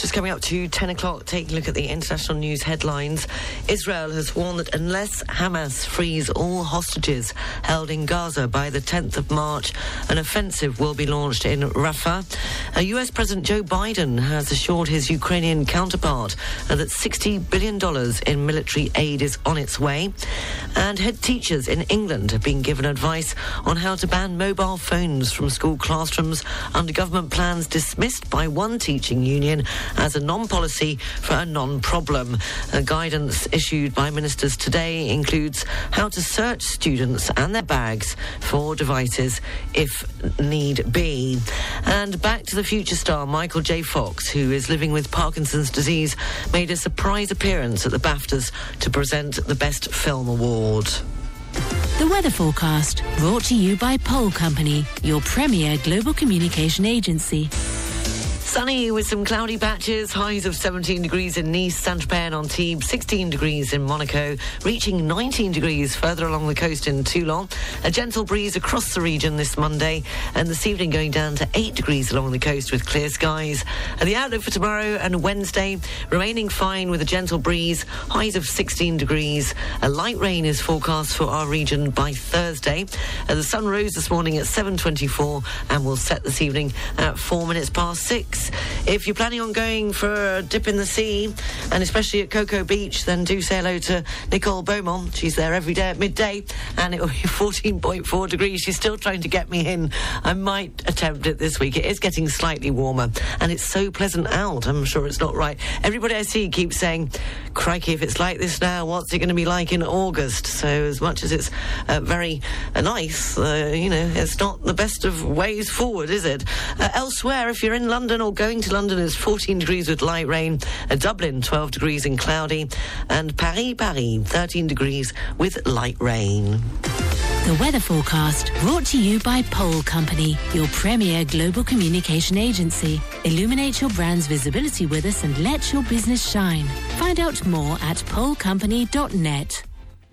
Just 0.00 0.12
coming 0.12 0.30
up 0.30 0.40
to 0.40 0.68
10 0.68 0.90
o'clock. 0.90 1.24
Taking 1.24 1.52
a 1.52 1.54
look 1.56 1.68
at 1.68 1.74
the 1.74 1.88
international 1.88 2.38
news 2.38 2.62
headlines. 2.62 3.26
Israel 3.68 4.10
has 4.10 4.36
warned 4.36 4.60
that 4.60 4.74
unless 4.74 5.24
Hamas 5.24 5.84
frees 5.84 6.30
all 6.30 6.62
hostages 6.62 7.32
held 7.62 7.90
in 7.90 8.06
Gaza 8.06 8.46
by 8.46 8.70
the 8.70 8.80
10th 8.80 9.16
of 9.16 9.30
March, 9.30 9.72
an 10.08 10.18
offensive 10.18 10.78
will 10.78 10.94
be 10.94 11.06
launched 11.06 11.46
in 11.46 11.60
Rafah. 11.60 12.24
Uh, 12.76 12.80
US 12.80 13.10
President 13.10 13.44
Joe 13.44 13.62
Biden 13.62 14.20
has 14.20 14.52
assured 14.52 14.88
his 14.88 15.10
Ukrainian 15.10 15.66
counterpart 15.66 16.36
uh, 16.70 16.76
that 16.76 16.88
$60 16.88 17.50
billion 17.50 17.80
in 18.26 18.46
military 18.46 18.90
aid 18.94 19.22
is 19.22 19.38
on 19.46 19.58
its 19.58 19.80
way. 19.80 20.12
And 20.76 20.98
head 20.98 21.20
teachers 21.22 21.66
in 21.66 21.82
England 21.82 22.30
have 22.30 22.42
been 22.42 22.62
given 22.62 22.84
advice 22.84 23.34
on 23.64 23.76
how 23.76 23.96
to 23.96 24.06
ban 24.06 24.38
mobile 24.38 24.76
phones 24.76 25.32
from 25.32 25.50
school 25.50 25.76
classrooms 25.76 26.44
under 26.74 26.92
government 26.92 27.30
plans 27.30 27.66
dismissed 27.66 28.30
by 28.30 28.46
one 28.46 28.78
teaching 28.78 29.22
union 29.24 29.64
as 29.96 30.16
a 30.16 30.20
non-policy 30.20 30.96
for 31.20 31.34
a 31.34 31.46
non-problem. 31.46 32.36
Uh, 32.72 32.80
guidance 32.82 33.48
issued 33.52 33.94
by 33.94 34.10
ministers 34.10 34.56
today 34.56 35.08
includes 35.08 35.64
how 35.90 36.08
to 36.08 36.22
search 36.22 36.62
students 36.62 37.30
and 37.36 37.54
their 37.54 37.62
bags 37.62 38.16
for 38.40 38.74
devices 38.74 39.40
if 39.74 40.04
need 40.38 40.92
be. 40.92 41.38
And 41.84 42.20
back 42.20 42.44
to 42.44 42.56
the 42.56 42.64
future 42.64 42.96
star 42.96 43.26
Michael 43.26 43.60
J. 43.60 43.82
Fox, 43.82 44.28
who 44.28 44.52
is 44.52 44.68
living 44.68 44.92
with 44.92 45.10
Parkinson's 45.10 45.70
disease, 45.70 46.16
made 46.52 46.70
a 46.70 46.76
surprise 46.76 47.30
appearance 47.30 47.86
at 47.86 47.92
the 47.92 47.98
BAFTAs 47.98 48.52
to 48.80 48.90
present 48.90 49.44
the 49.46 49.54
Best 49.54 49.92
Film 49.92 50.28
Award. 50.28 50.86
The 51.98 52.06
weather 52.08 52.30
forecast 52.30 53.02
brought 53.18 53.44
to 53.44 53.54
you 53.54 53.76
by 53.76 53.96
Pole 53.96 54.30
Company, 54.30 54.84
your 55.02 55.20
premier 55.22 55.76
global 55.82 56.14
communication 56.14 56.86
agency. 56.86 57.48
Sunny 58.48 58.90
with 58.90 59.06
some 59.06 59.26
cloudy 59.26 59.58
patches, 59.58 60.10
highs 60.10 60.46
of 60.46 60.56
17 60.56 61.02
degrees 61.02 61.36
in 61.36 61.52
Nice, 61.52 61.76
Saint-Tropez 61.76 62.14
and 62.14 62.34
Antibes, 62.34 62.88
16 62.88 63.28
degrees 63.28 63.74
in 63.74 63.82
Monaco, 63.82 64.38
reaching 64.64 65.06
19 65.06 65.52
degrees 65.52 65.94
further 65.94 66.26
along 66.26 66.48
the 66.48 66.54
coast 66.54 66.88
in 66.88 67.04
Toulon. 67.04 67.46
A 67.84 67.90
gentle 67.90 68.24
breeze 68.24 68.56
across 68.56 68.94
the 68.94 69.02
region 69.02 69.36
this 69.36 69.58
Monday, 69.58 70.02
and 70.34 70.48
this 70.48 70.66
evening 70.66 70.88
going 70.88 71.10
down 71.10 71.36
to 71.36 71.48
8 71.52 71.74
degrees 71.74 72.10
along 72.10 72.32
the 72.32 72.38
coast 72.38 72.72
with 72.72 72.86
clear 72.86 73.10
skies. 73.10 73.66
And 74.00 74.08
the 74.08 74.16
outlook 74.16 74.40
for 74.40 74.50
tomorrow 74.50 74.96
and 74.96 75.22
Wednesday, 75.22 75.78
remaining 76.08 76.48
fine 76.48 76.90
with 76.90 77.02
a 77.02 77.04
gentle 77.04 77.38
breeze, 77.38 77.82
highs 78.08 78.34
of 78.34 78.46
16 78.46 78.96
degrees. 78.96 79.54
A 79.82 79.90
light 79.90 80.16
rain 80.16 80.46
is 80.46 80.58
forecast 80.58 81.14
for 81.14 81.24
our 81.24 81.46
region 81.46 81.90
by 81.90 82.14
Thursday. 82.14 82.86
Uh, 83.28 83.34
the 83.34 83.44
sun 83.44 83.66
rose 83.66 83.92
this 83.92 84.10
morning 84.10 84.38
at 84.38 84.46
7.24 84.46 85.44
and 85.68 85.84
will 85.84 85.96
set 85.96 86.24
this 86.24 86.40
evening 86.40 86.72
at 86.96 87.18
4 87.18 87.46
minutes 87.46 87.68
past 87.68 88.04
6. 88.04 88.37
If 88.86 89.06
you're 89.06 89.14
planning 89.14 89.40
on 89.40 89.52
going 89.52 89.92
for 89.92 90.36
a 90.36 90.42
dip 90.42 90.66
in 90.68 90.76
the 90.76 90.86
sea, 90.86 91.34
and 91.72 91.82
especially 91.82 92.22
at 92.22 92.30
Cocoa 92.30 92.64
Beach, 92.64 93.04
then 93.04 93.24
do 93.24 93.40
say 93.42 93.56
hello 93.56 93.78
to 93.78 94.04
Nicole 94.32 94.62
Beaumont. 94.62 95.14
She's 95.14 95.36
there 95.36 95.54
every 95.54 95.74
day 95.74 95.90
at 95.90 95.98
midday, 95.98 96.44
and 96.76 96.94
it 96.94 97.00
will 97.00 97.08
be 97.08 97.14
14.4 97.14 98.28
degrees. 98.28 98.60
She's 98.60 98.76
still 98.76 98.96
trying 98.96 99.20
to 99.22 99.28
get 99.28 99.50
me 99.50 99.66
in. 99.66 99.90
I 100.24 100.34
might 100.34 100.82
attempt 100.88 101.26
it 101.26 101.38
this 101.38 101.60
week. 101.60 101.76
It 101.76 101.84
is 101.84 101.98
getting 101.98 102.28
slightly 102.28 102.70
warmer, 102.70 103.10
and 103.40 103.52
it's 103.52 103.62
so 103.64 103.90
pleasant 103.90 104.26
out. 104.28 104.66
I'm 104.66 104.84
sure 104.84 105.06
it's 105.06 105.20
not 105.20 105.34
right. 105.34 105.58
Everybody 105.82 106.14
I 106.14 106.22
see 106.22 106.48
keeps 106.48 106.76
saying, 106.78 107.10
crikey, 107.54 107.92
if 107.92 108.02
it's 108.02 108.18
like 108.18 108.38
this 108.38 108.60
now, 108.60 108.86
what's 108.86 109.12
it 109.12 109.18
going 109.18 109.28
to 109.28 109.34
be 109.34 109.44
like 109.44 109.72
in 109.72 109.82
August? 109.82 110.46
So 110.46 110.68
as 110.68 111.00
much 111.00 111.22
as 111.22 111.32
it's 111.32 111.50
uh, 111.88 112.00
very 112.00 112.40
uh, 112.74 112.80
nice, 112.80 113.36
uh, 113.36 113.72
you 113.74 113.90
know, 113.90 114.10
it's 114.14 114.38
not 114.38 114.62
the 114.62 114.74
best 114.74 115.04
of 115.04 115.24
ways 115.24 115.70
forward, 115.70 116.10
is 116.10 116.24
it? 116.24 116.44
Uh, 116.78 116.88
elsewhere, 116.94 117.48
if 117.48 117.62
you're 117.62 117.74
in 117.74 117.88
London 117.88 118.20
or 118.20 118.27
going 118.32 118.60
to 118.62 118.72
London, 118.72 118.98
is 118.98 119.16
14 119.16 119.58
degrees 119.58 119.88
with 119.88 120.02
light 120.02 120.26
rain. 120.26 120.58
Uh, 120.90 120.96
Dublin, 120.96 121.40
12 121.40 121.70
degrees 121.70 122.06
and 122.06 122.18
cloudy. 122.18 122.68
And 123.08 123.36
Paris, 123.36 123.74
Paris, 123.76 124.22
13 124.24 124.66
degrees 124.66 125.12
with 125.38 125.66
light 125.66 125.96
rain. 126.00 126.60
The 127.48 127.56
weather 127.60 127.80
forecast 127.80 128.52
brought 128.60 128.84
to 128.86 129.00
you 129.00 129.20
by 129.20 129.42
Pole 129.42 129.82
Company, 129.82 130.36
your 130.52 130.66
premier 130.68 131.24
global 131.24 131.64
communication 131.64 132.36
agency. 132.36 133.00
Illuminate 133.24 133.80
your 133.80 133.90
brand's 133.90 134.26
visibility 134.26 134.84
with 134.84 135.06
us 135.06 135.24
and 135.24 135.36
let 135.38 135.72
your 135.72 135.82
business 135.84 136.28
shine. 136.28 136.66
Find 136.98 137.18
out 137.20 137.46
more 137.46 137.78
at 137.80 137.96
polecompany.net. 137.96 139.67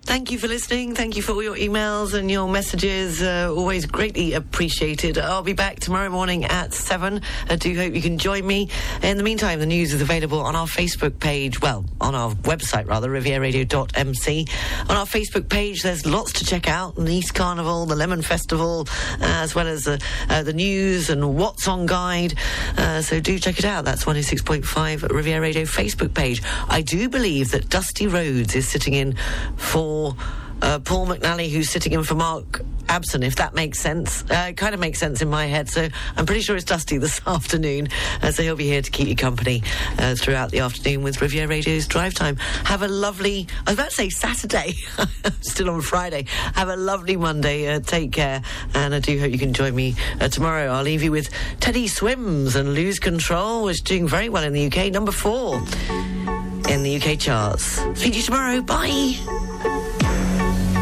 Thank 0.06 0.30
you 0.30 0.38
for 0.38 0.46
listening. 0.46 0.94
Thank 0.94 1.16
you 1.16 1.22
for 1.22 1.32
all 1.32 1.42
your 1.42 1.56
emails 1.56 2.14
and 2.14 2.30
your 2.30 2.48
messages. 2.48 3.20
Uh, 3.20 3.52
always 3.52 3.86
greatly 3.86 4.34
appreciated. 4.34 5.18
I'll 5.18 5.42
be 5.42 5.52
back 5.52 5.80
tomorrow 5.80 6.08
morning 6.08 6.44
at 6.44 6.72
7. 6.72 7.20
I 7.50 7.56
do 7.56 7.74
hope 7.74 7.92
you 7.92 8.00
can 8.00 8.16
join 8.16 8.46
me. 8.46 8.70
In 9.02 9.16
the 9.16 9.24
meantime, 9.24 9.58
the 9.58 9.66
news 9.66 9.92
is 9.92 10.00
available 10.00 10.38
on 10.40 10.54
our 10.54 10.68
Facebook 10.68 11.18
page. 11.18 11.60
Well, 11.60 11.84
on 12.00 12.14
our 12.14 12.30
website, 12.30 12.86
rather, 12.86 13.10
rivieradio.mc. 13.10 14.46
On 14.88 14.96
our 14.96 15.06
Facebook 15.06 15.48
page, 15.48 15.82
there's 15.82 16.06
lots 16.06 16.32
to 16.34 16.44
check 16.44 16.68
out. 16.68 16.94
The 16.94 17.12
East 17.12 17.34
Carnival, 17.34 17.84
the 17.86 17.96
Lemon 17.96 18.22
Festival, 18.22 18.86
as 19.20 19.56
well 19.56 19.66
as 19.66 19.88
uh, 19.88 19.98
uh, 20.30 20.44
the 20.44 20.52
news 20.52 21.10
and 21.10 21.36
What's 21.36 21.66
on 21.66 21.84
Guide. 21.84 22.34
Uh, 22.78 23.02
so 23.02 23.18
do 23.18 23.40
check 23.40 23.58
it 23.58 23.64
out. 23.64 23.84
That's 23.84 24.04
106.5 24.04 25.12
Riviera 25.12 25.40
Radio 25.40 25.64
Facebook 25.64 26.14
page. 26.14 26.42
I 26.68 26.80
do 26.80 27.08
believe 27.08 27.50
that 27.50 27.68
Dusty 27.68 28.06
Rhodes 28.06 28.54
is 28.54 28.68
sitting 28.68 28.94
in 28.94 29.16
for 29.56 29.95
uh, 30.62 30.78
Paul 30.80 31.06
McNally, 31.06 31.50
who's 31.50 31.70
sitting 31.70 31.92
in 31.92 32.02
for 32.02 32.14
Mark 32.14 32.62
Abson, 32.86 33.24
if 33.24 33.36
that 33.36 33.54
makes 33.54 33.78
sense. 33.78 34.22
Uh, 34.30 34.46
it 34.50 34.56
kind 34.56 34.74
of 34.74 34.80
makes 34.80 34.98
sense 34.98 35.20
in 35.20 35.28
my 35.28 35.46
head. 35.46 35.68
So 35.68 35.88
I'm 36.16 36.26
pretty 36.26 36.40
sure 36.40 36.56
it's 36.56 36.64
Dusty 36.64 36.98
this 36.98 37.20
afternoon. 37.26 37.88
Uh, 38.22 38.30
so 38.30 38.42
he'll 38.42 38.56
be 38.56 38.64
here 38.64 38.82
to 38.82 38.90
keep 38.90 39.08
you 39.08 39.16
company 39.16 39.62
uh, 39.98 40.14
throughout 40.14 40.50
the 40.50 40.60
afternoon 40.60 41.02
with 41.02 41.20
Riviera 41.20 41.48
Radio's 41.48 41.86
Drive 41.86 42.14
Time. 42.14 42.36
Have 42.64 42.82
a 42.82 42.88
lovely, 42.88 43.46
I 43.66 43.70
was 43.70 43.74
about 43.74 43.90
to 43.90 43.94
say 43.94 44.08
Saturday, 44.08 44.74
still 45.40 45.70
on 45.70 45.80
Friday. 45.82 46.26
Have 46.54 46.68
a 46.68 46.76
lovely 46.76 47.16
Monday. 47.16 47.68
Uh, 47.68 47.80
take 47.80 48.12
care. 48.12 48.42
And 48.74 48.94
I 48.94 49.00
do 49.00 49.18
hope 49.18 49.32
you 49.32 49.38
can 49.38 49.52
join 49.52 49.74
me 49.74 49.94
uh, 50.20 50.28
tomorrow. 50.28 50.70
I'll 50.70 50.84
leave 50.84 51.02
you 51.02 51.12
with 51.12 51.28
Teddy 51.60 51.88
Swims 51.88 52.56
and 52.56 52.74
Lose 52.74 52.98
Control, 52.98 53.64
which 53.64 53.76
is 53.76 53.80
doing 53.82 54.08
very 54.08 54.28
well 54.28 54.44
in 54.44 54.52
the 54.52 54.66
UK, 54.66 54.92
number 54.92 55.12
four 55.12 55.56
in 56.68 56.82
the 56.82 57.00
UK 57.00 57.18
charts. 57.18 57.80
See 57.94 58.10
you 58.10 58.22
tomorrow. 58.22 58.60
Bye. 58.60 59.85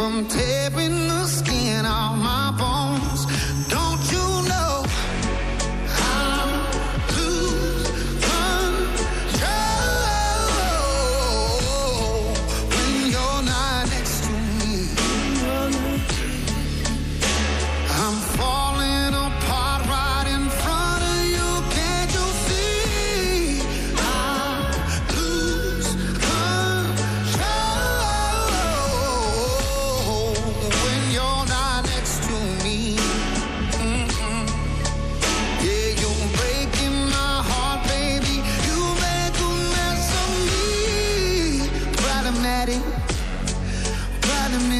from 0.00 0.26
taking. 0.28 0.49